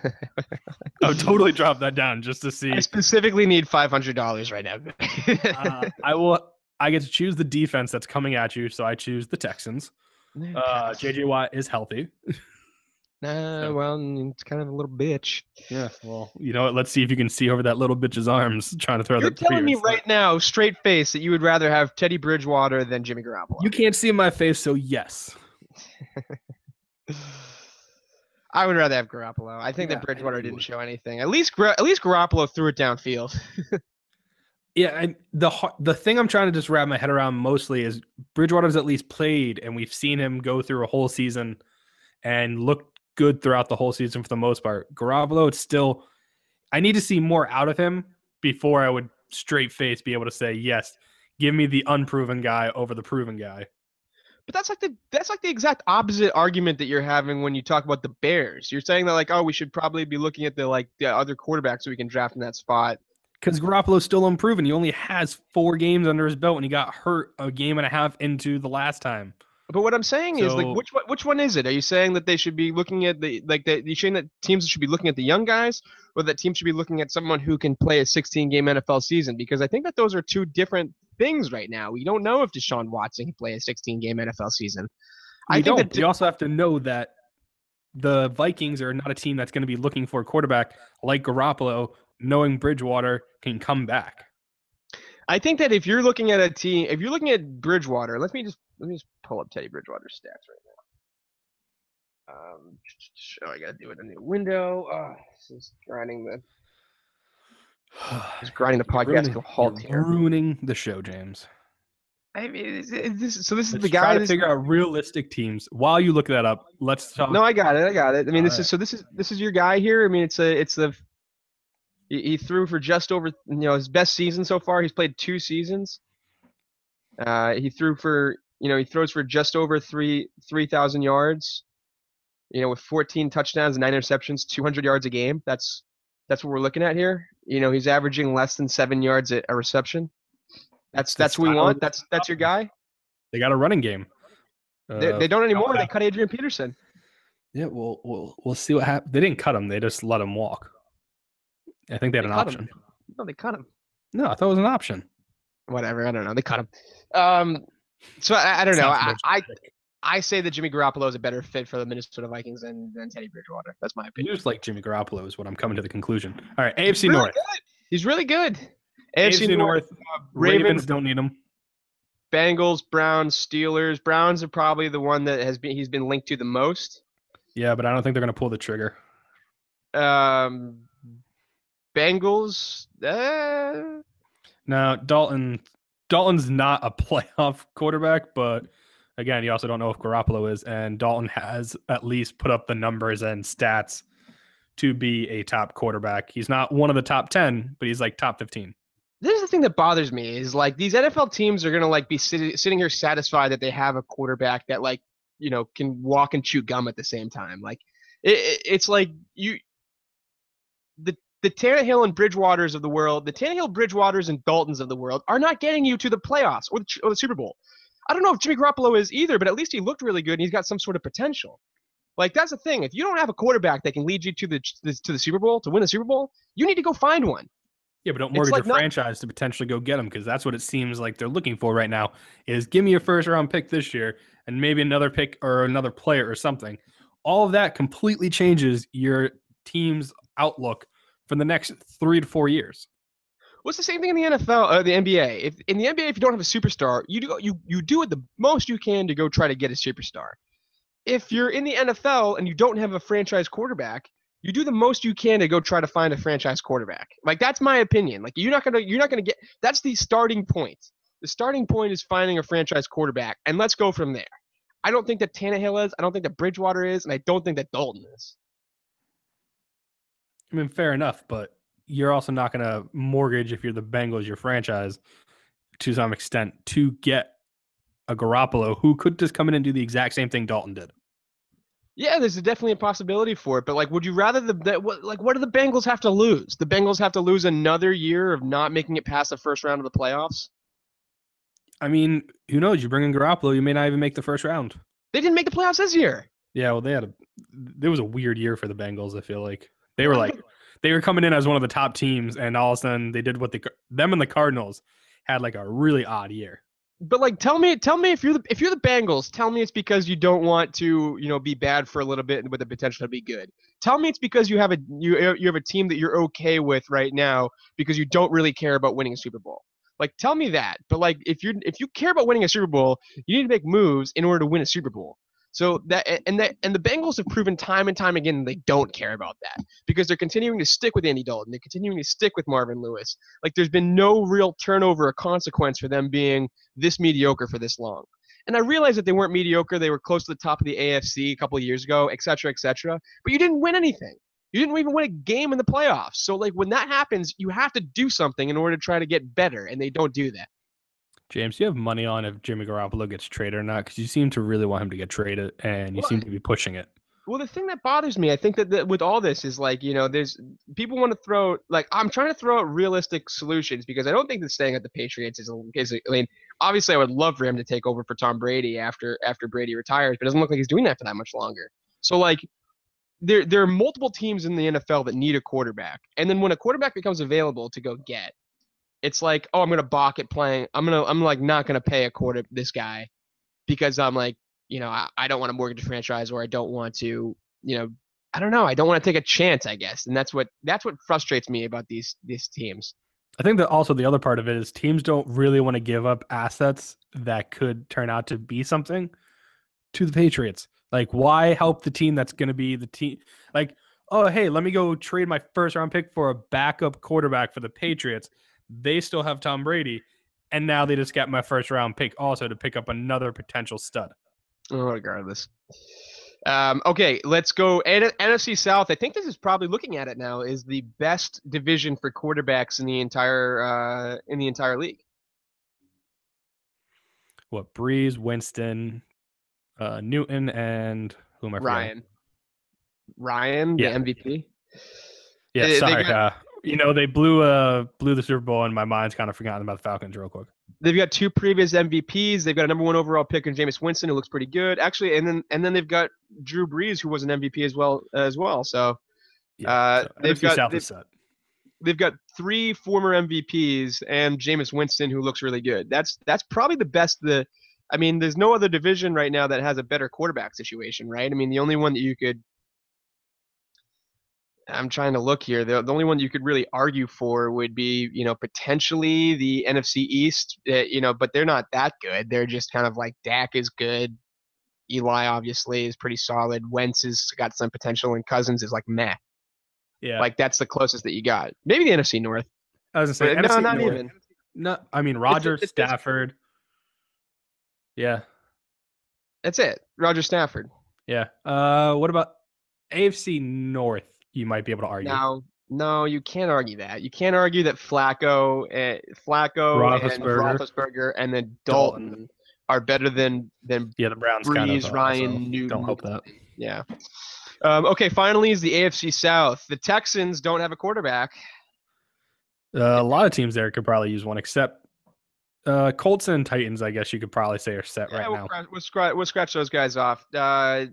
[1.04, 2.72] would totally drop that down just to see.
[2.72, 4.78] I specifically need five hundred dollars right now.
[5.44, 6.40] uh, I will.
[6.80, 9.92] I get to choose the defense that's coming at you, so I choose the Texans.
[10.38, 12.08] Uh, JJ Watt is healthy.
[13.22, 15.44] Nah, so, well, it's kind of a little bitch.
[15.70, 16.76] Yeah, well, you know what?
[16.76, 19.30] Let's see if you can see over that little bitch's arms trying to throw You're
[19.30, 19.38] that.
[19.38, 23.24] telling me right now, straight face, that you would rather have Teddy Bridgewater than Jimmy
[23.24, 23.64] Garoppolo.
[23.64, 25.36] You can't see my face, so yes.
[28.54, 29.60] I would rather have Garoppolo.
[29.60, 31.20] I think yeah, that Bridgewater didn't show anything.
[31.22, 33.36] At least, at least Garoppolo threw it downfield.
[34.76, 38.02] Yeah, the the thing I'm trying to just wrap my head around mostly is
[38.34, 41.58] Bridgewater's at least played, and we've seen him go through a whole season
[42.24, 44.94] and look good throughout the whole season for the most part.
[44.94, 46.04] Garoppolo, it's still.
[46.74, 48.04] I need to see more out of him
[48.42, 50.98] before I would straight face be able to say yes.
[51.40, 53.66] Give me the unproven guy over the proven guy.
[54.46, 57.62] But that's like the that's like the exact opposite argument that you're having when you
[57.62, 58.74] talk about the Bears.
[58.74, 61.36] You're saying that like, oh, we should probably be looking at the like the other
[61.36, 63.00] quarterbacks so we can draft in that spot.
[63.46, 64.66] Because Garoppolo's still unproven.
[64.66, 67.86] He only has four games under his belt, and he got hurt a game and
[67.86, 69.36] a half into the last time.
[69.72, 71.68] But what I'm saying so, is like, which which one is it?
[71.68, 73.86] Are you saying that they should be looking at the like that?
[73.86, 75.84] You saying that teams should be looking at the young guys,
[76.16, 79.04] or that teams should be looking at someone who can play a 16 game NFL
[79.04, 79.38] season?
[79.38, 81.92] Because I think that those are two different things right now.
[81.92, 84.88] We don't know if Deshaun Watson can play a 16 game NFL season.
[85.50, 85.78] I don't.
[85.78, 87.10] That, you also have to know that
[87.96, 91.24] the Vikings are not a team that's going to be looking for a quarterback like
[91.24, 94.26] Garoppolo, knowing Bridgewater can come back.
[95.28, 98.34] I think that if you're looking at a team, if you're looking at Bridgewater, let
[98.34, 102.36] me just let me just pull up Teddy Bridgewater's stats right now.
[102.36, 102.78] Um,
[103.46, 104.88] oh, I gotta do it in the window.
[104.92, 106.42] Oh, this is grinding the
[108.40, 110.04] He's grinding the podcast to a halt here.
[110.04, 111.48] Ruining the show, James.
[112.36, 114.14] I mean, is, is this, so this let's is the guy.
[114.14, 115.70] Try to figure out realistic teams.
[115.72, 117.32] While you look that up, let's talk.
[117.32, 117.84] No, I got it.
[117.84, 118.28] I got it.
[118.28, 118.60] I mean, All this right.
[118.60, 118.78] is so.
[118.78, 120.04] This is this is your guy here.
[120.04, 120.94] I mean, it's a it's the.
[122.10, 124.82] He, he threw for just over you know his best season so far.
[124.82, 126.00] He's played two seasons.
[127.20, 131.64] Uh, he threw for you know he throws for just over three three thousand yards.
[132.52, 135.42] You know, with 14 touchdowns and nine interceptions, 200 yards a game.
[135.48, 135.84] That's
[136.30, 137.28] that's what we're looking at here.
[137.46, 140.12] You know, he's averaging less than seven yards at a reception.
[140.94, 141.82] That's that's, what we want.
[141.82, 142.70] That's that's your guy.
[143.34, 144.06] They got a running game.
[144.90, 145.76] Uh, they, they, don't anymore.
[145.76, 146.76] They cut Adrian Peterson.
[147.54, 149.12] Yeah, we'll we'll we'll see what happens.
[149.12, 149.68] They didn't cut him.
[149.68, 150.72] They just let him walk.
[151.90, 152.62] I think they had they an option.
[152.62, 152.70] Him.
[153.18, 153.66] No, they cut him.
[154.14, 155.04] No, I thought it was an option.
[155.68, 156.08] Whatever.
[156.08, 156.34] I don't know.
[156.34, 156.68] They cut him.
[157.14, 157.66] Um.
[158.20, 158.90] So I, I don't know.
[158.90, 159.42] I, I
[160.06, 163.10] I say that Jimmy Garoppolo is a better fit for the Minnesota Vikings than, than
[163.10, 163.76] Teddy Bridgewater.
[163.82, 164.36] That's my opinion.
[164.36, 166.40] Just like Jimmy Garoppolo is what I'm coming to the conclusion.
[166.58, 167.34] All right, AFC He's really North.
[167.34, 167.62] Good.
[167.90, 168.60] He's really good.
[169.18, 169.92] AFC, AFC North.
[169.92, 171.36] Uh, Ravens, Ravens don't need him.
[172.32, 174.04] Bengals, Browns, Steelers.
[174.04, 177.02] Browns are probably the one that has been he's been linked to the most.
[177.56, 178.96] Yeah, but I don't think they're going to pull the trigger.
[179.94, 180.82] Um,
[181.96, 182.88] Bengals.
[183.04, 184.02] Uh...
[184.68, 185.62] Now Dalton.
[186.08, 188.68] Dalton's not a playoff quarterback, but
[189.18, 192.68] Again, you also don't know if Garoppolo is, and Dalton has at least put up
[192.68, 194.04] the numbers and stats
[194.78, 196.30] to be a top quarterback.
[196.30, 198.76] He's not one of the top 10, but he's like top 15.
[199.22, 201.88] This is the thing that bothers me is like these NFL teams are going to
[201.88, 205.02] like be sitting, sitting here satisfied that they have a quarterback that like,
[205.40, 207.62] you know, can walk and chew gum at the same time.
[207.62, 207.80] Like
[208.22, 209.60] it, it, it's like you,
[210.98, 211.16] the,
[211.46, 215.22] the Tannehill and Bridgewaters of the world, the Tannehill, Bridgewaters, and Daltons of the world
[215.28, 217.56] are not getting you to the playoffs or the, or the Super Bowl.
[218.10, 220.34] I don't know if Jimmy Garoppolo is either, but at least he looked really good
[220.34, 221.60] and he's got some sort of potential.
[222.18, 222.82] Like that's the thing.
[222.82, 225.38] If you don't have a quarterback that can lead you to the, to the Super
[225.38, 227.48] Bowl to win the Super Bowl, you need to go find one.
[228.06, 230.46] Yeah, but don't mortgage like your not- franchise to potentially go get him because that's
[230.46, 232.14] what it seems like they're looking for right now.
[232.48, 234.18] Is give me a first round pick this year
[234.48, 236.80] and maybe another pick or another player or something.
[237.24, 239.30] All of that completely changes your
[239.64, 240.88] team's outlook
[241.28, 242.88] for the next three to four years.
[243.64, 245.42] What's the same thing in the NFL, uh, the NBA?
[245.42, 248.04] If in the NBA, if you don't have a superstar, you do you you do
[248.04, 250.30] it the most you can to go try to get a superstar.
[251.06, 254.08] If you're in the NFL and you don't have a franchise quarterback,
[254.44, 257.10] you do the most you can to go try to find a franchise quarterback.
[257.24, 258.22] Like that's my opinion.
[258.22, 260.78] Like you're not gonna you're not gonna get that's the starting point.
[261.24, 264.28] The starting point is finding a franchise quarterback, and let's go from there.
[264.84, 265.96] I don't think that Tannehill is.
[265.98, 268.36] I don't think that Bridgewater is, and I don't think that Dalton is.
[270.56, 271.54] I mean, fair enough, but
[271.86, 275.00] you're also not going to mortgage if you're the Bengals, your franchise,
[275.80, 277.34] to some extent, to get
[278.08, 280.92] a Garoppolo who could just come in and do the exact same thing Dalton did.
[281.98, 285.04] Yeah, there's definitely a possibility for it, but like, would you rather the that, what,
[285.04, 286.56] like what do the Bengals have to lose?
[286.58, 289.80] The Bengals have to lose another year of not making it past the first round
[289.80, 290.50] of the playoffs.
[291.82, 292.84] I mean, who knows?
[292.84, 294.80] You bring in Garoppolo, you may not even make the first round.
[295.14, 296.30] They didn't make the playoffs this year.
[296.54, 297.14] Yeah, well, they had a.
[297.52, 299.18] There was a weird year for the Bengals.
[299.18, 300.38] I feel like they were like
[300.84, 303.12] they were coming in as one of the top teams, and all of a sudden
[303.12, 304.82] they did what the them and the Cardinals
[305.26, 306.62] had like a really odd year.
[307.02, 309.62] But like, tell me, tell me if you're the if you're the Bengals, tell me
[309.62, 312.62] it's because you don't want to, you know, be bad for a little bit with
[312.62, 313.50] the potential to be good.
[313.82, 316.60] Tell me it's because you have a you you have a team that you're okay
[316.60, 319.62] with right now because you don't really care about winning a Super Bowl.
[320.00, 320.78] Like, tell me that.
[320.90, 323.50] But like, if you're if you care about winning a Super Bowl, you need to
[323.50, 325.18] make moves in order to win a Super Bowl.
[325.56, 328.92] So that and that and the Bengals have proven time and time again they don't
[328.92, 331.50] care about that because they're continuing to stick with Andy Dalton.
[331.50, 333.16] They're continuing to stick with Marvin Lewis.
[333.42, 337.80] Like there's been no real turnover or consequence for them being this mediocre for this
[337.80, 338.04] long.
[338.48, 339.80] And I realized that they weren't mediocre.
[339.80, 342.52] They were close to the top of the AFC a couple years ago, et cetera,
[342.52, 343.00] et cetera.
[343.24, 344.16] But you didn't win anything.
[344.52, 346.16] You didn't even win a game in the playoffs.
[346.16, 349.06] So like when that happens, you have to do something in order to try to
[349.06, 350.50] get better, and they don't do that.
[351.30, 353.86] James, do you have money on if Jimmy Garoppolo gets traded or not?
[353.86, 356.30] Because you seem to really want him to get traded, and you Well, seem to
[356.30, 356.88] be pushing it.
[357.28, 359.82] Well, the thing that bothers me, I think that, that with all this is like,
[359.82, 360.40] you know, there's
[360.76, 364.28] people want to throw like I'm trying to throw out realistic solutions because I don't
[364.28, 366.28] think that staying at the Patriots is, a- is I mean,
[366.62, 369.76] obviously I would love for him to take over for Tom Brady after after Brady
[369.76, 371.72] retires, but it doesn't look like he's doing that for that much longer.
[372.02, 372.48] So like
[373.22, 376.02] there there are multiple teams in the NFL that need a quarterback.
[376.18, 378.34] And then when a quarterback becomes available to go get,
[379.02, 380.68] it's like, oh, I'm gonna balk at playing.
[380.74, 383.10] I'm gonna I'm like not gonna pay a quarter this guy
[383.68, 384.36] because I'm like,
[384.68, 387.36] you know, I, I don't want to mortgage a franchise or I don't want to,
[387.64, 387.90] you know,
[388.34, 388.66] I don't know.
[388.66, 390.08] I don't want to take a chance, I guess.
[390.08, 392.96] And that's what that's what frustrates me about these these teams.
[393.40, 395.82] I think that also the other part of it is teams don't really want to
[395.82, 399.10] give up assets that could turn out to be something
[399.94, 400.68] to the Patriots.
[400.92, 403.18] Like, why help the team that's going to be the team?
[403.54, 403.76] Like,
[404.12, 407.60] oh, hey, let me go trade my first round pick for a backup quarterback for
[407.60, 408.30] the Patriots.
[408.70, 410.04] They still have Tom Brady.
[410.52, 413.78] And now they just got my first round pick also to pick up another potential
[413.78, 414.12] stud.
[414.72, 415.48] Oh, regardless.
[416.46, 417.80] Um, okay, let's go.
[417.80, 418.92] N- NFC South.
[418.92, 422.80] I think this is probably looking at it now is the best division for quarterbacks
[422.80, 425.00] in the entire uh, in the entire league.
[427.50, 429.02] What, Brees, Winston,
[429.80, 431.64] uh, Newton, and who am I forgetting?
[431.76, 432.04] Ryan.
[433.18, 433.90] Ryan, Yeah.
[433.90, 434.46] the MVP.
[435.54, 436.04] Yeah, They- they sorry.
[436.04, 436.36] got- uh,
[436.66, 439.62] you know, they blew uh blew the Super Bowl, and my mind's kind of forgotten
[439.62, 440.48] about the Falcons real quick.
[440.82, 442.44] They've got two previous MVPs.
[442.44, 445.18] They've got a number one overall pick in Jameis Winston, who looks pretty good, actually.
[445.18, 446.10] And then and then they've got
[446.44, 448.64] Drew Brees, who was an MVP as well as well.
[448.64, 448.98] So
[449.66, 450.80] Uh, so they've got- they've-
[451.82, 455.90] they've got three former MVPs and Jameis Winston, who looks really good.
[455.90, 457.20] That's that's probably the best.
[457.22, 457.46] The
[457.92, 461.32] I mean, there's no other division right now that has a better quarterback situation, right?
[461.32, 462.42] I mean, the only one that you could.
[464.68, 465.64] I'm trying to look here.
[465.64, 469.66] The, the only one you could really argue for would be, you know, potentially the
[469.70, 470.58] NFC East.
[470.68, 472.30] Uh, you know, but they're not that good.
[472.30, 474.18] They're just kind of like Dak is good.
[474.92, 476.64] Eli obviously is pretty solid.
[476.72, 479.14] Wentz has got some potential, and Cousins is like meh.
[480.02, 481.54] Yeah, Like that's the closest that you got.
[481.66, 482.48] Maybe the NFC North.
[482.94, 483.94] I was gonna say, But no, not North.
[483.94, 484.12] even.
[484.56, 486.34] No, I mean Roger it's- it's- Stafford.
[487.96, 488.22] Yeah,
[489.44, 489.80] That's it.
[489.98, 490.70] Roger Stafford.
[491.08, 491.26] yeah.
[491.46, 492.34] Uh, what about
[492.92, 494.04] AFC North?
[494.36, 495.10] You might be able to argue.
[495.10, 497.02] No, no, you can't argue that.
[497.02, 500.58] You can't argue that Flacco, uh, Flacco, and Roethlisberger.
[500.60, 502.08] Roethlisberger, and then Dalton.
[502.10, 502.30] Dalton,
[502.70, 504.92] are better than than yeah, the Browns Brees, kind of.
[504.92, 505.68] Ryan, so Newton.
[505.70, 506.22] Don't hope that.
[506.58, 506.84] Yeah.
[507.62, 509.66] Um, okay, finally is the AFC South.
[509.70, 511.32] The Texans don't have a quarterback.
[512.76, 514.86] Uh, a lot of teams there could probably use one, except
[515.66, 516.82] uh, Colts and Titans.
[516.82, 518.46] I guess you could probably say are set Yeah, right we'll, now.
[518.46, 520.26] scratch, we'll, scratch, we'll scratch those guys off.
[520.34, 520.88] Uh,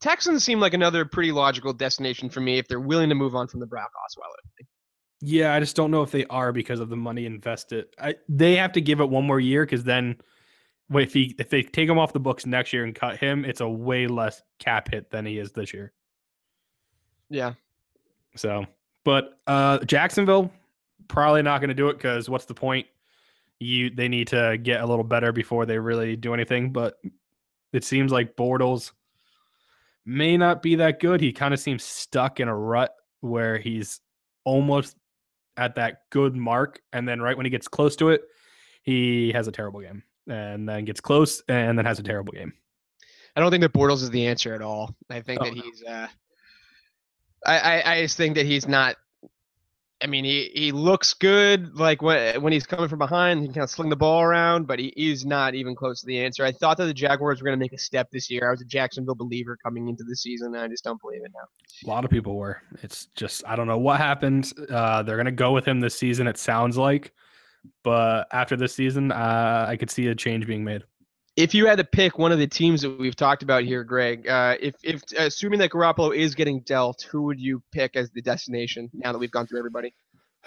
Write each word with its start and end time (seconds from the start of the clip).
Texans 0.00 0.44
seem 0.44 0.60
like 0.60 0.74
another 0.74 1.04
pretty 1.04 1.32
logical 1.32 1.72
destination 1.72 2.28
for 2.28 2.40
me 2.40 2.58
if 2.58 2.68
they're 2.68 2.80
willing 2.80 3.08
to 3.08 3.14
move 3.14 3.34
on 3.34 3.48
from 3.48 3.60
the 3.60 3.66
Brock 3.66 3.90
Osweiler. 3.96 4.66
Yeah, 5.20 5.54
I 5.54 5.60
just 5.60 5.74
don't 5.74 5.90
know 5.90 6.02
if 6.02 6.10
they 6.10 6.24
are 6.26 6.52
because 6.52 6.80
of 6.80 6.90
the 6.90 6.96
money 6.96 7.26
invested. 7.26 7.86
I, 8.00 8.14
they 8.28 8.56
have 8.56 8.72
to 8.72 8.80
give 8.80 9.00
it 9.00 9.08
one 9.08 9.26
more 9.26 9.40
year 9.40 9.64
because 9.64 9.84
then, 9.84 10.16
if 10.90 11.12
he 11.12 11.34
if 11.38 11.50
they 11.50 11.62
take 11.62 11.88
him 11.88 11.98
off 11.98 12.12
the 12.12 12.20
books 12.20 12.46
next 12.46 12.72
year 12.72 12.84
and 12.84 12.94
cut 12.94 13.16
him, 13.16 13.44
it's 13.44 13.60
a 13.60 13.68
way 13.68 14.06
less 14.06 14.42
cap 14.58 14.90
hit 14.90 15.10
than 15.10 15.26
he 15.26 15.38
is 15.38 15.52
this 15.52 15.74
year. 15.74 15.92
Yeah. 17.28 17.54
So, 18.36 18.64
but 19.04 19.40
uh 19.46 19.78
Jacksonville 19.80 20.52
probably 21.08 21.42
not 21.42 21.60
going 21.60 21.68
to 21.68 21.74
do 21.74 21.88
it 21.88 21.94
because 21.94 22.28
what's 22.30 22.44
the 22.44 22.54
point? 22.54 22.86
You 23.58 23.90
they 23.90 24.08
need 24.08 24.28
to 24.28 24.56
get 24.62 24.80
a 24.80 24.86
little 24.86 25.04
better 25.04 25.32
before 25.32 25.66
they 25.66 25.78
really 25.78 26.14
do 26.14 26.32
anything. 26.32 26.72
But 26.72 26.98
it 27.72 27.84
seems 27.84 28.12
like 28.12 28.36
Bortles 28.36 28.92
may 30.08 30.38
not 30.38 30.62
be 30.62 30.76
that 30.76 31.00
good. 31.00 31.20
He 31.20 31.32
kind 31.32 31.52
of 31.52 31.60
seems 31.60 31.84
stuck 31.84 32.40
in 32.40 32.48
a 32.48 32.56
rut 32.56 32.94
where 33.20 33.58
he's 33.58 34.00
almost 34.44 34.96
at 35.58 35.74
that 35.74 36.02
good 36.10 36.34
mark, 36.34 36.80
and 36.92 37.06
then 37.06 37.20
right 37.20 37.36
when 37.36 37.44
he 37.44 37.50
gets 37.50 37.68
close 37.68 37.94
to 37.96 38.08
it, 38.08 38.22
he 38.82 39.32
has 39.32 39.48
a 39.48 39.52
terrible 39.52 39.80
game, 39.80 40.02
and 40.26 40.66
then 40.68 40.84
gets 40.86 41.00
close, 41.00 41.42
and 41.48 41.76
then 41.76 41.84
has 41.84 41.98
a 41.98 42.02
terrible 42.02 42.32
game. 42.32 42.52
I 43.36 43.40
don't 43.40 43.50
think 43.50 43.60
that 43.62 43.72
Bortles 43.74 44.02
is 44.02 44.10
the 44.10 44.26
answer 44.26 44.54
at 44.54 44.62
all. 44.62 44.94
I 45.10 45.20
think 45.20 45.40
Oh, 45.42 45.44
that 45.44 45.54
no. 45.56 45.62
he's. 45.62 45.84
Uh, 45.84 46.08
I, 47.46 47.58
I 47.58 47.92
I 47.94 48.02
just 48.02 48.16
think 48.16 48.34
that 48.36 48.46
he's 48.46 48.66
not. 48.66 48.96
I 50.00 50.06
mean, 50.06 50.24
he, 50.24 50.50
he 50.54 50.70
looks 50.70 51.12
good, 51.12 51.74
like 51.76 52.02
when 52.02 52.40
when 52.40 52.52
he's 52.52 52.66
coming 52.66 52.88
from 52.88 53.00
behind, 53.00 53.40
he 53.40 53.46
can 53.46 53.54
kind 53.54 53.64
of 53.64 53.70
sling 53.70 53.88
the 53.88 53.96
ball 53.96 54.22
around, 54.22 54.68
but 54.68 54.78
he 54.78 54.92
is 54.96 55.26
not 55.26 55.56
even 55.56 55.74
close 55.74 56.00
to 56.00 56.06
the 56.06 56.20
answer. 56.24 56.44
I 56.44 56.52
thought 56.52 56.76
that 56.76 56.84
the 56.84 56.94
Jaguars 56.94 57.40
were 57.40 57.46
going 57.46 57.58
to 57.58 57.60
make 57.60 57.72
a 57.72 57.78
step 57.78 58.08
this 58.12 58.30
year. 58.30 58.46
I 58.46 58.52
was 58.52 58.60
a 58.60 58.64
Jacksonville 58.64 59.16
believer 59.16 59.56
coming 59.60 59.88
into 59.88 60.04
the 60.04 60.14
season, 60.14 60.54
and 60.54 60.62
I 60.62 60.68
just 60.68 60.84
don't 60.84 61.00
believe 61.00 61.22
it 61.24 61.32
now. 61.34 61.48
A 61.84 61.88
lot 61.88 62.04
of 62.04 62.10
people 62.10 62.36
were. 62.36 62.62
It's 62.82 63.06
just 63.16 63.42
I 63.44 63.56
don't 63.56 63.66
know 63.66 63.78
what 63.78 63.98
happened. 63.98 64.52
Uh, 64.70 65.02
they're 65.02 65.16
gonna 65.16 65.32
go 65.32 65.50
with 65.50 65.66
him 65.66 65.80
this 65.80 65.96
season. 65.96 66.28
It 66.28 66.38
sounds 66.38 66.76
like, 66.76 67.12
but 67.82 68.28
after 68.32 68.56
this 68.56 68.74
season, 68.74 69.10
uh, 69.10 69.66
I 69.68 69.76
could 69.76 69.90
see 69.90 70.06
a 70.06 70.14
change 70.14 70.46
being 70.46 70.62
made. 70.62 70.84
If 71.38 71.54
you 71.54 71.66
had 71.66 71.78
to 71.78 71.84
pick 71.84 72.18
one 72.18 72.32
of 72.32 72.40
the 72.40 72.48
teams 72.48 72.82
that 72.82 72.98
we've 72.98 73.14
talked 73.14 73.44
about 73.44 73.62
here, 73.62 73.84
Greg, 73.84 74.26
uh, 74.26 74.56
if 74.60 74.74
if 74.82 75.02
assuming 75.16 75.60
that 75.60 75.70
Garoppolo 75.70 76.12
is 76.12 76.34
getting 76.34 76.62
dealt, 76.62 77.02
who 77.02 77.22
would 77.22 77.38
you 77.38 77.62
pick 77.70 77.94
as 77.94 78.10
the 78.10 78.20
destination? 78.20 78.90
Now 78.92 79.12
that 79.12 79.18
we've 79.18 79.30
gone 79.30 79.46
through 79.46 79.60
everybody. 79.60 79.94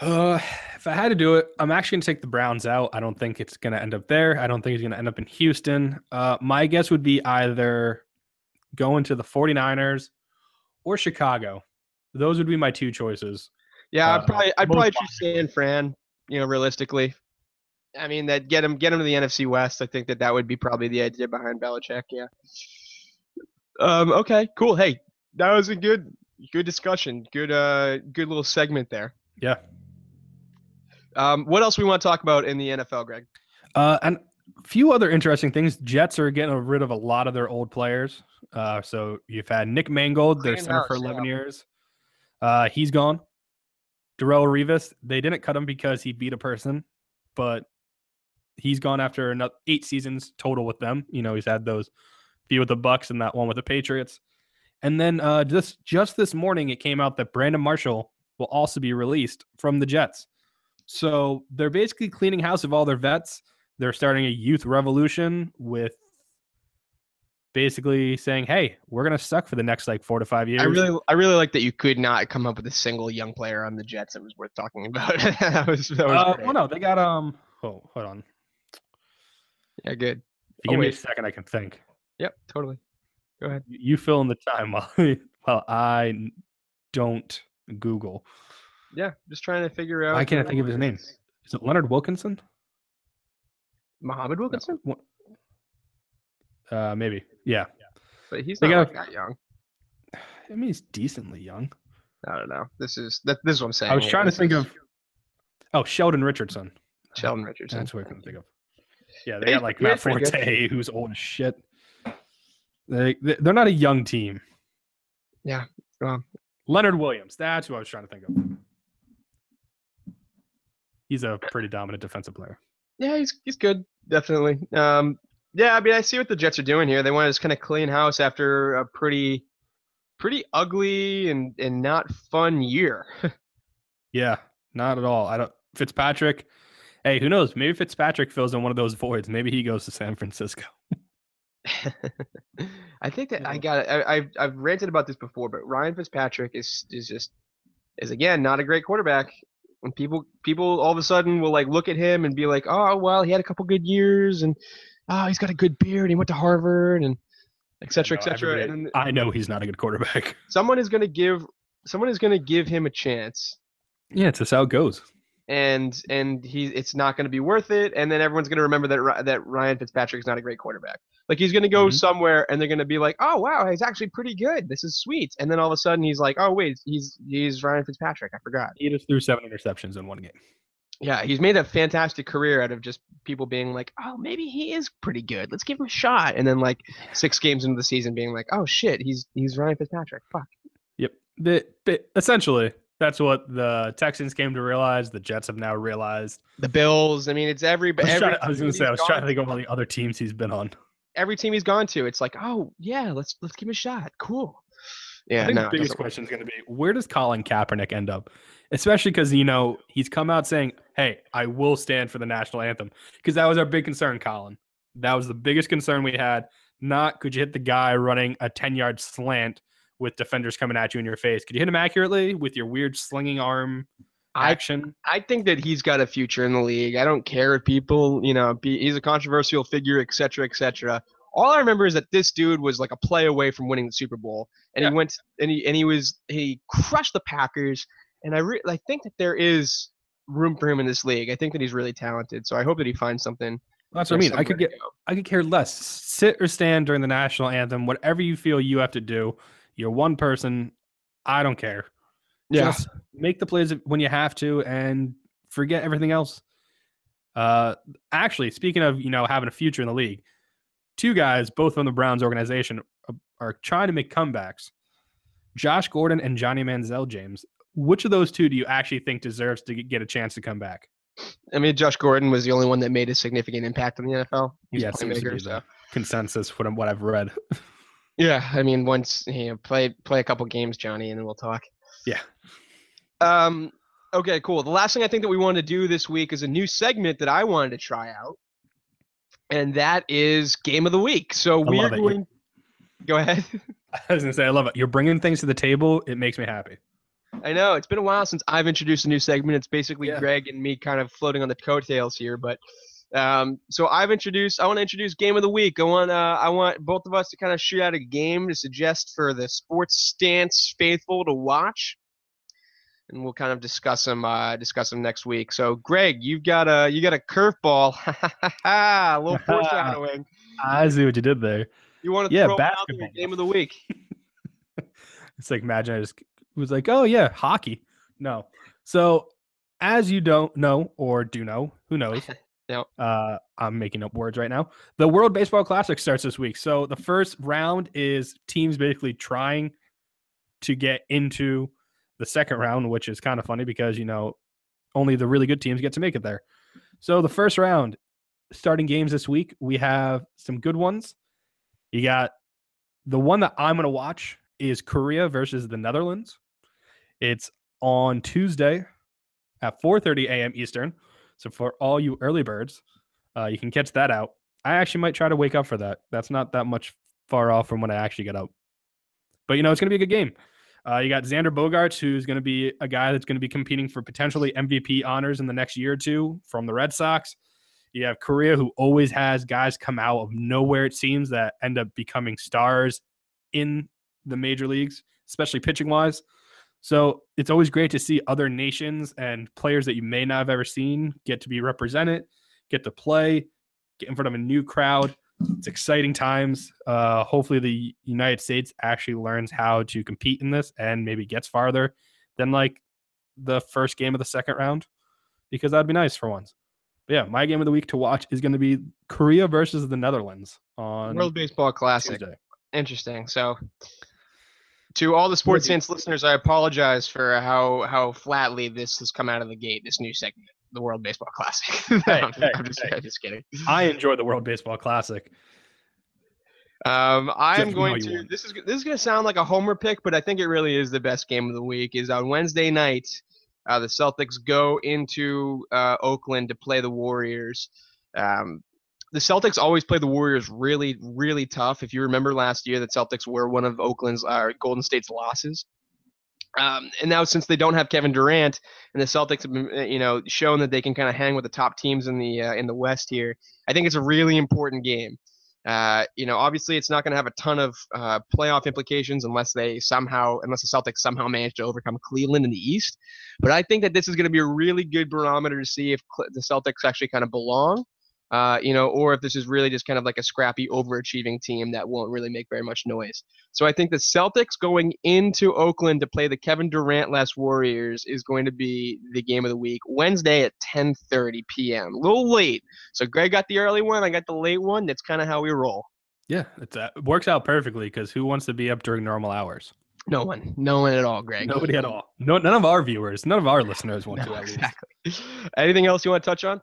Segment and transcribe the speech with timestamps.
[0.01, 0.37] Uh,
[0.75, 2.89] if I had to do it, I'm actually gonna take the Browns out.
[2.91, 4.37] I don't think it's gonna end up there.
[4.37, 5.97] I don't think he's gonna end up in Houston.
[6.11, 8.03] Uh, my guess would be either
[8.75, 10.09] going to the 49ers
[10.83, 11.63] or Chicago.
[12.13, 13.49] Those would be my two choices.
[13.93, 15.95] Yeah, Uh, I'd probably I'd probably choose San Fran.
[16.27, 17.13] You know, realistically,
[17.97, 19.81] I mean that get him get him to the NFC West.
[19.81, 22.03] I think that that would be probably the idea behind Belichick.
[22.11, 22.27] Yeah.
[23.79, 24.11] Um.
[24.11, 24.47] Okay.
[24.57, 24.75] Cool.
[24.75, 24.99] Hey,
[25.35, 26.15] that was a good
[26.53, 27.25] good discussion.
[27.33, 29.13] Good uh good little segment there.
[29.41, 29.55] Yeah.
[31.15, 31.45] Um.
[31.45, 33.25] What else we want to talk about in the NFL, Greg?
[33.75, 34.17] Uh, and
[34.63, 35.77] a few other interesting things.
[35.77, 38.23] Jets are getting rid of a lot of their old players.
[38.53, 41.29] Uh, so you've had Nick Mangold, their center for 11 yeah.
[41.29, 41.65] years.
[42.41, 43.19] Uh, he's gone.
[44.19, 46.83] Darrelle Revis, they didn't cut him because he beat a person,
[47.35, 47.63] but
[48.61, 51.05] he's gone after another eight seasons total with them.
[51.09, 51.89] You know, he's had those
[52.47, 54.19] few with the Bucs and that one with the Patriots.
[54.81, 58.79] And then uh, just just this morning, it came out that Brandon Marshall will also
[58.79, 60.27] be released from the Jets.
[60.85, 63.43] So they're basically cleaning house of all their vets.
[63.77, 65.93] They're starting a youth revolution with
[67.53, 70.65] basically saying, "Hey, we're gonna suck for the next like four to five years." I
[70.65, 73.63] really I really like that you could not come up with a single young player
[73.63, 75.19] on the Jets that was worth talking about.
[75.39, 77.37] that was that was uh, well, no, they got um.
[77.63, 78.23] Oh, hold on.
[79.83, 79.95] Yeah.
[79.95, 80.21] Good.
[80.59, 81.81] If you Oh, give me a second, I can think.
[82.19, 82.35] Yep.
[82.53, 82.77] Totally.
[83.41, 83.63] Go ahead.
[83.67, 84.91] You you fill in the time while
[85.41, 86.31] while I n-
[86.93, 87.41] don't
[87.79, 88.25] Google.
[88.95, 89.11] Yeah.
[89.29, 90.15] Just trying to figure out.
[90.15, 90.93] I can't think of his name?
[90.95, 91.17] it is.
[91.47, 92.39] Is it Leonard Wilkerson?
[94.01, 94.79] Muhammad Wilkerson.
[94.83, 94.99] What-
[96.71, 97.23] Uh, maybe.
[97.45, 97.65] Yeah.
[98.29, 99.35] But he's They not got- like that young.
[100.15, 101.71] I mean, he's decently young.
[102.27, 102.65] I don't know.
[102.79, 103.39] This is that.
[103.43, 103.91] This is what I'm saying.
[103.91, 104.11] I was here.
[104.11, 104.73] trying to think is of.
[105.73, 106.71] Oh, Sheldon Richardson.
[107.15, 107.79] Sheldon Richardson.
[107.79, 108.43] That's what I couldn't think of.
[109.25, 109.99] Yeah, they He's- got like Matt.
[109.99, 111.61] Forte, who's old as shit.
[112.87, 114.41] They they- they're not a young team.
[115.43, 115.65] Yeah,
[115.99, 116.23] well.
[116.67, 117.35] Leonard Williams.
[117.35, 118.35] That's who I was trying to think of.
[121.09, 122.57] He's a pretty dominant defensive player.
[122.97, 123.83] Yeah, he's he's good.
[124.07, 124.59] Definitely.
[124.73, 125.19] Um.
[125.53, 127.03] Yeah, I mean, I see what the Jets are doing here.
[127.03, 129.45] They want to just kind of clean house after a pretty,
[130.17, 133.05] pretty ugly and and not fun year.
[134.13, 134.35] Yeah,
[134.73, 135.25] not at all.
[135.25, 135.53] I don't.
[135.75, 136.45] Fitzpatrick.
[137.03, 137.55] Hey, who knows?
[137.55, 139.27] Maybe Fitzpatrick fills in one of those voids.
[139.27, 140.63] Maybe he goes to San Francisco.
[143.01, 143.89] I think that I got it.
[143.89, 147.31] I, I've I've ranted about this before, but Ryan Fitzpatrick is is just
[147.97, 149.31] is again not a great quarterback.
[149.81, 152.65] When people people all of a sudden will like look at him and be like,
[152.67, 154.55] oh well, he had a couple good years and
[155.09, 156.09] oh he's got a good beard.
[156.09, 157.17] He went to Harvard and
[157.81, 158.61] et cetera, et cetera.
[158.61, 160.35] And then I know he's not a good quarterback.
[160.49, 161.45] someone is going to give
[161.85, 163.57] someone is going to give him a chance
[164.13, 165.01] yeah, it's just how it goes.
[165.51, 168.63] And and he it's not going to be worth it and then everyone's going to
[168.63, 170.99] remember that that Ryan Fitzpatrick is not a great quarterback.
[171.27, 171.93] Like he's going to go Mhm.
[171.93, 174.69] somewhere and they're going to be like, "Oh wow, he's actually pretty good.
[174.69, 177.63] This is sweet." And then all of a sudden he's like, "Oh wait, he's he's
[177.63, 178.31] Ryan Fitzpatrick.
[178.33, 180.31] I forgot." He just threw seven interceptions in one game.
[181.01, 184.71] Yeah, he's made a fantastic career out of just people being like, "Oh, maybe he
[184.73, 185.51] is pretty good.
[185.51, 186.79] Let's give him a shot." And then like
[187.13, 190.47] 6 games into the season being like, "Oh shit, he's he's Ryan Fitzpatrick." Fuck.
[190.97, 191.11] Yep.
[191.37, 191.65] The,
[192.15, 192.71] essentially,
[193.01, 195.09] that's what the Texans came to realize.
[195.09, 196.39] The Jets have now realized.
[196.59, 198.91] The Bills, I mean, it's every I was, every trying, I was gonna say, I
[198.91, 200.69] he's was trying to think of all the other teams he's been on.
[201.15, 204.11] every team he's gone to, it's like, oh yeah, let's let's give him a shot.
[204.19, 204.63] Cool.
[205.27, 207.91] Yeah, I think no, the biggest question is going to be where does Colin Kaepernick
[207.91, 208.29] end up?
[208.71, 212.61] Especially because you know he's come out saying, "Hey, I will stand for the national
[212.61, 214.57] anthem," because that was our big concern, Colin.
[214.95, 216.47] That was the biggest concern we had.
[216.81, 219.61] Not could you hit the guy running a ten yard slant
[220.01, 221.45] with defenders coming at you in your face?
[221.45, 223.87] Could you hit him accurately with your weird slinging arm
[224.35, 224.95] I- action.
[225.05, 226.95] I think that he's got a future in the league.
[226.95, 230.55] I don't care if people, you know, be, he's a controversial figure, et cetera, et
[230.55, 231.01] cetera.
[231.33, 233.91] All I remember is that this dude was like a play away from winning the
[233.93, 234.89] Super Bowl, and Yeah.
[234.89, 237.85] he went and he and he was he crushed the Packers.
[238.23, 239.89] And I re- I think that there is
[240.27, 241.29] room for him in this league.
[241.29, 242.45] I think that he's really talented.
[242.47, 243.59] So I hope that he finds something.
[243.93, 244.33] That's what I mean.
[244.33, 244.73] I could get
[245.07, 245.73] I could care less.
[245.73, 249.35] Sit or stand during the national anthem, whatever you feel you have to do.
[249.75, 250.71] You're one person.
[251.25, 251.85] I don't care.
[252.51, 255.13] Just make the plays when you have to and
[255.49, 256.41] forget everything else.
[257.35, 257.75] Uh,
[258.11, 260.21] actually, speaking of you know having a future in the league,
[260.97, 264.71] two guys, both from the Browns organization, uh, are trying to make comebacks.
[265.55, 267.07] Josh Gordon and Johnny Manziel.
[267.07, 267.45] James,
[267.75, 270.59] which of those two do you actually think deserves to get a chance to come
[270.59, 270.87] back?
[271.53, 274.13] I mean, Josh Gordon was the only one that made a significant impact in the
[274.13, 274.51] NFL.
[274.71, 277.31] He's yeah, it seems to be so- the consensus from what I've read.
[278.21, 281.33] Yeah, I mean, once you know, play play a couple games, Johnny, and then we'll
[281.33, 281.63] talk.
[282.05, 282.19] Yeah.
[283.19, 283.71] Um.
[284.13, 284.39] Okay.
[284.41, 284.61] Cool.
[284.61, 286.67] The last thing I think that we wanted to do this week is a new
[286.67, 288.37] segment that I wanted to try out,
[289.49, 291.33] and that is game of the week.
[291.33, 292.27] So we're going.
[293.07, 293.43] Go ahead.
[294.09, 294.75] I was gonna say I love it.
[294.75, 296.03] You're bringing things to the table.
[296.05, 296.77] It makes me happy.
[297.43, 299.55] I know it's been a while since I've introduced a new segment.
[299.55, 300.19] It's basically Yeah.
[300.19, 302.59] Greg and me kind of floating on the coattails here, but
[303.13, 304.59] um, so I've introduced.
[304.59, 305.79] I want to introduce game of the week.
[305.79, 306.11] I want.
[306.11, 309.13] Uh, I want both of us to kind of shoot out a game to suggest
[309.15, 311.97] for the sports stance faithful to watch,
[313.09, 314.23] and we'll kind of discuss them.
[314.25, 315.51] Uh, discuss them next week.
[315.51, 317.95] So, Greg, you've got a you got a curveball.
[318.65, 320.25] a little foreshadowing.
[320.63, 321.67] I see what you did there.
[322.03, 323.09] You want to Yeah, throw it out basketball.
[323.15, 323.75] game of the week?
[325.37, 326.13] It's like imagine I just
[326.55, 327.81] was like, oh yeah, hockey.
[328.19, 328.45] No.
[328.83, 329.29] So
[329.79, 332.21] as you don't know or do know, who knows?
[332.69, 332.87] Yep.
[332.97, 334.69] Uh, I'm making up words right now.
[334.97, 336.55] The World Baseball Classic starts this week.
[336.55, 339.71] So the first round is teams basically trying
[340.61, 341.69] to get into
[342.19, 344.37] the second round, which is kind of funny because you know
[344.95, 346.43] only the really good teams get to make it there.
[346.99, 347.97] So the first round,
[348.53, 351.15] starting games this week, we have some good ones.
[351.91, 352.31] You got
[353.05, 356.37] the one that I'm going to watch is Korea versus the Netherlands.
[357.19, 357.49] It's
[357.81, 358.85] on Tuesday
[359.61, 360.51] at 4:30 a.m.
[360.55, 360.93] Eastern.
[361.41, 362.83] So for all you early birds,
[363.35, 364.33] uh, you can catch that out.
[364.63, 365.99] I actually might try to wake up for that.
[366.11, 366.93] That's not that much
[367.29, 368.51] far off from when I actually get up.
[369.47, 370.33] But you know, it's going to be a good game.
[370.87, 373.47] Uh, you got Xander Bogaerts, who's going to be a guy that's going to be
[373.47, 377.35] competing for potentially MVP honors in the next year or two from the Red Sox.
[377.93, 381.79] You have Korea, who always has guys come out of nowhere, it seems, that end
[381.79, 383.01] up becoming stars
[383.51, 383.89] in
[384.27, 386.21] the major leagues, especially pitching wise.
[386.81, 390.49] So it's always great to see other nations and players that you may not have
[390.49, 392.23] ever seen get to be represented,
[392.69, 393.45] get to play,
[393.99, 395.15] get in front of a new crowd.
[395.57, 396.71] It's exciting times.
[396.85, 401.47] Uh, hopefully, the United States actually learns how to compete in this and maybe gets
[401.47, 401.95] farther
[402.37, 402.81] than like
[403.37, 404.85] the first game of the second round,
[405.49, 406.53] because that'd be nice for once.
[407.07, 409.87] But yeah, my game of the week to watch is going to be Korea versus
[409.87, 412.19] the Netherlands on World Baseball Classic.
[412.19, 412.35] Tuesday.
[412.73, 413.27] Interesting.
[413.27, 413.57] So,
[414.95, 419.29] to all the sports fans listeners, I apologize for how how flatly this has come
[419.29, 419.83] out of the gate.
[419.85, 421.75] This new segment, the World Baseball Classic.
[422.05, 422.89] Hey, I'm, hey, I'm just, hey.
[422.95, 423.43] I'm just kidding.
[423.67, 425.31] I enjoy the World Baseball Classic.
[426.85, 428.15] Um, I am going to.
[428.15, 428.27] won.
[428.29, 430.47] This is this is going to sound like a homer pick, but I think it
[430.47, 431.95] really is the best game of the week.
[431.95, 433.07] Is on Wednesday night.
[433.67, 437.69] Uh, the Celtics go into uh, Oakland to play the Warriors.
[438.17, 438.63] Um,
[439.11, 441.83] the Celtics always play the Warriors really, really tough.
[441.83, 445.65] If you remember last year, the Celtics were one of Oakland's uh, Golden State's losses.
[446.57, 448.59] Um, and now since they don't have Kevin Durant,
[448.93, 451.33] and the Celtics have been, uh, you know, shown that they can kind of hang
[451.35, 453.35] with the top teams in the uh, in the West here,
[453.67, 455.17] I think it's a really important game.
[455.65, 459.25] Uh, you know, obviously it's not going to have a ton of uh, playoff implications
[459.25, 462.97] unless they somehow, unless the Celtics somehow manage to overcome Cleveland in the East.
[463.39, 465.93] But I think that this is going to be a really good barometer to see
[465.93, 467.83] if the Celtics actually kind of belong,
[468.31, 471.41] uh, you know, or if this is really just kind of like a scrappy, overachieving
[471.41, 473.23] team that won't really make very much noise.
[473.51, 478.23] So I think the Celtics going into Oakland to play the Kevin Durant-less Warriors is
[478.23, 481.93] going to be the game of the week, Wednesday at 10:30 p.m.
[481.93, 482.63] A little late.
[482.93, 484.85] So Greg got the early one, I got the late one.
[484.85, 485.83] That's kind of how we roll.
[486.29, 486.45] Yeah,
[486.77, 489.73] uh, it works out perfectly because who wants to be up during normal hours?
[490.07, 491.47] No one, no one at all, Greg.
[491.47, 492.13] Nobody at all.
[492.17, 494.41] No, none of our viewers, none of our listeners want No, to.
[494.41, 494.89] Exactly.
[495.57, 496.61] Anything else you want to touch on?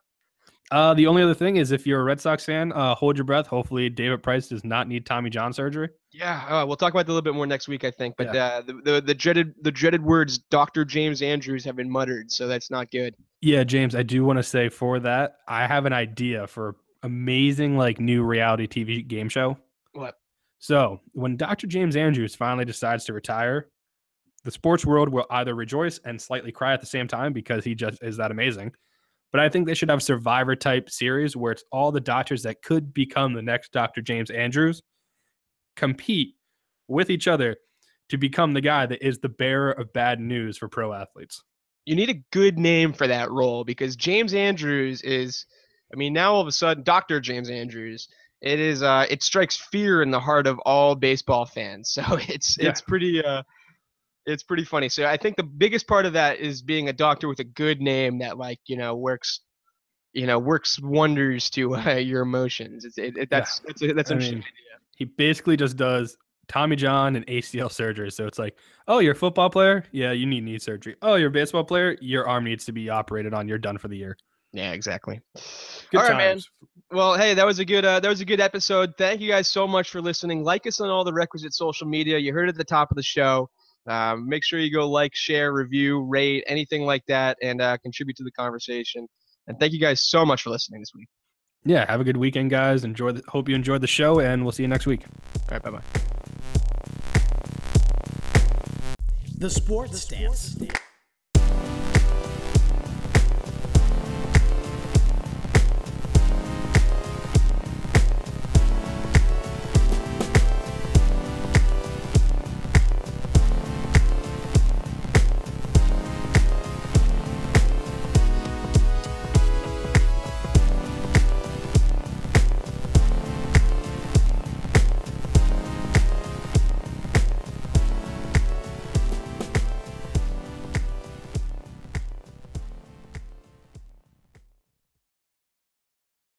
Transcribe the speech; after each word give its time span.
Uh, 0.70 0.92
the 0.92 1.06
only 1.06 1.22
other 1.22 1.34
thing 1.34 1.56
is 1.56 1.72
if 1.72 1.86
you're 1.86 2.00
a 2.00 2.04
Red 2.04 2.20
Sox 2.20 2.44
fan, 2.44 2.72
uh, 2.72 2.94
hold 2.94 3.16
your 3.16 3.24
breath. 3.24 3.46
Hopefully, 3.46 3.88
David 3.88 4.22
Price 4.22 4.48
does 4.48 4.64
not 4.64 4.86
need 4.86 5.06
Tommy 5.06 5.30
John 5.30 5.52
surgery. 5.52 5.88
Yeah, 6.12 6.44
uh, 6.46 6.66
we'll 6.66 6.76
talk 6.76 6.92
about 6.92 7.06
that 7.06 7.12
a 7.12 7.14
little 7.14 7.22
bit 7.22 7.34
more 7.34 7.46
next 7.46 7.68
week, 7.68 7.84
I 7.84 7.90
think. 7.90 8.16
But 8.18 8.36
uh, 8.36 8.62
the, 8.66 8.74
the 8.84 9.00
the 9.00 9.14
dreaded 9.14 9.54
the 9.62 9.70
dreaded 9.70 10.02
words 10.02 10.38
Dr. 10.38 10.84
James 10.84 11.22
Andrews 11.22 11.64
have 11.64 11.76
been 11.76 11.90
muttered, 11.90 12.30
so 12.30 12.46
that's 12.46 12.70
not 12.70 12.90
good. 12.90 13.14
Yeah, 13.40 13.64
James, 13.64 13.94
I 13.94 14.02
do 14.02 14.24
want 14.24 14.38
to 14.38 14.42
say 14.42 14.68
for 14.68 14.98
that, 15.00 15.36
I 15.46 15.66
have 15.66 15.86
an 15.86 15.92
idea 15.92 16.46
for 16.46 16.76
amazing 17.02 17.76
like 17.76 18.00
new 18.00 18.22
reality 18.22 18.66
TV 18.66 19.06
game 19.06 19.28
show. 19.28 19.56
What? 19.92 20.16
So 20.58 21.00
when 21.12 21.36
Dr. 21.36 21.66
James 21.66 21.96
Andrews 21.96 22.34
finally 22.34 22.64
decides 22.64 23.04
to 23.04 23.12
retire, 23.12 23.68
the 24.44 24.50
sports 24.50 24.84
world 24.84 25.08
will 25.08 25.26
either 25.30 25.54
rejoice 25.54 26.00
and 26.04 26.20
slightly 26.20 26.52
cry 26.52 26.72
at 26.72 26.80
the 26.80 26.86
same 26.86 27.06
time 27.06 27.32
because 27.32 27.64
he 27.64 27.74
just 27.74 28.02
is 28.02 28.16
that 28.16 28.30
amazing. 28.30 28.72
But 29.30 29.40
I 29.40 29.48
think 29.48 29.66
they 29.66 29.74
should 29.74 29.90
have 29.90 30.02
survivor 30.02 30.56
type 30.56 30.88
series 30.88 31.36
where 31.36 31.52
it's 31.52 31.64
all 31.70 31.92
the 31.92 32.00
doctors 32.00 32.42
that 32.44 32.62
could 32.62 32.94
become 32.94 33.34
the 33.34 33.42
next 33.42 33.72
Dr. 33.72 34.00
James 34.00 34.30
Andrews 34.30 34.82
compete 35.76 36.34
with 36.88 37.10
each 37.10 37.28
other 37.28 37.56
to 38.08 38.16
become 38.16 38.54
the 38.54 38.60
guy 38.60 38.86
that 38.86 39.06
is 39.06 39.18
the 39.18 39.28
bearer 39.28 39.72
of 39.72 39.92
bad 39.92 40.18
news 40.18 40.56
for 40.56 40.68
pro 40.68 40.92
athletes. 40.92 41.42
You 41.84 41.94
need 41.94 42.10
a 42.10 42.22
good 42.32 42.58
name 42.58 42.92
for 42.92 43.06
that 43.06 43.30
role 43.30 43.64
because 43.64 43.96
James 43.96 44.34
Andrews 44.34 45.02
is, 45.02 45.46
I 45.92 45.96
mean, 45.96 46.12
now 46.12 46.34
all 46.34 46.40
of 46.40 46.46
a 46.46 46.52
sudden, 46.52 46.82
Dr. 46.82 47.20
James 47.20 47.50
Andrews, 47.50 48.08
it 48.40 48.60
is, 48.60 48.82
uh, 48.82 49.06
it 49.10 49.22
strikes 49.22 49.56
fear 49.56 50.02
in 50.02 50.10
the 50.10 50.20
heart 50.20 50.46
of 50.46 50.58
all 50.60 50.94
baseball 50.94 51.44
fans. 51.44 51.90
So 51.94 52.02
it's, 52.28 52.56
Yeah. 52.58 52.70
it's 52.70 52.80
pretty, 52.80 53.22
uh, 53.22 53.42
it's 54.28 54.42
pretty 54.42 54.64
funny. 54.64 54.88
So 54.88 55.06
I 55.06 55.16
think 55.16 55.36
the 55.36 55.42
biggest 55.42 55.86
part 55.86 56.06
of 56.06 56.12
that 56.12 56.38
is 56.38 56.62
being 56.62 56.88
a 56.88 56.92
doctor 56.92 57.28
with 57.28 57.40
a 57.40 57.44
good 57.44 57.80
name 57.80 58.18
that, 58.18 58.38
like, 58.38 58.60
you 58.66 58.76
know, 58.76 58.94
works, 58.94 59.40
you 60.12 60.26
know, 60.26 60.38
works 60.38 60.78
wonders 60.80 61.50
to 61.50 61.76
uh, 61.86 61.94
your 61.94 62.22
emotions. 62.22 62.84
It's, 62.84 62.98
it, 62.98 63.16
it, 63.16 63.30
that's, 63.30 63.60
that's, 63.60 63.82
a, 63.82 63.92
that's 63.92 64.10
I 64.10 64.14
interesting. 64.14 64.38
mean, 64.40 64.48
he 64.96 65.04
basically 65.06 65.56
just 65.56 65.76
does 65.76 66.16
Tommy 66.48 66.76
John 66.76 67.16
and 67.16 67.26
ACL 67.26 67.70
surgery. 67.70 68.10
So 68.10 68.26
it's 68.26 68.38
like, 68.38 68.56
oh, 68.86 68.98
you're 68.98 69.12
a 69.12 69.16
football 69.16 69.50
player? 69.50 69.84
Yeah, 69.92 70.12
you 70.12 70.26
need 70.26 70.44
knee 70.44 70.58
surgery. 70.58 70.96
Oh, 71.02 71.14
you're 71.14 71.28
a 71.28 71.32
baseball 71.32 71.64
player? 71.64 71.96
Your 72.00 72.28
arm 72.28 72.44
needs 72.44 72.64
to 72.66 72.72
be 72.72 72.90
operated 72.90 73.32
on. 73.34 73.48
You're 73.48 73.58
done 73.58 73.78
for 73.78 73.88
the 73.88 73.96
year. 73.96 74.16
yeah, 74.52 74.72
exactly. 74.72 75.20
Good 75.90 75.98
All 75.98 76.02
right, 76.02 76.16
man. 76.16 76.30
times. 76.34 76.50
Well, 76.90 77.16
hey, 77.18 77.34
that 77.34 77.44
was 77.44 77.58
a 77.58 77.66
good 77.66 77.84
uh, 77.84 78.00
that 78.00 78.08
was 78.08 78.22
a 78.22 78.24
good 78.24 78.40
episode. 78.40 78.94
Thank 78.96 79.20
you 79.20 79.28
guys 79.28 79.46
so 79.46 79.66
much 79.68 79.90
for 79.90 80.00
listening. 80.00 80.42
Like 80.42 80.66
us 80.66 80.80
on 80.80 80.88
all 80.88 81.04
the 81.04 81.12
requisite 81.12 81.52
social 81.52 81.86
media. 81.86 82.16
You 82.16 82.32
heard 82.32 82.48
it 82.48 82.52
at 82.52 82.56
the 82.56 82.64
top 82.64 82.90
of 82.90 82.96
the 82.96 83.02
show. 83.02 83.50
Um, 83.88 84.28
make 84.28 84.44
sure 84.44 84.58
you 84.58 84.72
go 84.72 84.88
like, 84.88 85.14
share, 85.14 85.52
review, 85.52 86.02
rate, 86.02 86.44
anything 86.46 86.82
like 86.82 87.04
that, 87.06 87.38
and 87.42 87.60
uh, 87.60 87.78
contribute 87.78 88.16
to 88.18 88.24
the 88.24 88.30
conversation. 88.32 89.08
And 89.46 89.58
thank 89.58 89.72
you 89.72 89.80
guys 89.80 90.06
so 90.06 90.26
much 90.26 90.42
for 90.42 90.50
listening 90.50 90.80
this 90.80 90.92
week. 90.94 91.08
Yeah, 91.64 91.90
have 91.90 92.00
a 92.00 92.04
good 92.04 92.16
weekend, 92.16 92.50
guys. 92.50 92.84
Enjoy. 92.84 93.12
The, 93.12 93.22
hope 93.28 93.48
you 93.48 93.54
enjoyed 93.54 93.80
the 93.80 93.86
show, 93.86 94.20
and 94.20 94.42
we'll 94.42 94.52
see 94.52 94.62
you 94.62 94.68
next 94.68 94.86
week. 94.86 95.04
All 95.34 95.42
right, 95.50 95.62
bye 95.62 95.70
bye. 95.70 95.82
The 99.38 99.50
Sports 99.50 100.00
Stance. 100.00 100.56